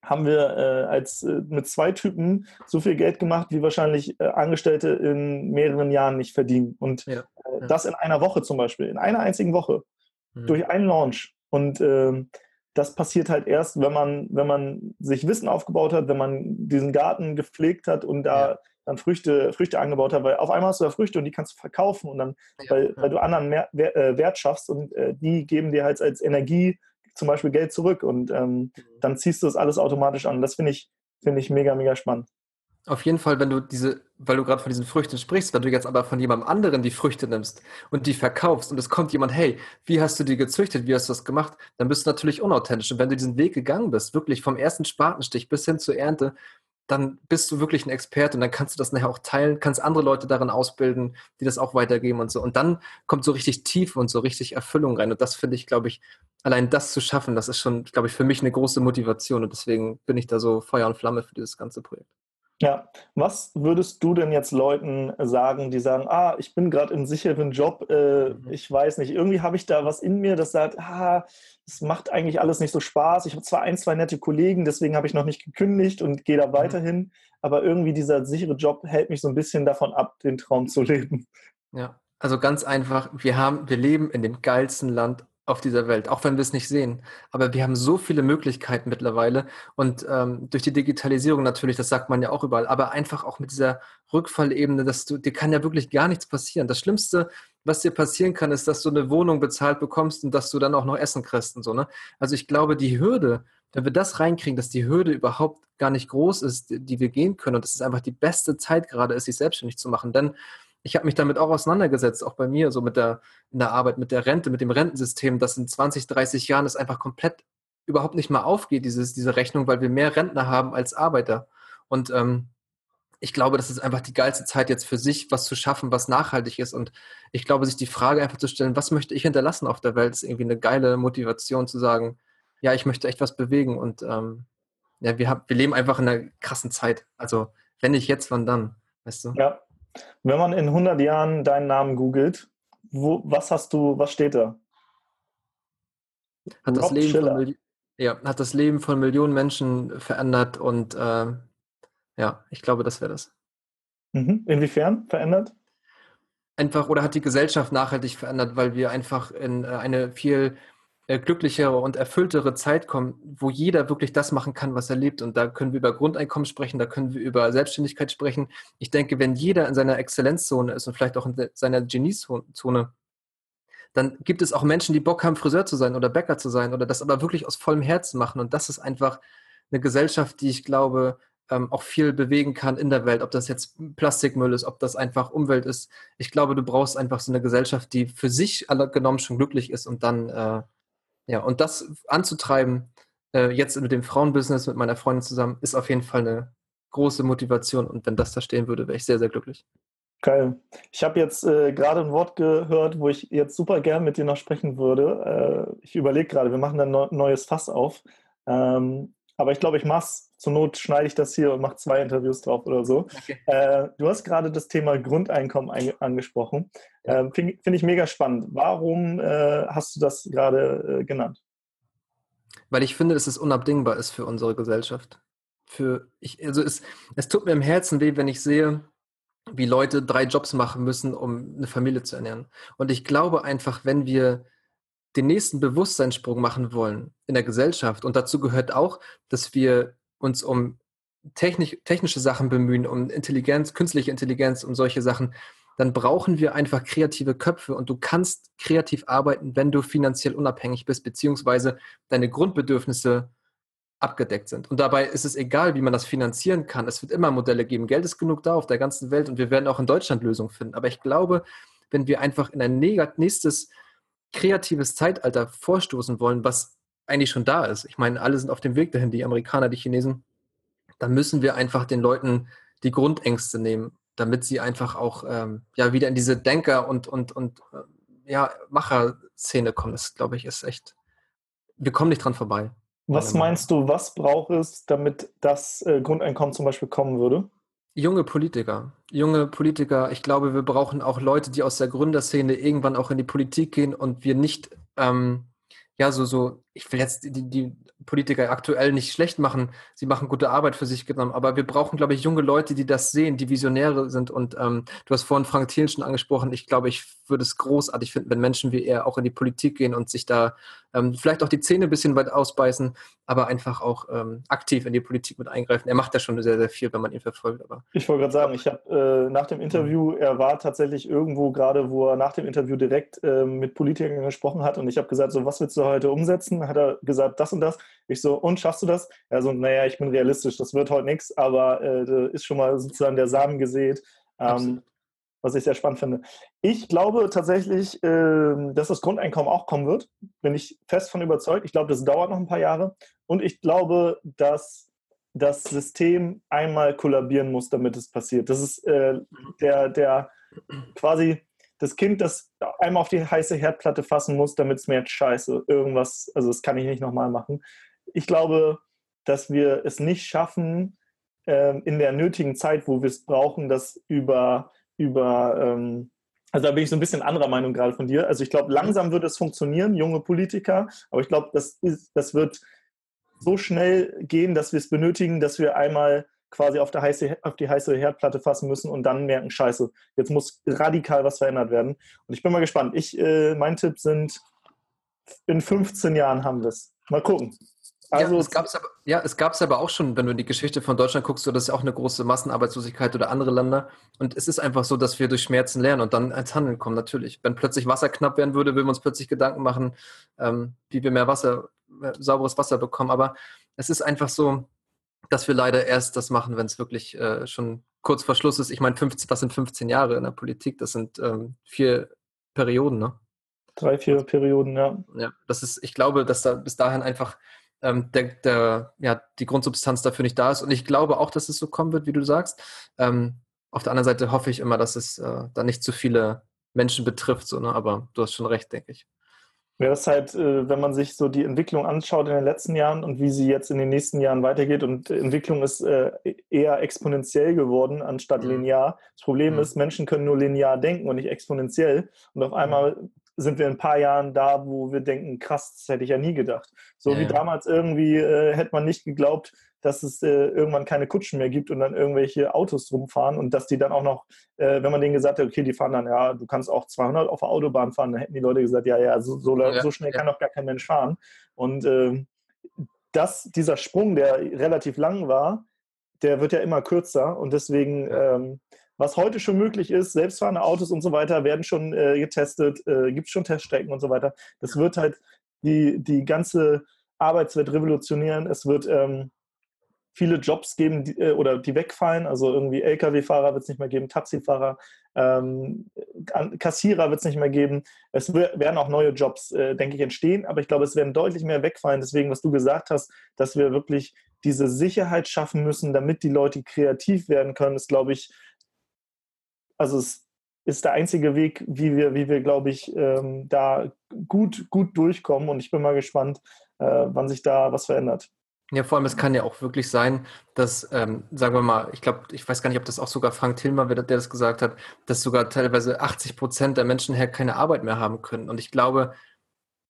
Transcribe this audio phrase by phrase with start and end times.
[0.06, 4.26] haben wir äh, als äh, mit zwei Typen so viel Geld gemacht, wie wahrscheinlich äh,
[4.26, 6.76] Angestellte in mehreren Jahren nicht verdienen.
[6.80, 7.68] Und ja, äh, ja.
[7.68, 9.84] das in einer Woche zum Beispiel, in einer einzigen Woche,
[10.34, 10.48] mhm.
[10.48, 11.34] durch einen Launch.
[11.50, 12.30] Und ähm,
[12.74, 16.92] das passiert halt erst, wenn man, wenn man sich Wissen aufgebaut hat, wenn man diesen
[16.92, 18.60] Garten gepflegt hat und da ja.
[18.86, 21.54] dann Früchte, Früchte angebaut hat, weil auf einmal hast du da Früchte und die kannst
[21.54, 22.36] du verkaufen und dann,
[22.68, 26.22] weil, weil du anderen mehr, äh, Wert schaffst und äh, die geben dir halt als
[26.22, 26.78] Energie
[27.16, 28.72] zum Beispiel Geld zurück und ähm, mhm.
[29.02, 30.42] dann ziehst du das alles automatisch an.
[30.42, 30.90] Das finde ich,
[31.24, 32.30] finde ich mega, mega spannend.
[32.88, 35.70] Auf jeden Fall, wenn du diese, weil du gerade von diesen Früchten sprichst, wenn du
[35.70, 39.34] jetzt aber von jemandem anderen die Früchte nimmst und die verkaufst und es kommt jemand,
[39.34, 42.44] hey, wie hast du die gezüchtet, wie hast du das gemacht, dann bist du natürlich
[42.44, 42.92] unauthentisch.
[42.92, 46.36] Und wenn du diesen Weg gegangen bist, wirklich vom ersten Spatenstich bis hin zur Ernte,
[46.88, 49.82] dann bist du wirklich ein Experte und dann kannst du das nachher auch teilen, kannst
[49.82, 52.42] andere Leute darin ausbilden, die das auch weitergeben und so.
[52.42, 55.12] Und dann kommt so richtig Tiefe und so richtig Erfüllung rein.
[55.12, 56.02] Und das finde ich, glaube ich,
[56.44, 59.44] allein das zu schaffen, das ist schon, glaube ich, für mich eine große Motivation.
[59.44, 62.10] Und deswegen bin ich da so Feuer und Flamme für dieses ganze Projekt.
[62.62, 67.06] Ja, was würdest du denn jetzt Leuten sagen, die sagen, ah, ich bin gerade im
[67.06, 68.50] sicheren Job, äh, mhm.
[68.50, 71.26] ich weiß nicht, irgendwie habe ich da was in mir, das sagt, ah,
[71.68, 73.26] es macht eigentlich alles nicht so Spaß.
[73.26, 76.38] Ich habe zwar ein, zwei nette Kollegen, deswegen habe ich noch nicht gekündigt und gehe
[76.38, 76.54] da mhm.
[76.54, 80.68] weiterhin, aber irgendwie dieser sichere Job hält mich so ein bisschen davon ab, den Traum
[80.68, 81.28] zu leben.
[81.74, 86.10] Ja, also ganz einfach, wir haben, wir leben in dem geilsten Land auf dieser Welt,
[86.10, 87.04] auch wenn wir es nicht sehen.
[87.32, 92.10] Aber wir haben so viele Möglichkeiten mittlerweile und ähm, durch die Digitalisierung natürlich, das sagt
[92.10, 93.80] man ja auch überall, aber einfach auch mit dieser
[94.12, 96.68] Rückfallebene, dass du, dir kann ja wirklich gar nichts passieren.
[96.68, 97.30] Das Schlimmste,
[97.64, 100.74] was dir passieren kann, ist, dass du eine Wohnung bezahlt bekommst und dass du dann
[100.74, 101.74] auch noch Essen kriegst und so.
[101.74, 101.88] Ne?
[102.20, 106.10] Also ich glaube, die Hürde, wenn wir das reinkriegen, dass die Hürde überhaupt gar nicht
[106.10, 109.26] groß ist, die wir gehen können und dass es einfach die beste Zeit gerade ist,
[109.26, 110.34] sich selbstständig zu machen, denn
[110.86, 113.20] ich habe mich damit auch auseinandergesetzt, auch bei mir, so mit der,
[113.50, 116.76] in der Arbeit, mit der Rente, mit dem Rentensystem, dass in 20, 30 Jahren es
[116.76, 117.44] einfach komplett
[117.88, 121.48] überhaupt nicht mehr aufgeht, dieses, diese Rechnung, weil wir mehr Rentner haben als Arbeiter.
[121.88, 122.50] Und ähm,
[123.20, 126.08] ich glaube, das ist einfach die geilste Zeit jetzt für sich, was zu schaffen, was
[126.08, 126.74] nachhaltig ist.
[126.74, 126.92] Und
[127.32, 130.14] ich glaube, sich die Frage einfach zu stellen, was möchte ich hinterlassen auf der Welt,
[130.14, 132.20] ist irgendwie eine geile Motivation zu sagen,
[132.62, 133.80] ja, ich möchte echt was bewegen.
[133.80, 134.46] Und ähm,
[135.00, 137.08] ja, wir, haben, wir leben einfach in einer krassen Zeit.
[137.18, 137.48] Also,
[137.82, 138.76] wenn nicht jetzt, wann dann?
[139.04, 139.34] Weißt du?
[139.36, 139.60] Ja,
[140.24, 142.50] wenn man in 100 Jahren deinen Namen googelt,
[142.92, 144.58] wo, was hast du, was steht da?
[146.64, 147.56] Hat das, Leben von,
[147.98, 151.34] ja, hat das Leben von Millionen Menschen verändert und äh,
[152.18, 153.34] ja, ich glaube, das wäre das.
[154.14, 154.44] Mhm.
[154.46, 155.54] Inwiefern verändert?
[156.56, 160.58] Einfach oder hat die Gesellschaft nachhaltig verändert, weil wir einfach in äh, eine viel
[161.08, 165.22] glücklichere und erfülltere Zeit kommen, wo jeder wirklich das machen kann, was er lebt.
[165.22, 168.48] Und da können wir über Grundeinkommen sprechen, da können wir über Selbstständigkeit sprechen.
[168.80, 172.92] Ich denke, wenn jeder in seiner Exzellenzzone ist und vielleicht auch in seiner Geniezone,
[173.94, 176.74] dann gibt es auch Menschen, die Bock haben, Friseur zu sein oder Bäcker zu sein
[176.74, 178.42] oder das aber wirklich aus vollem Herzen machen.
[178.42, 179.22] Und das ist einfach
[179.72, 183.48] eine Gesellschaft, die ich glaube, ähm, auch viel bewegen kann in der Welt, ob das
[183.48, 185.90] jetzt Plastikmüll ist, ob das einfach Umwelt ist.
[186.18, 189.86] Ich glaube, du brauchst einfach so eine Gesellschaft, die für sich genommen schon glücklich ist
[189.86, 190.64] und dann äh,
[191.28, 192.94] ja, und das anzutreiben,
[193.36, 196.54] äh, jetzt mit dem Frauenbusiness mit meiner Freundin zusammen, ist auf jeden Fall eine
[196.92, 197.88] große Motivation.
[197.88, 199.66] Und wenn das da stehen würde, wäre ich sehr, sehr glücklich.
[200.22, 200.60] Geil.
[200.92, 204.24] Ich habe jetzt äh, gerade ein Wort gehört, wo ich jetzt super gern mit dir
[204.24, 205.76] noch sprechen würde.
[205.82, 208.02] Äh, ich überlege gerade, wir machen ein neues Fass auf.
[208.48, 210.32] Ähm, aber ich glaube, ich mache es.
[210.46, 213.08] Zur Not schneide ich das hier und mache zwei Interviews drauf oder so.
[213.24, 213.40] Okay.
[213.48, 216.70] Äh, du hast gerade das Thema Grundeinkommen angesprochen.
[217.04, 217.22] Ja.
[217.22, 218.50] Ähm, Finde find ich mega spannend.
[218.52, 221.42] Warum äh, hast du das gerade äh, genannt?
[222.70, 225.20] Weil ich finde, dass es unabdingbar ist für unsere Gesellschaft.
[225.66, 226.84] Für ich, also es,
[227.16, 228.82] es tut mir im Herzen weh, wenn ich sehe,
[229.52, 232.46] wie Leute drei Jobs machen müssen, um eine Familie zu ernähren.
[232.78, 234.46] Und ich glaube einfach, wenn wir
[235.16, 238.06] den nächsten Bewusstseinssprung machen wollen in der Gesellschaft.
[238.06, 240.80] Und dazu gehört auch, dass wir uns um
[241.34, 245.34] technisch, technische Sachen bemühen, um Intelligenz, künstliche Intelligenz, um solche Sachen,
[245.78, 250.86] dann brauchen wir einfach kreative Köpfe und du kannst kreativ arbeiten, wenn du finanziell unabhängig
[250.86, 253.30] bist, beziehungsweise deine Grundbedürfnisse
[254.00, 254.70] abgedeckt sind.
[254.70, 256.88] Und dabei ist es egal, wie man das finanzieren kann.
[256.88, 257.88] Es wird immer Modelle geben.
[257.88, 260.50] Geld ist genug da auf der ganzen Welt und wir werden auch in Deutschland Lösungen
[260.50, 260.76] finden.
[260.76, 261.44] Aber ich glaube,
[261.92, 263.70] wenn wir einfach in ein nächstes
[264.32, 266.75] kreatives Zeitalter vorstoßen wollen, was
[267.08, 269.78] eigentlich schon da ist, ich meine, alle sind auf dem Weg dahin, die Amerikaner, die
[269.78, 270.24] Chinesen,
[271.00, 272.48] dann müssen wir einfach den Leuten
[272.84, 277.32] die Grundängste nehmen, damit sie einfach auch ähm, ja, wieder in diese Denker- und, und,
[277.32, 279.94] und äh, ja, Macher-Szene kommen.
[279.94, 280.96] Das, glaube ich, ist echt,
[281.78, 282.72] wir kommen nicht dran vorbei.
[283.08, 287.50] Was meinst du, was braucht es, damit das äh, Grundeinkommen zum Beispiel kommen würde?
[287.94, 288.94] Junge Politiker.
[289.12, 290.12] Junge Politiker.
[290.12, 293.74] Ich glaube, wir brauchen auch Leute, die aus der Gründerszene irgendwann auch in die Politik
[293.74, 295.46] gehen und wir nicht, ähm,
[295.98, 297.72] ja, so, so, ich will jetzt die, die
[298.06, 299.70] Politiker aktuell nicht schlecht machen.
[299.96, 301.32] Sie machen gute Arbeit für sich genommen.
[301.32, 304.30] Aber wir brauchen, glaube ich, junge Leute, die das sehen, die Visionäre sind.
[304.30, 306.52] Und ähm, du hast vorhin Frank Thiel schon angesprochen.
[306.52, 309.78] Ich glaube, ich würde es großartig finden, wenn Menschen wie er auch in die Politik
[309.78, 310.56] gehen und sich da
[310.96, 312.96] ähm, vielleicht auch die Zähne ein bisschen weit ausbeißen,
[313.26, 315.90] aber einfach auch ähm, aktiv in die Politik mit eingreifen.
[315.90, 317.64] Er macht ja schon sehr, sehr viel, wenn man ihn verfolgt.
[317.64, 321.52] Aber ich wollte gerade sagen, ich habe äh, nach dem Interview, er war tatsächlich irgendwo
[321.52, 325.08] gerade, wo er nach dem Interview direkt äh, mit Politikern gesprochen hat und ich habe
[325.08, 326.65] gesagt, so was willst du heute umsetzen?
[326.68, 327.78] Hat er gesagt, das und das.
[328.08, 329.10] Ich so, und schaffst du das?
[329.30, 332.78] Er so, naja, ich bin realistisch, das wird heute nichts, aber äh, ist schon mal
[332.80, 334.02] sozusagen der Samen gesät.
[334.40, 334.84] Ähm,
[335.46, 336.22] was ich sehr spannend finde.
[336.62, 340.10] Ich glaube tatsächlich, äh, dass das Grundeinkommen auch kommen wird.
[340.42, 341.66] Bin ich fest von überzeugt.
[341.66, 342.96] Ich glaube, das dauert noch ein paar Jahre.
[343.28, 344.90] Und ich glaube, dass
[345.36, 348.50] das System einmal kollabieren muss, damit es passiert.
[348.50, 349.20] Das ist äh,
[349.62, 350.32] der, der
[350.96, 351.46] quasi
[351.80, 356.32] das Kind, das einmal auf die heiße Herdplatte fassen muss, damit es merkt, scheiße, irgendwas,
[356.36, 357.64] also das kann ich nicht nochmal machen.
[358.14, 358.80] Ich glaube,
[359.26, 360.98] dass wir es nicht schaffen,
[361.48, 366.12] äh, in der nötigen Zeit, wo wir es brauchen, das über über, ähm,
[366.52, 368.28] also da bin ich so ein bisschen anderer Meinung gerade von dir.
[368.28, 371.80] Also ich glaube, langsam wird es funktionieren, junge Politiker, aber ich glaube, das,
[372.14, 372.62] das wird
[373.40, 377.68] so schnell gehen, dass wir es benötigen, dass wir einmal quasi auf, heiße, auf die
[377.68, 381.98] heiße Herdplatte fassen müssen und dann merken, scheiße, jetzt muss radikal was verändert werden.
[382.28, 382.96] Und ich bin mal gespannt.
[382.96, 384.40] Ich, äh, mein Tipp sind,
[385.48, 386.94] in 15 Jahren haben wir es.
[387.10, 387.58] Mal gucken.
[388.12, 390.46] Also ja, es gab es aber, ja, es aber auch schon, wenn du in die
[390.46, 393.90] Geschichte von Deutschland guckst, so das ist auch eine große Massenarbeitslosigkeit oder andere Länder.
[394.20, 396.96] Und es ist einfach so, dass wir durch Schmerzen lernen und dann ins Handeln kommen,
[396.96, 397.40] natürlich.
[397.44, 399.94] Wenn plötzlich Wasser knapp werden würde, würden wir uns plötzlich Gedanken machen,
[400.40, 403.10] ähm, wie wir mehr Wasser, mehr sauberes Wasser bekommen.
[403.10, 403.36] Aber
[403.76, 404.66] es ist einfach so,
[405.30, 408.70] dass wir leider erst das machen, wenn es wirklich äh, schon kurz vor Schluss ist.
[408.70, 412.10] Ich meine, 15, das sind 15 Jahre in der Politik, das sind ähm, vier
[412.54, 413.20] Perioden, ne?
[413.76, 414.98] Drei, vier Perioden, ja.
[415.16, 417.38] Ja, das ist, ich glaube, dass da bis dahin einfach
[417.82, 420.62] ähm, der, der, ja, die Grundsubstanz dafür nicht da ist.
[420.62, 422.62] Und ich glaube auch, dass es so kommen wird, wie du sagst.
[422.98, 426.44] Ähm, auf der anderen Seite hoffe ich immer, dass es äh, da nicht zu viele
[426.74, 427.74] Menschen betrifft, so, ne?
[427.74, 429.06] aber du hast schon recht, denke ich.
[429.78, 432.78] Ja, das ist halt, äh, wenn man sich so die Entwicklung anschaut in den letzten
[432.78, 436.12] Jahren und wie sie jetzt in den nächsten Jahren weitergeht und Entwicklung ist äh,
[436.50, 438.52] eher exponentiell geworden anstatt mhm.
[438.52, 438.98] linear.
[439.16, 439.60] Das Problem mhm.
[439.60, 443.74] ist, Menschen können nur linear denken und nicht exponentiell und auf einmal sind wir in
[443.74, 446.70] ein paar Jahren da, wo wir denken, krass, das hätte ich ja nie gedacht.
[446.98, 447.30] So ja, wie ja.
[447.30, 451.70] damals irgendwie äh, hätte man nicht geglaubt, dass es äh, irgendwann keine Kutschen mehr gibt
[451.70, 454.26] und dann irgendwelche Autos rumfahren und dass die dann auch noch,
[454.58, 457.30] äh, wenn man denen gesagt hat, okay, die fahren dann, ja, du kannst auch 200
[457.30, 459.92] auf der Autobahn fahren, dann hätten die Leute gesagt, ja, ja, so, so, ja, so
[459.92, 461.18] schnell kann doch gar kein Mensch fahren.
[461.54, 462.26] Und ähm,
[463.12, 465.66] das, dieser Sprung, der relativ lang war,
[466.22, 468.60] der wird ja immer kürzer und deswegen ähm,
[468.98, 473.12] was heute schon möglich ist, selbstfahrende Autos und so weiter werden schon äh, getestet, äh,
[473.12, 474.34] gibt es schon Teststrecken und so weiter.
[474.60, 475.20] Das wird halt
[475.64, 476.84] die, die ganze
[477.18, 478.48] Arbeitswelt revolutionieren.
[478.48, 479.32] Es wird ähm,
[480.16, 482.26] viele Jobs geben die, äh, oder die wegfallen.
[482.26, 484.78] Also irgendwie Lkw-Fahrer wird es nicht mehr geben, Taxifahrer,
[485.16, 485.90] ähm,
[486.60, 487.84] Kassierer wird es nicht mehr geben.
[488.12, 491.44] Es werden auch neue Jobs, äh, denke ich, entstehen, aber ich glaube, es werden deutlich
[491.44, 492.02] mehr wegfallen.
[492.02, 496.64] Deswegen, was du gesagt hast, dass wir wirklich diese Sicherheit schaffen müssen, damit die Leute
[496.64, 498.32] kreativ werden können, ist, glaube ich,
[499.78, 500.26] also es
[500.66, 503.92] ist der einzige Weg, wie wir, wie wir glaube ich, ähm, da
[504.28, 505.50] gut, gut durchkommen.
[505.50, 506.42] Und ich bin mal gespannt,
[506.80, 508.30] äh, wann sich da was verändert.
[508.72, 512.02] Ja, vor allem, es kann ja auch wirklich sein, dass, ähm, sagen wir mal, ich
[512.02, 514.76] glaube, ich weiß gar nicht, ob das auch sogar Frank Tillmer, der das gesagt hat,
[515.06, 518.50] dass sogar teilweise 80 Prozent der Menschen her keine Arbeit mehr haben können.
[518.50, 519.14] Und ich glaube,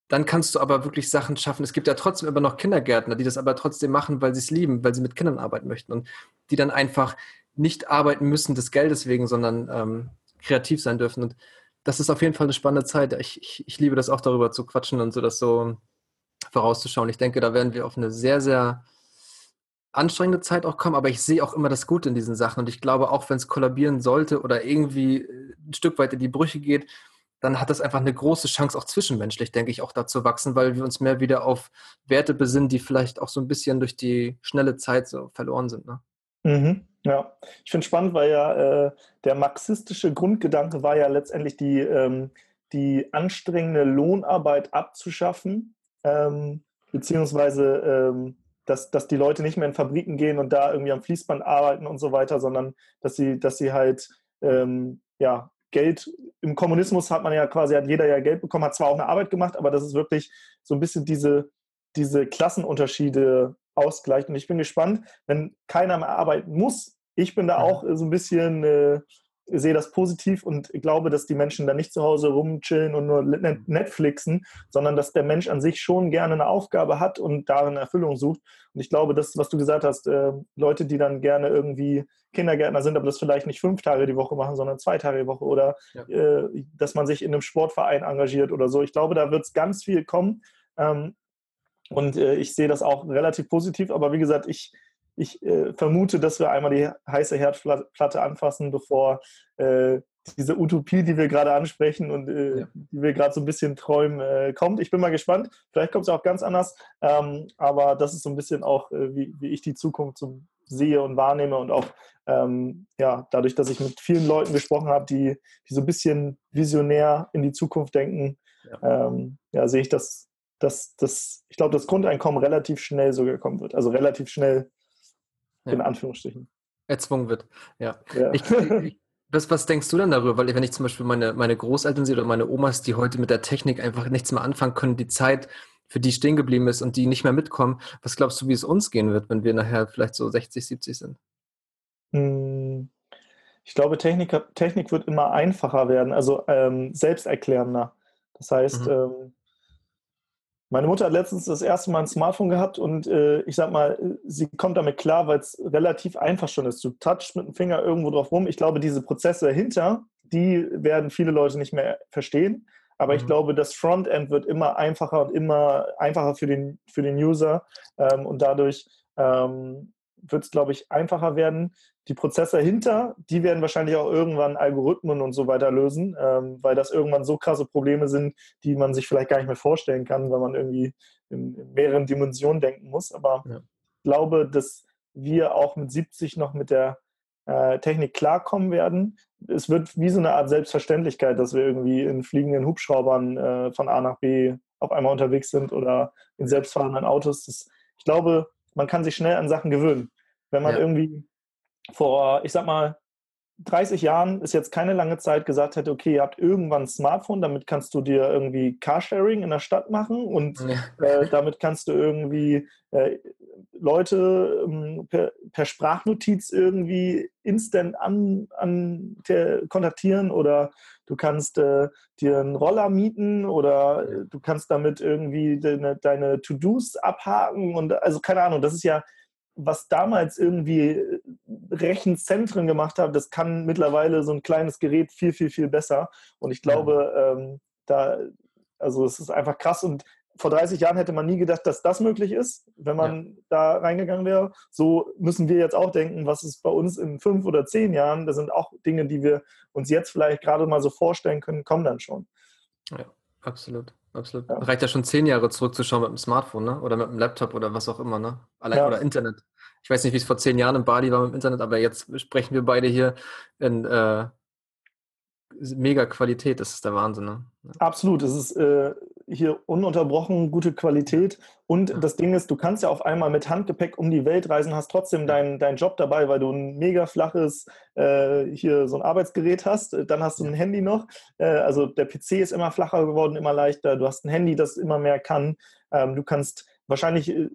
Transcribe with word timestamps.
dann 0.10 0.26
kannst 0.26 0.54
du 0.56 0.60
aber 0.60 0.84
wirklich 0.84 1.10
Sachen 1.10 1.38
schaffen. 1.38 1.64
Es 1.64 1.72
gibt 1.72 1.88
ja 1.88 1.94
trotzdem 1.94 2.28
immer 2.28 2.42
noch 2.42 2.58
Kindergärtner, 2.58 3.16
die 3.16 3.24
das 3.24 3.38
aber 3.38 3.56
trotzdem 3.56 3.92
machen, 3.92 4.22
weil 4.22 4.36
sie 4.36 4.40
es 4.40 4.52
lieben, 4.52 4.84
weil 4.84 4.94
sie 4.94 5.02
mit 5.02 5.16
Kindern 5.16 5.40
arbeiten 5.40 5.70
möchten 5.70 5.94
und 5.94 6.10
die 6.52 6.58
dann 6.58 6.70
einfach 6.70 7.16
nicht 7.56 7.90
arbeiten 7.90 8.28
müssen 8.28 8.56
des 8.56 8.72
Geldes 8.72 9.08
wegen, 9.08 9.28
sondern 9.28 9.70
ähm, 9.72 10.10
kreativ 10.42 10.82
sein 10.82 10.98
dürfen. 10.98 11.24
Und 11.24 11.36
das 11.84 12.00
ist 12.00 12.10
auf 12.10 12.22
jeden 12.22 12.34
Fall 12.34 12.46
eine 12.46 12.54
spannende 12.54 12.86
Zeit. 12.86 13.14
Ich, 13.14 13.42
ich, 13.42 13.64
ich 13.68 13.80
liebe 13.80 13.96
das 13.96 14.10
auch 14.10 14.22
darüber 14.22 14.52
zu 14.52 14.66
quatschen 14.66 15.02
und 15.02 15.14
so 15.14 15.22
das 15.22 15.40
so 15.40 15.78
vorauszuschauen. 16.52 17.10
Ich 17.10 17.18
denke, 17.18 17.40
da 17.40 17.54
werden 17.54 17.74
wir 17.74 17.86
auf 17.86 17.98
eine 17.98 18.12
sehr, 18.12 18.42
sehr 18.42 18.84
anstrengende 19.92 20.42
Zeit 20.42 20.66
auch 20.66 20.78
kommen, 20.78 20.96
aber 20.96 21.10
ich 21.10 21.22
sehe 21.22 21.44
auch 21.44 21.54
immer 21.54 21.70
das 21.70 21.88
Gute 21.88 22.10
in 22.10 22.16
diesen 22.16 22.36
Sachen. 22.36 22.60
Und 22.62 22.70
ich 22.70 22.82
glaube, 22.82 23.12
auch 23.12 23.30
wenn 23.30 23.38
es 23.38 23.48
kollabieren 23.48 24.02
sollte 24.02 24.42
oder 24.42 24.64
irgendwie 24.64 25.26
ein 25.68 25.74
Stück 25.74 25.98
weit 25.98 26.14
in 26.14 26.20
die 26.20 26.28
Brüche 26.28 26.60
geht, 26.60 26.88
dann 27.40 27.60
hat 27.60 27.70
das 27.70 27.82
einfach 27.82 28.00
eine 28.00 28.14
große 28.14 28.48
Chance, 28.48 28.78
auch 28.78 28.86
zwischenmenschlich, 28.86 29.52
denke 29.52 29.72
ich, 29.72 29.82
auch 29.82 29.92
da 29.92 30.08
zu 30.08 30.24
wachsen, 30.24 30.56
weil 30.56 30.76
wir 30.76 30.84
uns 30.84 31.00
mehr 31.00 31.20
wieder 31.20 31.46
auf 31.46 31.70
Werte 32.06 32.34
besinnen, 32.34 32.70
die 32.70 32.80
vielleicht 32.80 33.22
auch 33.22 33.30
so 33.30 33.40
ein 33.40 33.48
bisschen 33.48 33.80
durch 33.80 33.96
die 33.96 34.38
schnelle 34.42 34.78
Zeit 34.78 35.08
so 35.08 35.30
verloren 35.34 35.70
sind. 35.70 35.86
Ne? 35.86 36.00
Mhm, 36.44 36.88
ja, 37.06 37.32
ich 37.64 37.72
finde 37.72 37.86
spannend, 37.86 38.14
weil 38.14 38.32
ja 38.32 38.88
äh, 38.88 38.92
der 39.24 39.36
marxistische 39.36 40.14
Grundgedanke 40.14 40.84
war 40.84 40.98
ja 40.98 41.08
letztendlich 41.08 41.56
die, 41.56 41.80
ähm, 41.80 42.32
die 42.74 43.14
anstrengende 43.14 43.84
Lohnarbeit 43.84 44.74
abzuschaffen, 44.74 45.76
ähm, 46.04 46.64
beziehungsweise 46.92 48.12
ähm, 48.14 48.38
dass, 48.66 48.90
dass 48.90 49.08
die 49.08 49.18
Leute 49.18 49.44
nicht 49.44 49.58
mehr 49.58 49.68
in 49.68 49.76
Fabriken 49.76 50.18
gehen 50.18 50.40
und 50.40 50.52
da 50.52 50.72
irgendwie 50.72 50.92
am 50.92 51.04
Fließband 51.04 51.44
arbeiten 51.44 51.86
und 51.86 52.00
so 52.00 52.12
weiter, 52.12 52.40
sondern 52.40 52.74
dass 53.02 53.16
sie, 53.16 53.40
dass 53.40 53.58
sie 53.58 53.72
halt 53.72 54.10
ähm, 54.42 55.02
ja, 55.20 55.52
Geld, 55.72 56.10
im 56.42 56.56
Kommunismus 56.56 57.12
hat 57.12 57.22
man 57.22 57.34
ja 57.34 57.46
quasi, 57.46 57.76
hat 57.76 57.88
jeder 57.88 58.08
ja 58.08 58.20
Geld 58.20 58.42
bekommen, 58.42 58.64
hat 58.64 58.76
zwar 58.76 58.88
auch 58.88 58.96
eine 58.96 59.08
Arbeit 59.08 59.30
gemacht, 59.30 59.58
aber 59.58 59.70
das 59.70 59.84
ist 59.84 59.94
wirklich 59.94 60.32
so 60.64 60.74
ein 60.74 60.80
bisschen 60.80 61.06
diese, 61.06 61.52
diese 61.96 62.26
Klassenunterschiede 62.26 63.56
ausgleicht. 63.76 64.30
Und 64.30 64.36
ich 64.36 64.48
bin 64.48 64.58
gespannt, 64.58 65.08
wenn 65.28 65.56
keiner 65.68 65.98
mehr 65.98 66.10
arbeiten 66.10 66.54
muss. 66.54 66.98
Ich 67.16 67.36
bin 67.36 67.48
da 67.48 67.60
auch 67.60 67.84
so 67.94 68.06
ein 68.06 68.10
bisschen 68.10 68.64
äh, 68.64 69.00
sehe 69.48 69.74
das 69.74 69.92
positiv 69.92 70.44
und 70.44 70.70
glaube, 70.74 71.10
dass 71.10 71.26
die 71.26 71.36
Menschen 71.36 71.68
da 71.68 71.74
nicht 71.74 71.94
zu 71.94 72.02
Hause 72.02 72.30
rumchillen 72.30 72.96
und 72.96 73.06
nur 73.06 73.22
Netflixen, 73.24 74.46
sondern 74.70 74.96
dass 74.96 75.14
der 75.14 75.24
Mensch 75.24 75.48
an 75.48 75.62
sich 75.62 75.82
schon 75.82 76.10
gerne 76.10 76.34
eine 76.34 76.48
Aufgabe 76.48 77.00
hat 77.00 77.20
und 77.20 77.48
darin 77.50 77.78
Erfüllung 77.78 78.16
sucht. 78.16 78.42
Und 78.74 78.82
ich 78.82 78.90
glaube, 78.90 79.14
das, 79.14 79.38
was 79.38 79.50
du 79.50 79.58
gesagt 79.58 79.84
hast, 79.84 80.08
äh, 80.08 80.32
Leute, 80.56 80.86
die 80.86 80.98
dann 80.98 81.22
gerne 81.22 81.50
irgendwie 81.50 82.06
Kindergärtner 82.34 82.82
sind, 82.82 82.98
aber 82.98 83.06
das 83.06 83.20
vielleicht 83.20 83.48
nicht 83.48 83.62
fünf 83.62 83.82
Tage 83.82 84.08
die 84.08 84.16
Woche 84.16 84.36
machen, 84.36 84.56
sondern 84.56 84.80
zwei 84.80 84.98
Tage 84.98 85.20
die 85.20 85.28
Woche 85.28 85.46
oder 85.46 85.76
ja. 85.94 86.04
äh, 86.08 86.66
dass 86.78 86.96
man 86.96 87.08
sich 87.08 87.22
in 87.22 87.34
einem 87.34 87.42
Sportverein 87.42 88.04
engagiert 88.04 88.52
oder 88.52 88.68
so. 88.68 88.82
Ich 88.82 88.94
glaube, 88.94 89.16
da 89.16 89.32
wird 89.32 89.44
es 89.44 89.54
ganz 89.54 89.84
viel 89.84 90.04
kommen. 90.04 90.42
Ähm, 90.78 91.16
und 91.90 92.18
äh, 92.18 92.36
ich 92.36 92.56
sehe 92.56 92.68
das 92.68 92.82
auch 92.82 93.08
relativ 93.08 93.50
positiv, 93.50 93.92
aber 93.92 94.12
wie 94.12 94.20
gesagt, 94.20 94.48
ich 94.48 94.74
ich 95.16 95.42
äh, 95.44 95.74
vermute, 95.74 96.20
dass 96.20 96.40
wir 96.40 96.52
einmal 96.52 96.76
die 96.76 96.90
heiße 97.10 97.38
Herdplatte 97.38 98.22
anfassen, 98.22 98.72
bevor 98.72 99.22
äh, 99.58 100.02
diese 100.38 100.58
Utopie, 100.58 101.04
die 101.04 101.18
wir 101.18 101.28
gerade 101.28 101.54
ansprechen 101.54 102.12
und 102.12 102.28
äh, 102.28 102.60
ja. 102.62 102.68
die 102.74 103.02
wir 103.02 103.14
gerade 103.14 103.34
so 103.34 103.42
ein 103.42 103.46
bisschen 103.46 103.76
träumen, 103.76 104.20
äh, 104.20 104.54
kommt. 104.54 104.80
Ich 104.80 104.92
bin 104.92 105.00
mal 105.00 105.12
gespannt. 105.12 105.50
Vielleicht 105.72 105.92
kommt 105.92 106.04
es 106.04 106.10
auch 106.10 106.24
ganz 106.24 106.42
anders. 106.44 106.76
Ähm, 107.02 107.48
aber 107.58 107.96
das 107.96 108.14
ist 108.14 108.24
so 108.24 108.30
ein 108.30 108.36
bisschen 108.36 108.64
auch, 108.64 108.92
äh, 108.92 109.16
wie, 109.16 109.34
wie, 109.40 109.50
ich 109.50 109.62
die 109.62 109.76
Zukunft 109.76 110.18
so 110.18 110.42
sehe 110.66 111.02
und 111.02 111.16
wahrnehme 111.16 111.58
und 111.58 111.72
auch 111.72 111.86
ähm, 112.28 112.88
ja, 113.00 113.28
dadurch, 113.30 113.54
dass 113.54 113.70
ich 113.70 113.80
mit 113.80 114.00
vielen 114.00 114.28
Leuten 114.28 114.52
gesprochen 114.52 114.88
habe, 114.88 115.06
die, 115.06 115.38
die 115.70 115.74
so 115.74 115.82
ein 115.82 115.86
bisschen 115.86 116.40
visionär 116.52 117.30
in 117.34 117.44
die 117.44 117.52
Zukunft 117.52 117.94
denken, 117.94 118.38
ja, 118.82 119.08
ähm, 119.08 119.38
ja 119.52 119.68
sehe 119.68 119.82
ich, 119.82 119.90
dass, 119.90 120.25
dass, 120.60 120.96
dass 120.96 121.46
ich 121.50 121.58
glaube, 121.58 121.74
das 121.74 121.88
Grundeinkommen 121.88 122.42
relativ 122.44 122.80
schnell 122.80 123.14
sogar 123.14 123.38
kommen 123.38 123.60
wird. 123.60 123.76
Also 123.76 123.90
relativ 123.90 124.30
schnell 124.30 124.72
ja. 125.66 125.74
in 125.74 125.82
Anführungsstrichen. 125.82 126.50
Erzwungen 126.88 127.30
wird, 127.30 127.48
ja. 127.80 128.00
ja. 128.14 128.32
Ich, 128.34 128.44
ich, 128.52 129.00
was, 129.30 129.50
was 129.50 129.66
denkst 129.66 129.90
du 129.90 129.98
denn 129.98 130.12
darüber? 130.12 130.38
Weil 130.38 130.54
wenn 130.54 130.64
ich 130.64 130.72
zum 130.72 130.84
Beispiel 130.84 131.06
meine, 131.06 131.34
meine 131.34 131.58
Großeltern 131.58 132.06
sehe 132.06 132.16
oder 132.16 132.26
meine 132.26 132.48
Omas, 132.48 132.82
die 132.82 132.96
heute 132.96 133.20
mit 133.20 133.30
der 133.30 133.42
Technik 133.42 133.84
einfach 133.84 134.10
nichts 134.10 134.32
mehr 134.32 134.44
anfangen 134.44 134.76
können, 134.76 134.98
die 134.98 135.08
Zeit 135.08 135.48
für 135.88 136.00
die 136.00 136.12
stehen 136.12 136.36
geblieben 136.36 136.68
ist 136.68 136.82
und 136.82 136.96
die 136.96 137.06
nicht 137.06 137.24
mehr 137.24 137.34
mitkommen, 137.34 137.80
was 138.02 138.16
glaubst 138.16 138.42
du, 138.42 138.48
wie 138.48 138.54
es 138.54 138.64
uns 138.64 138.92
gehen 138.92 139.12
wird, 139.12 139.30
wenn 139.30 139.44
wir 139.44 139.54
nachher 139.54 139.88
vielleicht 139.88 140.16
so 140.16 140.30
60, 140.30 140.66
70 140.66 140.98
sind? 140.98 141.18
Hm, 142.12 142.90
ich 143.64 143.74
glaube, 143.74 143.98
Technik, 143.98 144.36
Technik 144.56 144.92
wird 144.92 145.08
immer 145.08 145.32
einfacher 145.32 145.90
werden, 145.90 146.14
also 146.14 146.44
ähm, 146.48 146.94
selbsterklärender. 146.94 147.94
Das 148.34 148.52
heißt, 148.52 148.86
mhm. 148.86 148.92
ähm, 148.92 149.34
meine 150.70 150.88
Mutter 150.88 151.06
hat 151.06 151.14
letztens 151.14 151.46
das 151.46 151.62
erste 151.62 151.92
Mal 151.92 152.00
ein 152.00 152.08
Smartphone 152.08 152.50
gehabt 152.50 152.80
und 152.80 153.08
äh, 153.08 153.42
ich 153.42 153.56
sag 153.56 153.72
mal, 153.72 154.18
sie 154.26 154.48
kommt 154.58 154.78
damit 154.78 154.98
klar, 154.98 155.28
weil 155.28 155.40
es 155.40 155.58
relativ 155.64 156.18
einfach 156.18 156.48
schon 156.48 156.66
ist. 156.66 156.84
Du 156.84 156.90
touchst 157.00 157.36
mit 157.36 157.48
dem 157.48 157.54
Finger 157.54 157.84
irgendwo 157.84 158.10
drauf 158.10 158.32
rum. 158.32 158.48
Ich 158.48 158.58
glaube, 158.58 158.80
diese 158.80 159.02
Prozesse 159.02 159.46
dahinter, 159.46 160.04
die 160.24 160.68
werden 160.72 161.12
viele 161.12 161.32
Leute 161.32 161.58
nicht 161.60 161.74
mehr 161.74 162.00
verstehen. 162.10 162.68
Aber 162.98 163.14
mhm. 163.14 163.20
ich 163.20 163.26
glaube, 163.26 163.54
das 163.54 163.74
Frontend 163.74 164.30
wird 164.30 164.46
immer 164.46 164.78
einfacher 164.78 165.28
und 165.28 165.36
immer 165.36 165.86
einfacher 165.98 166.36
für 166.36 166.48
den, 166.48 166.80
für 166.92 167.02
den 167.02 167.18
User 167.18 167.66
ähm, 167.98 168.26
und 168.26 168.42
dadurch 168.42 168.88
ähm, 169.18 169.94
wird 170.32 170.44
es, 170.44 170.52
glaube 170.52 170.72
ich, 170.72 170.92
einfacher 170.92 171.36
werden. 171.36 171.74
Die 172.08 172.14
Prozesse 172.14 172.58
dahinter, 172.58 173.16
die 173.30 173.44
werden 173.44 173.62
wahrscheinlich 173.62 173.96
auch 173.96 174.12
irgendwann 174.12 174.58
Algorithmen 174.58 175.22
und 175.22 175.34
so 175.34 175.48
weiter 175.48 175.72
lösen, 175.72 176.16
ähm, 176.20 176.60
weil 176.62 176.76
das 176.76 176.92
irgendwann 176.92 177.24
so 177.24 177.38
krasse 177.38 177.66
Probleme 177.66 178.08
sind, 178.08 178.36
die 178.64 178.76
man 178.76 178.94
sich 178.94 179.08
vielleicht 179.08 179.30
gar 179.30 179.38
nicht 179.38 179.48
mehr 179.48 179.56
vorstellen 179.56 180.06
kann, 180.06 180.30
weil 180.32 180.40
man 180.40 180.56
irgendwie 180.56 180.94
in, 181.30 181.56
in 181.56 181.74
mehreren 181.74 182.06
Dimensionen 182.06 182.62
denken 182.62 182.90
muss. 182.90 183.12
Aber 183.12 183.44
ja. 183.48 183.58
ich 183.58 184.04
glaube, 184.04 184.48
dass 184.48 184.86
wir 185.14 185.56
auch 185.56 185.76
mit 185.76 185.92
70 185.92 186.38
noch 186.38 186.54
mit 186.54 186.70
der 186.70 187.00
äh, 187.46 187.80
Technik 187.80 188.14
klarkommen 188.14 188.72
werden. 188.72 189.18
Es 189.48 189.70
wird 189.70 189.98
wie 189.98 190.10
so 190.10 190.20
eine 190.20 190.34
Art 190.34 190.50
Selbstverständlichkeit, 190.50 191.40
dass 191.40 191.54
wir 191.54 191.64
irgendwie 191.64 192.04
in 192.04 192.24
fliegenden 192.24 192.66
Hubschraubern 192.66 193.38
äh, 193.38 193.74
von 193.74 193.88
A 193.88 194.02
nach 194.02 194.20
B 194.20 194.56
auf 194.80 194.92
einmal 194.92 195.12
unterwegs 195.12 195.50
sind 195.50 195.72
oder 195.72 196.14
in 196.38 196.48
selbstfahrenden 196.48 197.06
Autos. 197.06 197.46
Das, 197.46 197.68
ich 197.98 198.04
glaube, 198.04 198.50
man 198.74 198.88
kann 198.88 199.04
sich 199.04 199.16
schnell 199.16 199.36
an 199.36 199.50
Sachen 199.50 199.72
gewöhnen. 199.72 200.12
Wenn 200.52 200.64
man 200.64 200.74
ja. 200.74 200.80
irgendwie 200.80 201.24
vor, 201.94 202.44
ich 202.44 202.52
sag 202.52 202.66
mal, 202.66 202.98
30 203.60 204.02
Jahren 204.02 204.42
ist 204.42 204.54
jetzt 204.54 204.72
keine 204.72 204.94
lange 204.94 205.18
Zeit 205.18 205.46
gesagt 205.46 205.78
hätte, 205.78 205.92
okay, 205.92 206.16
ihr 206.16 206.22
habt 206.22 206.40
irgendwann 206.40 206.84
ein 206.84 206.88
Smartphone, 206.88 207.42
damit 207.42 207.66
kannst 207.68 207.94
du 207.94 208.02
dir 208.02 208.30
irgendwie 208.30 208.78
Carsharing 208.80 209.44
in 209.44 209.50
der 209.50 209.60
Stadt 209.60 209.90
machen 209.90 210.26
und 210.26 210.60
ja. 210.60 211.06
äh, 211.06 211.30
damit 211.30 211.60
kannst 211.62 211.88
du 211.88 211.94
irgendwie 211.94 212.68
äh, 212.92 213.18
Leute 213.72 214.66
ähm, 214.68 215.08
per, 215.10 215.32
per, 215.54 215.66
Sprachnotiz 215.66 216.50
irgendwie 216.50 217.30
instant 217.44 217.98
an, 217.98 218.50
an 218.58 219.16
der, 219.30 219.66
kontaktieren 219.70 220.32
oder 220.32 220.72
du 221.06 221.16
kannst 221.16 221.58
äh, 221.58 221.88
dir 222.20 222.40
einen 222.40 222.58
Roller 222.58 222.90
mieten 222.90 223.46
oder 223.46 224.06
du 224.26 224.40
kannst 224.42 224.70
damit 224.70 225.00
irgendwie 225.00 225.62
deine, 225.62 225.96
deine 225.96 226.42
To-Dos 226.42 226.98
abhaken 226.98 227.76
und 227.76 227.94
also 227.94 228.20
keine 228.20 228.44
Ahnung, 228.44 228.62
das 228.62 228.74
ist 228.74 228.84
ja 228.84 229.02
was 229.56 229.88
damals 229.88 230.38
irgendwie 230.38 230.90
äh, 230.90 231.20
Rechenzentren 231.72 232.68
gemacht 232.68 233.00
haben, 233.00 233.14
das 233.14 233.30
kann 233.30 233.66
mittlerweile 233.66 234.24
so 234.24 234.34
ein 234.34 234.44
kleines 234.44 234.80
Gerät 234.80 235.12
viel, 235.12 235.34
viel, 235.34 235.50
viel 235.50 235.68
besser. 235.68 236.10
Und 236.40 236.52
ich 236.52 236.62
glaube, 236.62 237.14
ähm, 237.16 237.60
da, 237.86 238.18
also 238.80 239.06
es 239.06 239.20
ist 239.20 239.30
einfach 239.30 239.58
krass. 239.58 239.84
Und 239.84 240.04
vor 240.38 240.52
30 240.52 240.80
Jahren 240.80 240.98
hätte 240.98 241.14
man 241.14 241.26
nie 241.26 241.38
gedacht, 241.38 241.66
dass 241.66 241.82
das 241.82 242.02
möglich 242.02 242.32
ist, 242.34 242.70
wenn 242.76 242.98
man 242.98 243.26
ja. 243.26 243.32
da 243.50 243.78
reingegangen 243.78 244.26
wäre. 244.26 244.52
So 244.70 245.12
müssen 245.18 245.48
wir 245.48 245.58
jetzt 245.58 245.76
auch 245.76 245.92
denken, 245.92 246.26
was 246.26 246.44
ist 246.44 246.62
bei 246.62 246.70
uns 246.70 246.98
in 246.98 247.20
fünf 247.20 247.46
oder 247.46 247.66
zehn 247.66 247.94
Jahren. 247.94 248.26
Das 248.26 248.36
sind 248.36 248.52
auch 248.52 248.74
Dinge, 248.86 249.06
die 249.06 249.24
wir 249.24 249.44
uns 249.72 249.90
jetzt 249.90 250.12
vielleicht 250.12 250.42
gerade 250.42 250.68
mal 250.68 250.82
so 250.82 250.90
vorstellen 250.90 251.40
können, 251.40 251.64
kommen 251.64 251.86
dann 251.86 252.00
schon. 252.00 252.28
Ja, 252.92 253.06
absolut 253.42 253.94
absolut. 254.16 254.50
Ja. 254.50 254.58
Reicht 254.60 254.82
ja 254.82 254.88
schon 254.88 255.04
zehn 255.04 255.26
Jahre 255.26 255.50
zurückzuschauen 255.50 256.02
mit 256.02 256.10
dem 256.10 256.18
Smartphone, 256.18 256.66
ne? 256.66 256.82
Oder 256.82 256.98
mit 256.98 257.08
dem 257.08 257.20
Laptop 257.20 257.54
oder 257.54 257.74
was 257.74 257.90
auch 257.90 258.00
immer, 258.00 258.20
ne? 258.20 258.40
Allein 258.60 258.80
ja. 258.80 258.88
oder 258.88 259.02
Internet. 259.02 259.44
Ich 259.84 259.90
weiß 259.90 260.04
nicht, 260.04 260.14
wie 260.14 260.18
es 260.18 260.24
vor 260.24 260.38
zehn 260.38 260.58
Jahren 260.58 260.76
in 260.76 260.86
Bali 260.86 261.12
war 261.12 261.22
mit 261.22 261.32
dem 261.32 261.36
Internet, 261.36 261.62
aber 261.62 261.78
jetzt 261.78 262.08
sprechen 262.20 262.54
wir 262.54 262.64
beide 262.64 262.88
hier 262.88 263.16
in 263.60 263.86
äh, 263.86 264.28
mega 265.60 266.06
Qualität. 266.06 266.60
Das 266.60 266.74
ist 266.74 266.86
der 266.86 266.96
Wahnsinn, 266.96 267.26
ne? 267.26 267.46
Absolut. 267.80 268.24
Es 268.24 268.34
ist 268.34 268.56
äh, 268.58 268.94
hier 269.28 269.60
ununterbrochen 269.66 270.52
gute 270.52 270.74
Qualität. 270.74 271.40
Und 271.68 271.96
das 272.04 272.16
Ding 272.16 272.34
ist, 272.34 272.52
du 272.52 272.56
kannst 272.56 272.84
ja 272.84 272.90
auf 272.90 273.06
einmal 273.06 273.30
mit 273.30 273.50
Handgepäck 273.50 273.98
um 273.98 274.12
die 274.12 274.24
Welt 274.26 274.50
reisen, 274.50 274.76
hast 274.76 274.92
trotzdem 274.92 275.26
deinen 275.26 275.58
dein 275.58 275.78
Job 275.78 275.98
dabei, 275.98 276.28
weil 276.28 276.40
du 276.40 276.52
ein 276.52 276.78
mega 276.78 277.08
flaches, 277.08 277.66
äh, 277.96 278.46
hier 278.46 278.88
so 278.88 278.98
ein 278.98 279.02
Arbeitsgerät 279.02 279.66
hast. 279.66 279.96
Dann 280.08 280.22
hast 280.22 280.40
du 280.40 280.46
ein 280.46 280.54
Handy 280.54 280.82
noch. 280.82 281.08
Äh, 281.38 281.46
also 281.46 281.88
der 281.88 282.06
PC 282.06 282.34
ist 282.34 282.52
immer 282.52 282.72
flacher 282.72 283.06
geworden, 283.06 283.36
immer 283.36 283.54
leichter. 283.54 283.96
Du 283.96 284.06
hast 284.06 284.26
ein 284.26 284.30
Handy, 284.30 284.56
das 284.56 284.78
immer 284.78 285.00
mehr 285.00 285.20
kann. 285.20 285.58
Ähm, 285.92 286.16
du 286.16 286.24
kannst 286.24 286.68
wahrscheinlich 286.88 287.30
äh, 287.30 287.50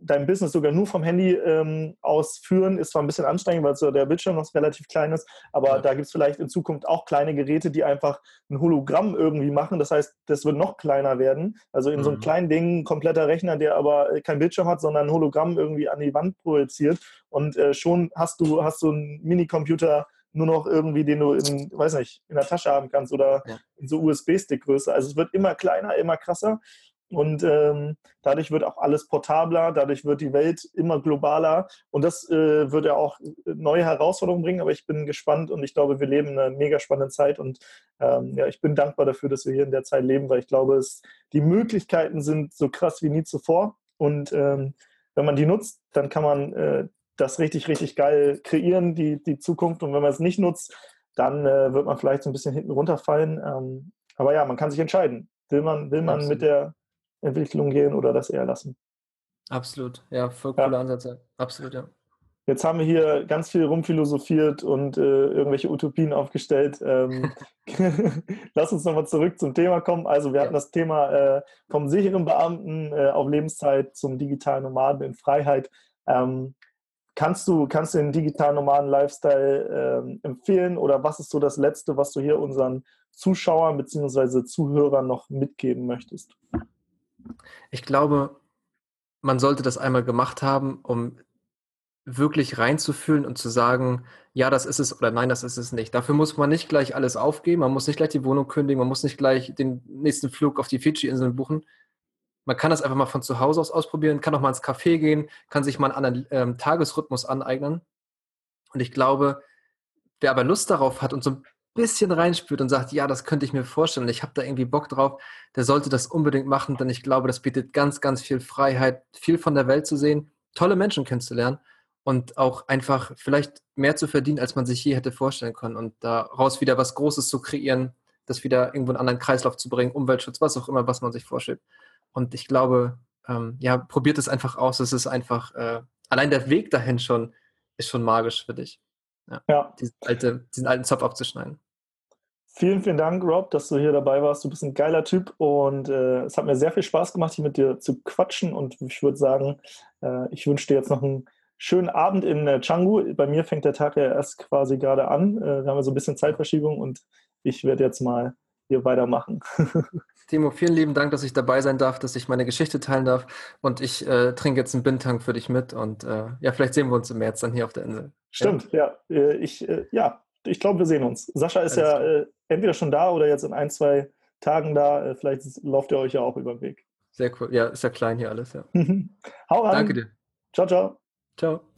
dein 0.00 0.26
Business 0.26 0.52
sogar 0.52 0.72
nur 0.72 0.86
vom 0.86 1.02
Handy 1.02 1.32
ähm, 1.32 1.96
ausführen. 2.00 2.78
Ist 2.78 2.92
zwar 2.92 3.02
ein 3.02 3.06
bisschen 3.06 3.24
anstrengend, 3.24 3.64
weil 3.64 3.76
so 3.76 3.90
der 3.90 4.06
Bildschirm 4.06 4.36
noch 4.36 4.54
relativ 4.54 4.88
klein 4.88 5.12
ist, 5.12 5.28
aber 5.52 5.68
ja. 5.68 5.78
da 5.78 5.94
gibt 5.94 6.06
es 6.06 6.12
vielleicht 6.12 6.40
in 6.40 6.48
Zukunft 6.48 6.88
auch 6.88 7.04
kleine 7.04 7.34
Geräte, 7.34 7.70
die 7.70 7.84
einfach 7.84 8.20
ein 8.50 8.60
Hologramm 8.60 9.14
irgendwie 9.14 9.50
machen. 9.50 9.78
Das 9.78 9.90
heißt, 9.90 10.14
das 10.26 10.44
wird 10.44 10.56
noch 10.56 10.76
kleiner 10.76 11.18
werden. 11.18 11.58
Also 11.72 11.90
in 11.90 12.00
mhm. 12.00 12.04
so 12.04 12.10
einem 12.10 12.18
mhm. 12.18 12.22
kleinen 12.22 12.48
Ding, 12.48 12.78
ein 12.80 12.84
kompletter 12.84 13.28
Rechner, 13.28 13.56
der 13.56 13.76
aber 13.76 14.20
kein 14.22 14.38
Bildschirm 14.38 14.68
hat, 14.68 14.80
sondern 14.80 15.06
ein 15.06 15.12
Hologramm 15.12 15.58
irgendwie 15.58 15.88
an 15.88 16.00
die 16.00 16.14
Wand 16.14 16.36
projiziert. 16.38 16.98
Und 17.28 17.56
äh, 17.56 17.74
schon 17.74 18.10
hast 18.16 18.40
du, 18.40 18.62
hast 18.62 18.82
du 18.82 18.90
einen 18.90 19.20
Minicomputer 19.22 20.06
nur 20.32 20.46
noch 20.46 20.66
irgendwie, 20.66 21.04
den 21.04 21.20
du 21.20 21.32
in, 21.32 21.70
weiß 21.72 21.94
nicht, 21.94 22.22
in 22.28 22.36
der 22.36 22.46
Tasche 22.46 22.70
haben 22.70 22.88
kannst 22.88 23.12
oder 23.12 23.42
ja. 23.46 23.58
in 23.76 23.88
so 23.88 24.00
USB-Stick-Größe. 24.00 24.92
Also 24.92 25.10
es 25.10 25.16
wird 25.16 25.34
immer 25.34 25.54
kleiner, 25.54 25.96
immer 25.96 26.16
krasser. 26.16 26.60
Und 27.10 27.42
ähm, 27.42 27.96
dadurch 28.22 28.52
wird 28.52 28.62
auch 28.62 28.78
alles 28.78 29.08
portabler, 29.08 29.72
dadurch 29.72 30.04
wird 30.04 30.20
die 30.20 30.32
Welt 30.32 30.64
immer 30.74 31.02
globaler. 31.02 31.66
Und 31.90 32.02
das 32.02 32.28
äh, 32.30 32.70
wird 32.70 32.84
ja 32.84 32.94
auch 32.94 33.18
neue 33.44 33.84
Herausforderungen 33.84 34.44
bringen, 34.44 34.60
aber 34.60 34.70
ich 34.70 34.86
bin 34.86 35.06
gespannt 35.06 35.50
und 35.50 35.64
ich 35.64 35.74
glaube, 35.74 35.98
wir 35.98 36.06
leben 36.06 36.38
eine 36.38 36.56
mega 36.56 36.78
spannende 36.78 37.10
Zeit. 37.10 37.40
Und 37.40 37.58
ähm, 37.98 38.34
ja, 38.36 38.46
ich 38.46 38.60
bin 38.60 38.76
dankbar 38.76 39.06
dafür, 39.06 39.28
dass 39.28 39.44
wir 39.44 39.52
hier 39.52 39.64
in 39.64 39.72
der 39.72 39.82
Zeit 39.82 40.04
leben, 40.04 40.28
weil 40.28 40.38
ich 40.38 40.46
glaube, 40.46 40.76
es, 40.76 41.02
die 41.32 41.40
Möglichkeiten 41.40 42.22
sind 42.22 42.54
so 42.54 42.68
krass 42.68 43.02
wie 43.02 43.10
nie 43.10 43.24
zuvor. 43.24 43.76
Und 43.96 44.32
ähm, 44.32 44.74
wenn 45.16 45.24
man 45.24 45.36
die 45.36 45.46
nutzt, 45.46 45.80
dann 45.92 46.10
kann 46.10 46.22
man 46.22 46.52
äh, 46.52 46.88
das 47.16 47.40
richtig, 47.40 47.66
richtig 47.66 47.96
geil 47.96 48.40
kreieren, 48.44 48.94
die, 48.94 49.20
die 49.20 49.38
Zukunft. 49.38 49.82
Und 49.82 49.92
wenn 49.92 50.02
man 50.02 50.12
es 50.12 50.20
nicht 50.20 50.38
nutzt, 50.38 50.76
dann 51.16 51.44
äh, 51.44 51.72
wird 51.72 51.86
man 51.86 51.98
vielleicht 51.98 52.22
so 52.22 52.30
ein 52.30 52.32
bisschen 52.32 52.54
hinten 52.54 52.70
runterfallen. 52.70 53.40
Ähm, 53.44 53.92
aber 54.14 54.32
ja, 54.32 54.44
man 54.44 54.56
kann 54.56 54.70
sich 54.70 54.80
entscheiden. 54.80 55.28
Will 55.48 55.62
man, 55.62 55.90
will 55.90 56.02
man 56.02 56.28
mit 56.28 56.42
der 56.42 56.74
Entwicklung 57.22 57.70
gehen 57.70 57.94
oder 57.94 58.12
das 58.12 58.30
eher 58.30 58.44
lassen? 58.44 58.76
Absolut, 59.48 60.04
ja, 60.10 60.30
voll 60.30 60.54
coole 60.54 60.72
ja. 60.72 60.80
Ansätze. 60.80 61.20
Absolut, 61.36 61.74
ja. 61.74 61.88
Jetzt 62.46 62.64
haben 62.64 62.78
wir 62.80 62.86
hier 62.86 63.26
ganz 63.26 63.50
viel 63.50 63.64
rumphilosophiert 63.64 64.64
und 64.64 64.98
äh, 64.98 65.00
irgendwelche 65.00 65.70
Utopien 65.70 66.12
aufgestellt. 66.12 66.80
Ähm, 66.82 67.32
lass 68.54 68.72
uns 68.72 68.84
nochmal 68.84 69.06
zurück 69.06 69.38
zum 69.38 69.54
Thema 69.54 69.80
kommen. 69.80 70.06
Also 70.06 70.32
wir 70.32 70.38
ja. 70.38 70.44
hatten 70.44 70.54
das 70.54 70.70
Thema 70.70 71.10
äh, 71.12 71.42
vom 71.70 71.88
sicheren 71.88 72.24
Beamten 72.24 72.92
äh, 72.92 73.10
auf 73.10 73.28
Lebenszeit 73.28 73.94
zum 73.94 74.18
digitalen 74.18 74.64
Nomaden 74.64 75.02
in 75.02 75.14
Freiheit. 75.14 75.70
Ähm, 76.08 76.54
kannst, 77.14 77.46
du, 77.46 77.68
kannst 77.68 77.94
du 77.94 77.98
den 77.98 78.12
digitalen 78.12 78.56
Nomaden-Lifestyle 78.56 80.02
ähm, 80.02 80.20
empfehlen 80.22 80.76
oder 80.76 81.04
was 81.04 81.20
ist 81.20 81.30
so 81.30 81.38
das 81.38 81.56
Letzte, 81.56 81.96
was 81.96 82.12
du 82.12 82.20
hier 82.20 82.40
unseren 82.40 82.84
Zuschauern 83.12 83.76
bzw. 83.76 84.44
Zuhörern 84.44 85.06
noch 85.06 85.28
mitgeben 85.30 85.86
möchtest? 85.86 86.36
Ich 87.70 87.82
glaube, 87.82 88.40
man 89.22 89.38
sollte 89.38 89.62
das 89.62 89.78
einmal 89.78 90.04
gemacht 90.04 90.42
haben, 90.42 90.80
um 90.82 91.18
wirklich 92.04 92.58
reinzufühlen 92.58 93.26
und 93.26 93.38
zu 93.38 93.48
sagen, 93.48 94.04
ja, 94.32 94.50
das 94.50 94.66
ist 94.66 94.78
es 94.78 94.96
oder 94.96 95.10
nein, 95.10 95.28
das 95.28 95.42
ist 95.42 95.56
es 95.58 95.72
nicht. 95.72 95.94
Dafür 95.94 96.14
muss 96.14 96.36
man 96.36 96.48
nicht 96.48 96.68
gleich 96.68 96.94
alles 96.94 97.16
aufgeben, 97.16 97.60
man 97.60 97.72
muss 97.72 97.86
nicht 97.86 97.96
gleich 97.96 98.08
die 98.10 98.24
Wohnung 98.24 98.48
kündigen, 98.48 98.78
man 98.78 98.88
muss 98.88 99.02
nicht 99.02 99.18
gleich 99.18 99.54
den 99.54 99.82
nächsten 99.86 100.30
Flug 100.30 100.58
auf 100.58 100.68
die 100.68 100.78
Fidschi-Inseln 100.78 101.36
buchen. 101.36 101.64
Man 102.46 102.56
kann 102.56 102.70
das 102.70 102.82
einfach 102.82 102.96
mal 102.96 103.06
von 103.06 103.22
zu 103.22 103.38
Hause 103.38 103.60
aus 103.60 103.70
ausprobieren, 103.70 104.20
kann 104.20 104.34
auch 104.34 104.40
mal 104.40 104.48
ins 104.48 104.62
Café 104.62 104.98
gehen, 104.98 105.28
kann 105.50 105.62
sich 105.62 105.78
mal 105.78 105.92
einen 105.92 106.04
anderen 106.04 106.26
ähm, 106.30 106.58
Tagesrhythmus 106.58 107.24
aneignen. 107.26 107.82
Und 108.72 108.80
ich 108.80 108.92
glaube, 108.92 109.42
wer 110.20 110.30
aber 110.30 110.44
Lust 110.44 110.70
darauf 110.70 111.02
hat 111.02 111.12
und 111.12 111.22
so 111.22 111.30
ein 111.30 111.44
bisschen 111.74 112.12
reinspürt 112.12 112.60
und 112.60 112.68
sagt, 112.68 112.92
ja, 112.92 113.06
das 113.06 113.24
könnte 113.24 113.46
ich 113.46 113.52
mir 113.52 113.64
vorstellen, 113.64 114.08
ich 114.08 114.22
habe 114.22 114.32
da 114.34 114.42
irgendwie 114.42 114.64
Bock 114.64 114.88
drauf, 114.88 115.22
der 115.56 115.64
sollte 115.64 115.88
das 115.88 116.06
unbedingt 116.06 116.46
machen, 116.46 116.76
denn 116.76 116.88
ich 116.88 117.02
glaube, 117.02 117.28
das 117.28 117.40
bietet 117.40 117.72
ganz, 117.72 118.00
ganz 118.00 118.22
viel 118.22 118.40
Freiheit, 118.40 119.02
viel 119.14 119.38
von 119.38 119.54
der 119.54 119.66
Welt 119.66 119.86
zu 119.86 119.96
sehen, 119.96 120.30
tolle 120.54 120.76
Menschen 120.76 121.04
kennenzulernen 121.04 121.58
und 122.02 122.38
auch 122.38 122.66
einfach 122.68 123.12
vielleicht 123.16 123.62
mehr 123.76 123.96
zu 123.96 124.08
verdienen, 124.08 124.40
als 124.40 124.56
man 124.56 124.66
sich 124.66 124.84
je 124.84 124.94
hätte 124.94 125.12
vorstellen 125.12 125.54
können 125.54 125.76
und 125.76 125.94
daraus 126.00 126.60
wieder 126.60 126.76
was 126.76 126.94
Großes 126.94 127.28
zu 127.28 127.40
kreieren, 127.40 127.94
das 128.26 128.44
wieder 128.44 128.74
irgendwo 128.74 128.92
in 128.92 128.96
einen 128.96 129.08
anderen 129.08 129.18
Kreislauf 129.18 129.56
zu 129.56 129.68
bringen, 129.68 129.92
Umweltschutz, 129.92 130.40
was 130.40 130.56
auch 130.56 130.68
immer, 130.68 130.86
was 130.86 131.02
man 131.02 131.12
sich 131.12 131.24
vorstellt. 131.24 131.60
Und 132.12 132.34
ich 132.34 132.46
glaube, 132.46 132.98
ähm, 133.28 133.56
ja, 133.60 133.78
probiert 133.78 134.18
es 134.18 134.28
einfach 134.28 134.56
aus. 134.56 134.80
Es 134.80 134.92
ist 134.92 135.06
einfach, 135.06 135.54
äh, 135.54 135.82
allein 136.08 136.30
der 136.30 136.48
Weg 136.50 136.70
dahin 136.70 136.98
schon, 136.98 137.34
ist 137.76 137.88
schon 137.88 138.02
magisch 138.02 138.44
für 138.44 138.54
dich. 138.54 138.80
Ja. 139.30 139.42
ja. 139.48 139.74
Diesen, 139.80 139.94
alte, 140.02 140.46
diesen 140.54 140.66
alten 140.66 140.84
Zopf 140.84 141.02
abzuschneiden. 141.02 141.58
Vielen, 142.52 142.82
vielen 142.82 142.96
Dank, 142.96 143.22
Rob, 143.22 143.50
dass 143.52 143.68
du 143.68 143.78
hier 143.78 143.92
dabei 143.92 144.22
warst. 144.22 144.44
Du 144.44 144.50
bist 144.50 144.62
ein 144.62 144.74
geiler 144.74 145.04
Typ 145.04 145.32
und 145.38 145.88
äh, 145.88 146.24
es 146.24 146.36
hat 146.36 146.44
mir 146.44 146.56
sehr 146.56 146.72
viel 146.72 146.82
Spaß 146.82 147.12
gemacht, 147.12 147.32
hier 147.34 147.44
mit 147.44 147.56
dir 147.56 147.78
zu 147.78 148.02
quatschen. 148.02 148.52
Und 148.52 148.76
ich 148.82 149.02
würde 149.02 149.16
sagen, 149.16 149.60
äh, 150.02 150.28
ich 150.32 150.46
wünsche 150.46 150.66
dir 150.66 150.74
jetzt 150.74 150.90
noch 150.90 151.02
einen 151.02 151.26
schönen 151.58 151.88
Abend 151.88 152.24
in 152.24 152.46
äh, 152.48 152.60
Canggu. 152.60 153.14
Bei 153.14 153.26
mir 153.26 153.44
fängt 153.44 153.64
der 153.64 153.72
Tag 153.72 153.96
ja 153.96 154.04
erst 154.04 154.38
quasi 154.38 154.78
gerade 154.78 155.08
an. 155.08 155.38
Äh, 155.38 155.62
da 155.62 155.70
haben 155.70 155.78
wir 155.78 155.82
so 155.82 155.92
ein 155.92 155.94
bisschen 155.94 156.16
Zeitverschiebung 156.16 156.78
und 156.78 157.00
ich 157.44 157.64
werde 157.64 157.84
jetzt 157.84 158.00
mal 158.00 158.34
hier 158.68 158.84
weitermachen. 158.84 159.40
Timo, 160.30 160.52
vielen 160.52 160.74
lieben 160.74 160.94
Dank, 160.94 161.10
dass 161.10 161.24
ich 161.24 161.32
dabei 161.32 161.60
sein 161.60 161.76
darf, 161.76 161.98
dass 161.98 162.14
ich 162.14 162.28
meine 162.28 162.44
Geschichte 162.44 162.78
teilen 162.78 163.04
darf. 163.04 163.26
Und 163.62 163.80
ich 163.80 164.06
äh, 164.06 164.32
trinke 164.32 164.60
jetzt 164.60 164.72
einen 164.74 164.84
Bindtank 164.84 165.22
für 165.24 165.32
dich 165.32 165.48
mit. 165.48 165.72
Und 165.72 166.04
äh, 166.04 166.26
ja, 166.40 166.52
vielleicht 166.52 166.74
sehen 166.74 166.88
wir 166.88 166.94
uns 166.94 167.10
im 167.10 167.18
März 167.18 167.40
dann 167.40 167.52
hier 167.52 167.64
auf 167.64 167.72
der 167.72 167.82
Insel. 167.82 168.12
Stimmt, 168.30 168.70
ja. 168.70 168.96
ja. 169.08 169.16
Äh, 169.16 169.36
ich, 169.38 169.68
äh, 169.68 169.86
ja, 169.90 170.22
ich 170.44 170.60
glaube, 170.60 170.78
wir 170.78 170.86
sehen 170.86 171.02
uns. 171.02 171.26
Sascha 171.34 171.62
ist 171.62 171.76
Alles 171.76 171.92
ja 171.92 172.00
äh, 172.00 172.26
entweder 172.46 172.74
schon 172.74 172.92
da 172.92 173.10
oder 173.10 173.26
jetzt 173.26 173.42
in 173.42 173.52
ein, 173.52 173.70
zwei 173.70 174.08
Tagen 174.38 174.72
da. 174.76 175.16
vielleicht 175.16 175.42
lauft 175.64 175.90
ihr 175.90 175.98
euch 175.98 176.12
ja 176.12 176.20
auch 176.20 176.36
über 176.36 176.54
den 176.54 176.60
Weg. 176.60 176.86
Sehr 177.10 177.32
cool. 177.40 177.52
Ja, 177.52 177.66
ist 177.66 177.82
ja 177.82 177.90
klein 177.90 178.16
hier 178.16 178.30
alles, 178.30 178.52
ja. 178.52 178.64
Hau 179.50 179.62
rein. 179.62 179.72
Danke 179.72 179.94
dir. 179.94 180.10
Ciao, 180.54 180.66
ciao. 180.68 181.00
Ciao. 181.36 181.69